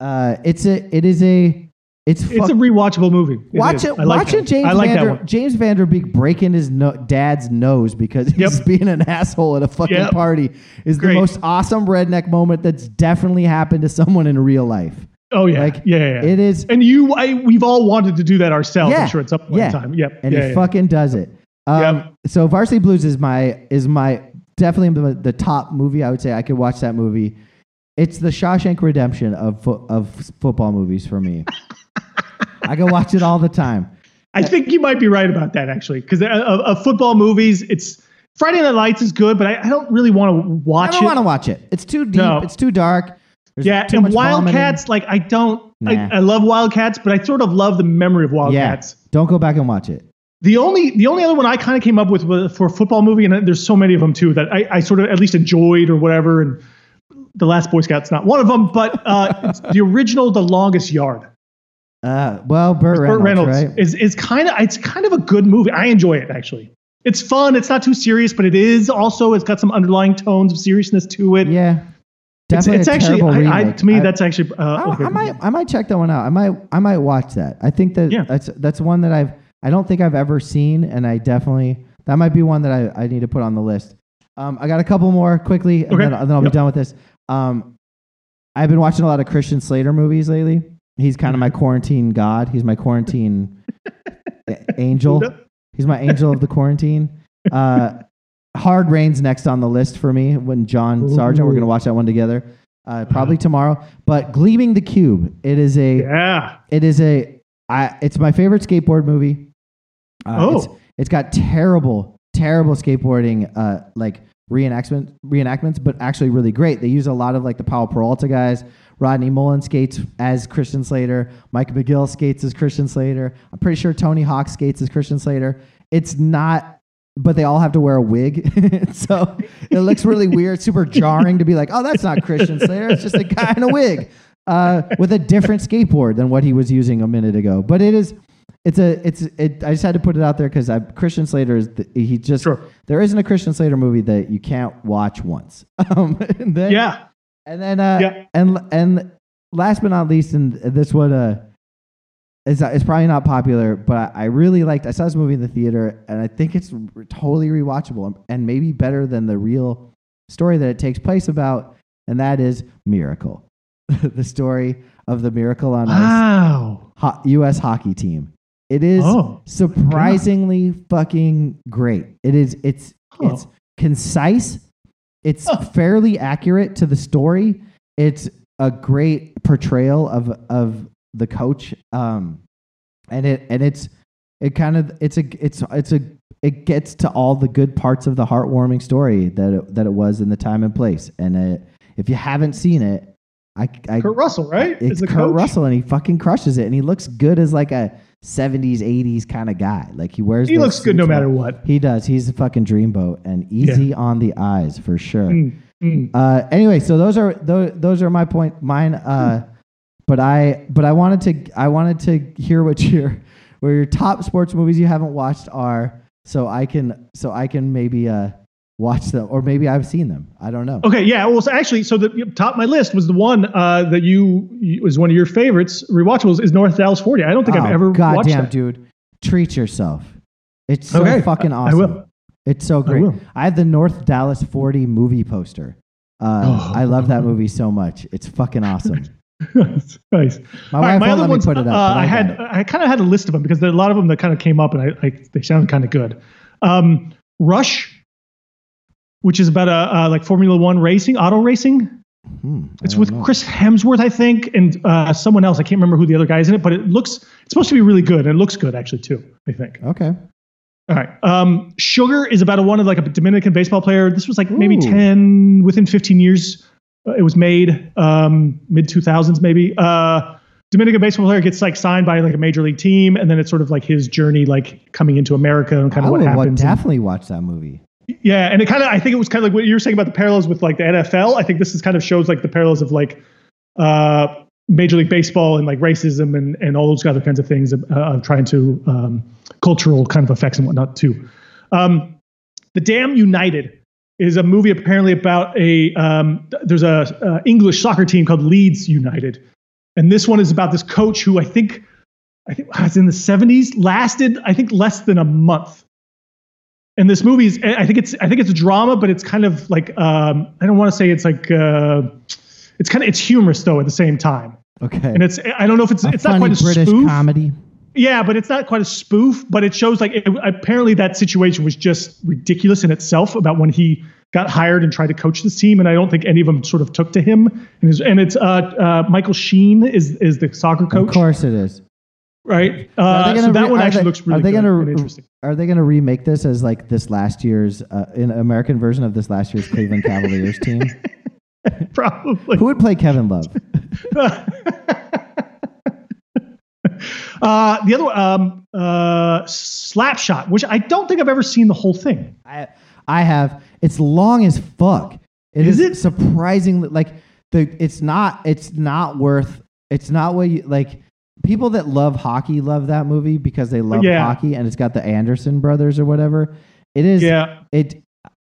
[0.00, 1.62] Uh, it's a it is a
[2.06, 3.34] it's It's fuck- a rewatchable movie.
[3.34, 3.94] It Watch it.
[3.94, 4.48] Like watching that.
[4.48, 5.22] James I like Vander.
[5.24, 8.66] James Van Der Beek breaking his no, dad's nose because he's Yep.
[8.66, 10.12] being an asshole at a fucking Yep.
[10.12, 10.50] party
[10.84, 11.14] is Great.
[11.14, 15.06] the most awesome redneck moment that's definitely happened to someone in real life.
[15.32, 16.22] Oh yeah, Like, yeah, yeah.
[16.22, 16.24] yeah.
[16.24, 18.92] It is, and you, I, we've all wanted to do that ourselves.
[18.92, 19.02] Yeah.
[19.02, 19.70] I'm sure it's up point Yeah.
[19.72, 19.92] time.
[19.94, 20.20] Yep.
[20.22, 21.30] and yeah, he fucking does it.
[21.66, 22.14] Um, Yep.
[22.28, 24.22] So Varsity Blues is my is my
[24.56, 26.04] definitely the, the top movie.
[26.04, 27.36] I would say I could watch that movie.
[27.96, 30.08] It's the Shawshank Redemption of fo- of
[30.40, 31.44] football movies for me.
[32.62, 33.90] I can watch it all the time.
[34.34, 38.02] I think you might be right about that actually, because of, of football movies, it's
[38.36, 40.96] Friday Night Lights is good, but I, I don't really want to watch it.
[40.96, 41.60] I don't want to watch it.
[41.72, 42.16] It's too deep.
[42.16, 42.40] No.
[42.42, 43.18] It's too dark.
[43.56, 44.54] There's yeah, and much vomiting.
[44.54, 45.72] Wildcats, like I don't.
[45.80, 45.90] Nah.
[45.90, 48.54] I, I love Wildcats, but I sort of love the memory of Wildcats.
[48.54, 48.94] Yeah, Wildcats.
[49.10, 50.04] don't go back and watch it.
[50.42, 52.70] The only the only other one I kind of came up with was for a
[52.70, 55.18] football movie, and there's so many of them too that I, I sort of at
[55.18, 56.42] least enjoyed or whatever.
[56.42, 56.62] And
[57.34, 61.26] the Last Boy Scout's not one of them, but uh, the original, The Longest Yard.
[62.02, 63.78] Uh, well, Burt Reynolds, Burt Reynolds right?
[63.78, 65.70] is is kind of it's kind of a good movie.
[65.70, 66.70] I enjoy it actually.
[67.04, 67.56] It's fun.
[67.56, 71.06] It's not too serious, but it is also it's got some underlying tones of seriousness
[71.06, 71.48] to it.
[71.48, 71.82] Yeah,
[72.48, 75.04] definitely it's a actually I, I, to me I- that's actually uh, I, okay.
[75.04, 76.24] I might I might check that one out.
[76.24, 77.56] I might I might watch that.
[77.62, 78.24] I think that Yeah.
[78.24, 82.16] that's that's one that I've I don't think I've ever seen, and I definitely that
[82.16, 83.96] might be one that I, I need to put on the list.
[84.36, 86.04] Um, I got a couple more quickly, and Okay.
[86.04, 86.52] then, and then I'll Yep.
[86.52, 86.94] be done with this.
[87.28, 87.74] Um,
[88.54, 90.62] I've been watching a lot of Christian Slater movies lately.
[90.98, 92.48] He's kind of my quarantine god.
[92.50, 93.62] He's my quarantine
[94.78, 95.22] angel.
[95.72, 97.10] He's my angel of the quarantine.
[97.50, 97.94] Uh,
[98.56, 100.36] Hard Rain's next on the list for me.
[100.36, 102.44] When John Sargent, we're gonna watch that one together.
[102.86, 103.82] Uh, probably tomorrow.
[104.06, 105.34] But Gleaming the Cube.
[105.42, 105.98] It is a.
[105.98, 106.58] yeah.
[106.70, 107.40] It is a.
[107.68, 107.96] I.
[108.02, 109.48] It's my favorite skateboard movie.
[110.24, 110.56] Uh, Oh.
[110.56, 110.68] It's,
[110.98, 113.50] it's got terrible, terrible skateboarding.
[113.56, 114.20] Uh, like
[114.50, 116.80] reenactment reenactments, but actually really great.
[116.80, 118.64] They use a lot of like the Powell Peralta guys.
[118.98, 121.30] Rodney Mullen skates as Christian Slater.
[121.52, 123.34] Mike McGill skates as Christian Slater.
[123.52, 125.60] I'm pretty sure Tony Hawk skates as Christian Slater.
[125.90, 126.78] It's not,
[127.16, 128.50] but they all have to wear a wig,
[128.94, 129.36] so
[129.70, 132.88] it looks really weird, super jarring to be like, oh, that's not Christian Slater.
[132.90, 134.10] It's just a guy in a wig
[134.46, 137.62] uh, with a different skateboard than what he was using a minute ago.
[137.62, 138.14] But it is.
[138.64, 139.62] It's a it's it.
[139.62, 142.42] I just had to put it out there because Christian Slater is the, he just
[142.42, 142.60] Sure.
[142.86, 145.64] there isn't a Christian Slater movie that you can't watch once.
[145.96, 147.04] Um, and then, Yeah.
[147.46, 148.24] and then uh, Yeah.
[148.34, 149.12] and and
[149.52, 151.44] last but not least, and this one uh,
[152.46, 154.86] it's, it's probably not popular, but I, I really liked.
[154.86, 158.46] I saw this movie in the theater, and I think it's r- totally rewatchable and
[158.46, 159.92] maybe better than the real
[160.28, 161.76] story that it takes place about,
[162.08, 163.44] and that is Miracle,
[164.02, 167.58] the story of the Miracle on Ice ho- U.S.
[167.58, 168.32] hockey team.
[168.70, 172.06] It is Oh, surprisingly fucking great.
[172.22, 172.56] It is.
[172.64, 173.30] It's Huh.
[173.32, 173.46] it's
[173.78, 174.58] concise.
[175.24, 175.60] It's Huh.
[175.64, 177.62] fairly accurate to the story.
[177.96, 178.28] It's
[178.58, 180.86] a great portrayal of of
[181.16, 181.74] the coach.
[181.92, 182.42] Um,
[183.10, 183.88] and it and it's
[184.40, 186.00] it kind of it's a it's it's a
[186.42, 189.92] it gets to all the good parts of the heartwarming story that it, that it
[189.92, 191.10] was in the time and place.
[191.18, 191.62] And it,
[191.96, 193.16] if you haven't seen it,
[193.56, 194.76] I I Kurt Russell, right?
[194.80, 195.32] it's Kurt coach?
[195.32, 199.26] Russell, and he fucking crushes it, and he looks good as like a '70s, '80s
[199.26, 199.88] kind of guy.
[199.94, 200.48] Like he wears.
[200.48, 201.62] He looks good no matter what.
[201.64, 202.04] He does.
[202.04, 205.28] He's a fucking dreamboat and easy on the eyes for sure.
[205.30, 206.10] Mm, mm.
[206.12, 208.62] Uh, anyway, so those are those, those are my point.
[208.62, 208.94] Mine.
[208.94, 209.48] Uh,
[210.06, 213.20] but I but I wanted to I wanted to hear what your
[213.60, 217.72] where your top sports movies you haven't watched are, so I can so I can
[217.72, 218.30] maybe uh,
[218.78, 220.28] watch them or maybe I've seen them.
[220.40, 220.80] I don't know.
[220.84, 221.24] Okay, yeah.
[221.26, 224.48] Well, so actually, so the top of my list was the one uh, that you,
[224.60, 225.82] you was one of your favorites.
[225.90, 227.24] Rewatchables is North Dallas 40.
[227.24, 228.50] I don't think I've Oh, ever watched goddamn, that.
[228.50, 228.86] dude.
[229.24, 230.04] Treat yourself.
[230.68, 231.78] It's so Okay, fucking I- I awesome.
[231.78, 232.04] will.
[232.44, 233.00] It's so great.
[233.02, 233.14] will.
[233.34, 235.76] I, have the North Dallas 40 movie poster.
[236.20, 236.72] Uh, Oh.
[236.74, 238.06] I love that movie so much.
[238.12, 239.04] It's fucking awesome.
[239.54, 239.98] nice.
[240.12, 240.38] nice.
[240.72, 241.74] My right, my other ones, put it up.
[241.74, 242.36] uh, I, I, had.
[242.40, 244.08] I kind of had a list of them because there are a lot of them
[244.08, 246.20] that kind of came up and I, I they sounded kind of good.
[246.62, 248.02] Um, Rush,
[249.20, 251.90] which is about a uh, like Formula One racing, auto racing.
[252.40, 253.22] Hmm, It's with know.
[253.22, 255.60] Chris Hemsworth, I think, and uh, someone else.
[255.60, 257.68] I can't remember who the other guy is in it, but it looks it's supposed
[257.68, 259.22] to be really good, and it looks good actually too.
[259.46, 259.78] I think.
[259.84, 260.12] Okay.
[260.88, 261.08] All right.
[261.24, 264.10] Um, Sugar is about a one of like a Dominican baseball player.
[264.10, 266.64] This was like maybe 10, within 15 years.
[267.06, 269.74] Uh, it was made, um, mid 2000s maybe.
[269.76, 270.36] Uh,
[270.72, 273.48] Dominican baseball player gets like signed by like a major league team, and then it's
[273.48, 276.28] sort of like his journey, like coming into America and kind I of what would
[276.28, 276.46] happens.
[276.46, 277.80] and- definitely watch that movie.
[278.22, 279.78] yeah, and it kind of I think it was kind of like what you were
[279.78, 281.36] saying about the parallels with like the NFL.
[281.36, 283.22] I think this is kind of shows like the parallels of like
[283.76, 284.26] uh,
[284.68, 287.84] Major League Baseball and like racism and and all those other kinds of things of,
[287.90, 289.22] uh, of trying to um,
[289.62, 291.28] cultural kind of effects and whatnot too.
[291.72, 292.16] Um,
[292.74, 293.78] the Damn United
[294.18, 298.88] is a movie apparently about a um, there's a uh, English soccer team called Leeds
[298.88, 299.42] United,
[299.96, 301.82] and this one is about this coach who I think
[302.48, 305.84] I think was in the 70s lasted I think less than a month
[306.96, 309.44] and this movie is i think it's i think it's a drama but it's kind
[309.44, 312.02] of like um, i don't want to say it's like uh,
[312.78, 315.08] it's kind of it's humorous though at the same time Okay.
[315.08, 317.52] and it's i don't know if it's a it's not quite a British spoof comedy.
[317.96, 321.64] Yeah but it's not quite a spoof but it shows like it, apparently that situation
[321.64, 324.02] was just ridiculous in itself about when he
[324.34, 326.62] got hired and tried to coach this team and i don't think any of them
[326.62, 327.46] sort of took to him
[327.80, 331.42] and, his, and it's uh, uh, michael sheen is is the soccer coach Of course
[331.44, 331.80] it is.
[332.44, 334.50] right Are uh, they so gonna that re- one actually they- looks are really they
[334.50, 337.80] good gonna re- interesting Are they going to remake this as like this last year's
[337.82, 340.82] uh, an American version of this last year's Cleveland Cavaliers team?
[341.94, 343.46] probably Who would play Kevin Love?
[347.42, 351.74] uh, the other one, um, uh, Slapshot, which I don't think I've ever seen the
[351.74, 352.36] whole thing.
[352.44, 352.68] I
[353.08, 353.62] I have.
[353.82, 355.18] It's long as fuck.
[355.52, 355.96] Is it?
[355.96, 357.08] surprisingly like
[357.52, 357.60] the?
[357.82, 358.40] It's not.
[358.44, 359.62] It's not worth.
[359.90, 361.00] It's not what you like.
[361.44, 364.24] People that love hockey love that movie because they love Yeah.
[364.24, 366.54] hockey, and it's got the Anderson brothers or whatever.
[366.94, 367.22] It is.
[367.22, 368.02] Yeah, It.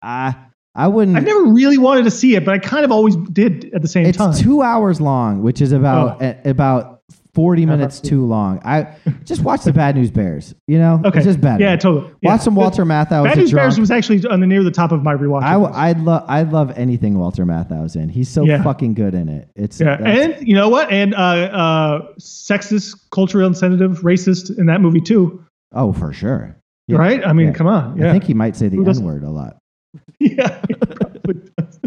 [0.02, 0.34] I
[0.74, 1.16] I wouldn't.
[1.16, 3.88] I never really wanted to see it, but I kind of always did at the
[3.88, 4.30] same time.
[4.30, 6.26] it's two hours long, which is about Oh.
[6.44, 6.93] a- about
[7.34, 8.60] forty minutes too long.
[8.64, 8.86] I
[9.24, 10.54] just watch the Bad News Bears.
[10.66, 11.60] You know, okay, it's just bad.
[11.60, 12.12] Yeah, totally.
[12.22, 13.24] Watch some Walter Matthau.
[13.24, 15.42] Bad as a News Bears was actually on the near the top of my rewatch.
[15.42, 18.08] I, I love I love anything Walter Matthau's in.
[18.08, 18.62] He's so Yeah.
[18.62, 19.50] fucking good in it.
[19.56, 20.90] It's yeah, and you know what?
[20.90, 25.44] And uh, uh, sexist, culturally insensitive, racist in that movie too.
[25.72, 26.56] oh for sure.
[26.86, 26.98] Yeah.
[26.98, 27.26] Right?
[27.26, 27.52] I mean, Yeah.
[27.54, 27.96] come on.
[27.96, 28.08] Yeah.
[28.08, 29.56] I think he might say the N word a lot.
[30.20, 30.60] yeah.
[30.68, 31.80] he probably does.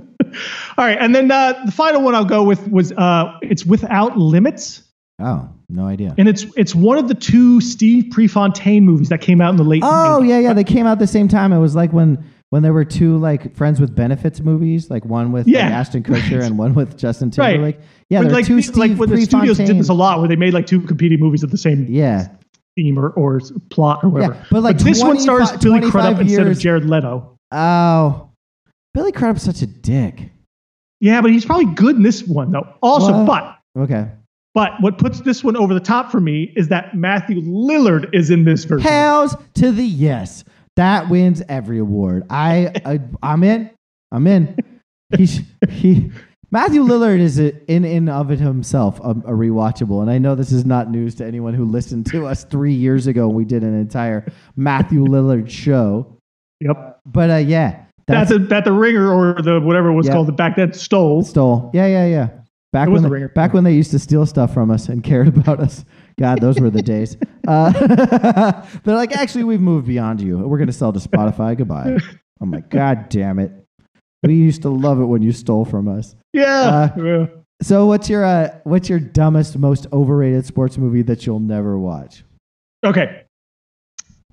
[0.77, 4.17] All right, and then uh, the final one I'll go with was uh, it's Without
[4.17, 4.83] Limits.
[5.19, 6.13] Oh, no idea.
[6.17, 9.63] and it's it's one of the two Steve Prefontaine movies that came out in the
[9.63, 9.81] late.
[9.83, 10.27] Oh 80s.
[10.29, 10.53] yeah, yeah.
[10.53, 11.51] They came out the same time.
[11.53, 15.31] It was like when when there were two like friends with benefits movies, like one
[15.31, 16.43] with like, Yeah, Ashton Kutcher right.
[16.43, 17.53] and one with Justin Right.
[17.53, 17.79] Timberlake.
[18.09, 20.27] Yeah, But there like, two Steve like when the studios did this a lot, where
[20.29, 22.27] they made like two competing movies of the same Yeah,
[22.75, 23.41] theme or, or
[23.71, 24.35] plot or whatever.
[24.35, 27.37] Yeah, but, like, this one stars Billy Crudup 25 instead of Jared Leto.
[27.51, 28.29] Oh,
[28.93, 30.29] Billy Crudup's such a dick.
[31.01, 32.67] Yeah, but he's probably good in this one though.
[32.81, 34.07] Also, but Okay.
[34.57, 38.31] But what puts this one over the top for me is that Matthew Lillard is
[38.31, 38.89] in this version.
[38.89, 40.43] Hells to the yes.
[40.77, 42.23] That wins every award.
[42.31, 43.69] I, I I'm in.
[44.11, 44.57] I'm in.
[45.15, 45.27] He
[45.69, 46.09] he
[46.49, 50.33] Matthew Lillard is a, in in of it himself a, a rewatchable, and I know
[50.33, 53.45] this is not news to anyone who listened to us three years ago when we
[53.45, 54.25] did an entire
[54.55, 56.17] Matthew Lillard show.
[56.61, 57.01] Yep.
[57.05, 60.13] But uh, yeah, That's a, that the ringer or the whatever it was Yeah.
[60.13, 61.23] called the back that stole.
[61.23, 61.69] stole.
[61.75, 62.29] Yeah, yeah, yeah.
[62.73, 65.59] Back when they, back when they used to steal stuff from us and cared about
[65.59, 65.85] us.
[66.19, 67.15] God, those were the days.
[67.47, 67.71] Uh,
[68.83, 70.37] they're like, actually, we've moved beyond you.
[70.37, 71.57] We're going to sell to Spotify.
[71.57, 71.97] Goodbye.
[72.41, 73.51] I'm like, God damn it.
[74.23, 76.15] We used to love it when you stole from us.
[76.33, 76.91] Yeah.
[76.97, 77.27] Uh.
[77.61, 82.23] So, what's your uh, what's your dumbest, most overrated sports movie that you'll never watch?
[82.83, 83.23] Okay.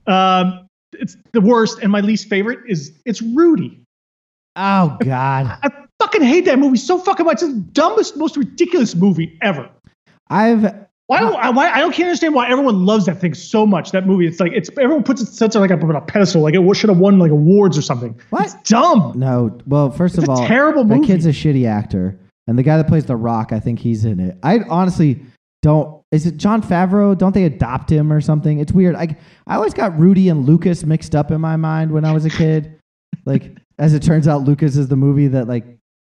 [0.07, 3.81] Um, it's the worst and my least favorite is it's Rudy.
[4.57, 5.84] Oh God, I
[6.15, 7.43] fucking hate that movie so fucking much.
[7.43, 9.69] It's the dumbest, most ridiculous movie ever.
[10.31, 10.63] I've
[11.07, 13.91] Why don't I, why I don't can't understand why everyone loves that thing so much.
[13.93, 16.55] That movie, it's like it's everyone puts it such like up on a pedestal, like
[16.55, 18.19] it should have won like awards or something.
[18.31, 18.45] What?
[18.45, 19.13] It's dumb.
[19.17, 19.59] no.
[19.67, 21.07] Well, first It's of all, terrible that movie.
[21.09, 24.19] kid's a shitty actor, and the guy that plays the Rock, I think he's in
[24.21, 24.39] it.
[24.43, 25.21] I honestly
[25.63, 26.03] don't.
[26.11, 27.19] Is it Jon Favreau?
[27.19, 28.59] Don't they adopt him or something?
[28.61, 28.95] It's weird.
[28.95, 29.17] I
[29.47, 32.31] I always got Rudy and Lucas mixed up in my mind when I was a
[32.31, 32.79] kid.
[33.27, 35.74] like as it turns out, Lucas is the movie that like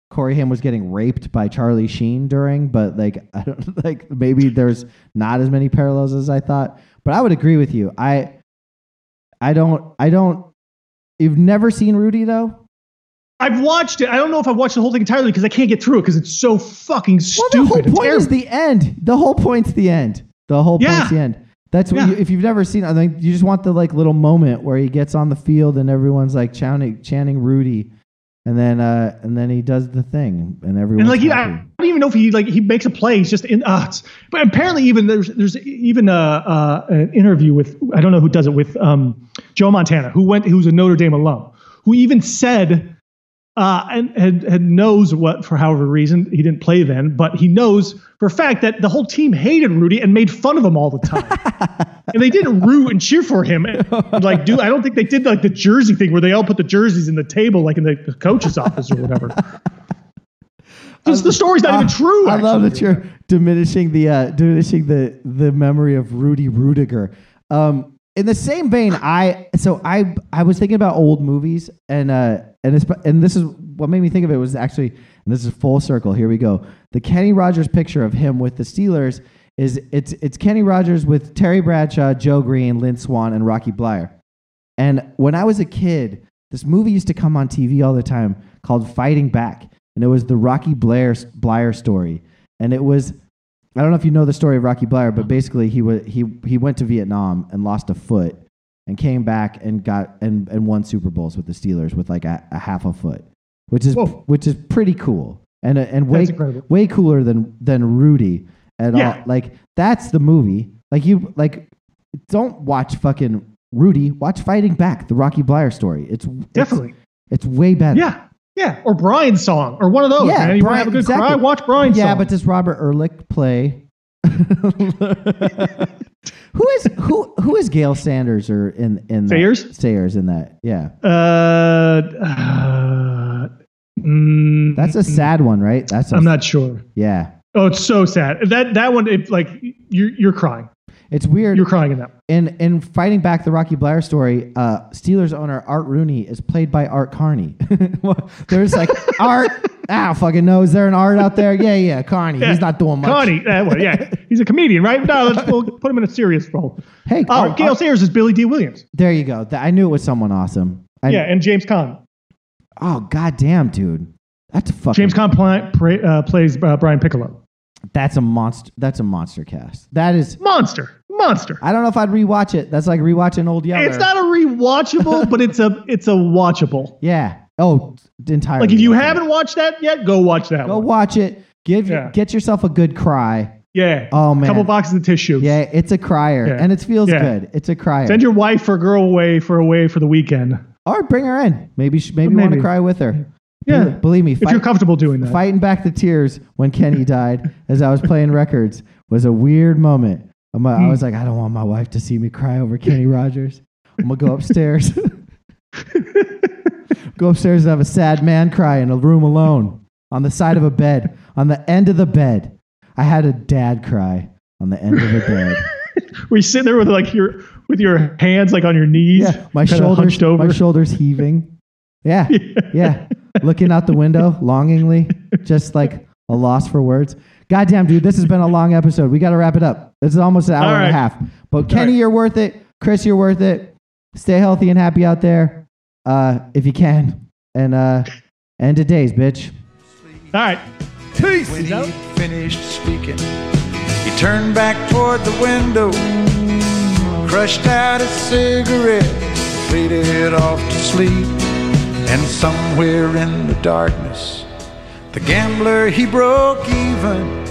[0.09, 4.49] Corey Haim was getting raped by Charlie Sheen during, but like I don't like maybe
[4.49, 4.85] there's
[5.15, 6.79] not as many parallels as I thought.
[7.03, 7.91] But I would agree with you.
[7.97, 8.33] I
[9.41, 10.45] I don't I don't
[11.19, 12.63] you've never seen Rudy though?
[13.39, 14.09] I've watched it.
[14.09, 15.99] I don't know if I've watched the whole thing entirely because I can't get through
[15.99, 17.69] it because it's so fucking stupid.
[17.69, 18.95] Well, the whole point is the end.
[19.03, 20.23] The whole point's the end.
[20.47, 20.97] The whole Yeah.
[20.97, 21.45] point's the end.
[21.69, 22.07] That's what Yeah.
[22.07, 22.83] you, if you've never seen.
[22.83, 25.77] I think you just want the like little moment where he gets on the field
[25.77, 27.91] and everyone's like chanting, chanting Rudy,
[28.47, 31.01] and then uh and then he does the thing and everyone.
[31.01, 33.17] and like he, I don't even know if he like he makes a play.
[33.17, 33.61] He's just in.
[33.63, 33.91] Uh,
[34.31, 38.29] but apparently, even there's there's even a, uh an interview with I don't know who
[38.29, 41.51] does it with um, Joe Montana, who went who's a Notre Dame alum,
[41.83, 42.96] who even said
[43.57, 47.47] uh, and, and and knows what for however reason he didn't play then, but he
[47.47, 50.77] knows for a fact that the whole team hated Rudy and made fun of him
[50.77, 51.25] all the time.
[52.13, 53.65] and they didn't root and cheer for him.
[53.65, 56.43] And, like, dude, I don't think they did like the jersey thing where they all
[56.43, 59.29] put the jerseys in the table, like in the coach's office or whatever.
[61.03, 62.29] This, the story's not even true.
[62.29, 67.15] I love that you're diminishing the uh, diminishing the the memory of Rudy Ruettiger.
[67.49, 72.09] Um, in the same vein, I so I I was thinking about old movies and
[72.09, 75.33] uh and it's, and this is what made me think of it was actually and
[75.33, 76.13] this is full circle.
[76.13, 76.65] Here we go.
[76.93, 79.23] The Kenny Rogers picture of him with the Steelers
[79.57, 84.09] is it's it's Kenny Rogers with Terry Bradshaw, Joe Greene, Lynn Swann, and Rocky Bleier.
[84.79, 88.01] And when I was a kid, this movie used to come on TV all the
[88.01, 92.23] time called Fighting Back, and it was the Rocky Blair Bleier story.
[92.59, 93.13] And it was
[93.77, 96.03] I don't know if you know the story of Rocky Bleier, but basically he was
[96.05, 98.35] he he went to Vietnam and lost a foot
[98.87, 102.25] and came back and got and, and won Super Bowls with the Steelers with like
[102.25, 103.23] a, a half a foot,
[103.69, 104.23] which is Whoa.
[104.27, 106.27] which is pretty cool and uh, and way
[106.69, 108.47] way cooler than than Rudy
[108.79, 109.17] at Yeah.
[109.17, 109.23] all.
[109.25, 110.69] Like that's the movie.
[110.91, 111.67] Like you like
[112.29, 114.11] don't watch fucking Rudy.
[114.11, 116.07] Watch Fighting Back, the Rocky Bleier story.
[116.09, 116.93] It's it's- Definitely.
[117.29, 117.99] It's, way better.
[117.99, 118.23] Yeah.
[118.57, 118.81] Yeah.
[118.83, 120.27] Or Brian's song or one of those.
[120.27, 120.57] Yeah, man.
[120.57, 121.27] You want to have a good exactly.
[121.27, 121.35] cry?
[121.35, 122.09] Watch Brian's yeah, song.
[122.09, 123.83] Yeah, but does Robert Ehrlich play?
[124.27, 124.39] who
[126.69, 129.29] is who who is Gale Sanders or in in that?
[129.29, 129.77] Sayers?
[129.77, 130.57] Sayers in that?
[130.63, 133.47] Yeah, Uh, uh,
[133.99, 135.87] mm, that's a sad one, right?
[135.87, 136.81] That's a, I'm not sure.
[136.95, 138.37] Yeah, Oh, it's so sad.
[138.49, 139.47] That that one, it, like
[139.89, 140.69] you're you're crying.
[141.09, 141.55] It's weird.
[141.57, 142.11] You're crying in that.
[142.27, 146.71] in in fighting back the Rocky Blair story, uh, Steelers owner Art Rooney is played
[146.71, 147.55] by Art Carney.
[148.49, 148.89] There's like
[149.19, 149.49] Art.
[149.89, 150.63] Ah, fucking know.
[150.63, 151.53] Is there an Art out there?
[151.53, 152.45] Yeah, yeah, Carney.
[152.45, 153.09] He's not doing much.
[153.09, 153.39] Carney.
[153.45, 155.05] that one, yeah, he's a comedian, right?
[155.05, 156.77] No, let's we'll put him in a serious role.
[157.05, 158.83] Hey, Oh, Art- Gale Art- Sayers is Billy Dee Williams.
[158.93, 159.47] there you go.
[159.53, 160.83] I knew it was someone awesome.
[161.03, 162.01] I, yeah, and James Caan.
[162.81, 164.13] Oh goddamn, dude.
[164.51, 164.93] That's a fucking.
[164.93, 167.43] James Caan pla- pra- uh, plays uh, Brian Piccolo.
[167.93, 168.71] That's a monster.
[168.77, 169.87] That's a monster cast.
[169.93, 170.39] That is.
[170.39, 171.57] Monster, monster.
[171.61, 172.69] I don't know if I'd rewatch it.
[172.71, 173.85] That's like rewatching Old Yeller.
[173.87, 176.97] It's not a rewatchable, but it's a it's a watchable.
[177.01, 177.37] Yeah.
[177.59, 177.95] Oh,
[178.27, 178.67] entirely.
[178.67, 180.85] Like if you haven't watched that yet, go watch that go one.
[180.85, 181.43] watch it.
[181.65, 182.11] Give Yeah.
[182.11, 183.53] get yourself a good cry.
[183.73, 184.09] Yeah.
[184.11, 184.47] Oh man.
[184.47, 185.39] couple boxes of tissue.
[185.41, 186.57] Yeah, it's a crier, Yeah.
[186.59, 187.19] and it feels Yeah.
[187.21, 187.49] good.
[187.53, 188.07] It's a crier.
[188.07, 190.57] Send your wife or girl away for away for the weekend.
[190.85, 191.69] or bring her in.
[191.77, 193.25] Maybe sh- maybe, want to cry with her.
[193.67, 193.83] Yeah.
[193.83, 195.31] Believe, believe me, If you're comfortable doing that.
[195.31, 199.77] fighting back the tears when Kenny died as I was playing records was a weird
[199.77, 200.29] moment.
[200.53, 200.87] I'm, a- I Hmm.
[200.89, 203.61] was like, I don't want my wife to see me cry over Kenny Rogers.
[203.99, 204.91] I'm gonna go upstairs.
[207.17, 210.55] go upstairs and have a sad man cry in a room alone on the side
[210.57, 212.57] of a bed, on the end of the bed.
[212.95, 214.29] I had a dad cry
[214.61, 215.55] on the end of the bed.
[216.29, 219.23] Were you sitting there with like your with your hands like on your knees?
[219.23, 221.57] Yeah, my shoulders, my shoulders heaving.
[222.03, 222.27] Yeah,
[222.73, 223.07] yeah.
[223.43, 225.09] Looking out the window longingly.
[225.43, 227.15] just like a loss for words.
[227.49, 229.09] Goddamn, dude, this has been a long episode.
[229.09, 229.93] We got to wrap it up.
[230.01, 231.17] This is almost an hour All and a half.
[231.49, 231.97] But Kenny, right.
[231.97, 232.61] you're worth it.
[232.81, 233.73] Chris, you're worth it.
[234.15, 235.67] Stay healthy and happy out there,
[236.05, 237.29] uh, if you can.
[237.55, 238.03] And uh,
[238.59, 239.51] end of days, bitch.
[240.33, 240.59] All right.
[241.19, 245.91] When he finished speaking, he turned back toward the window,
[247.27, 249.03] crushed out a cigarette,
[249.71, 251.46] faded off to sleep.
[252.09, 254.45] And somewhere in the darkness,
[255.11, 257.45] the gambler he broke even.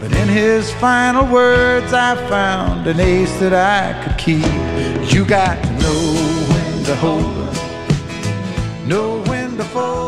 [0.00, 5.12] But in his final words, I found an ace that I could keep.
[5.12, 6.02] You got to know
[6.50, 10.06] when to hold 'em, know when to fold.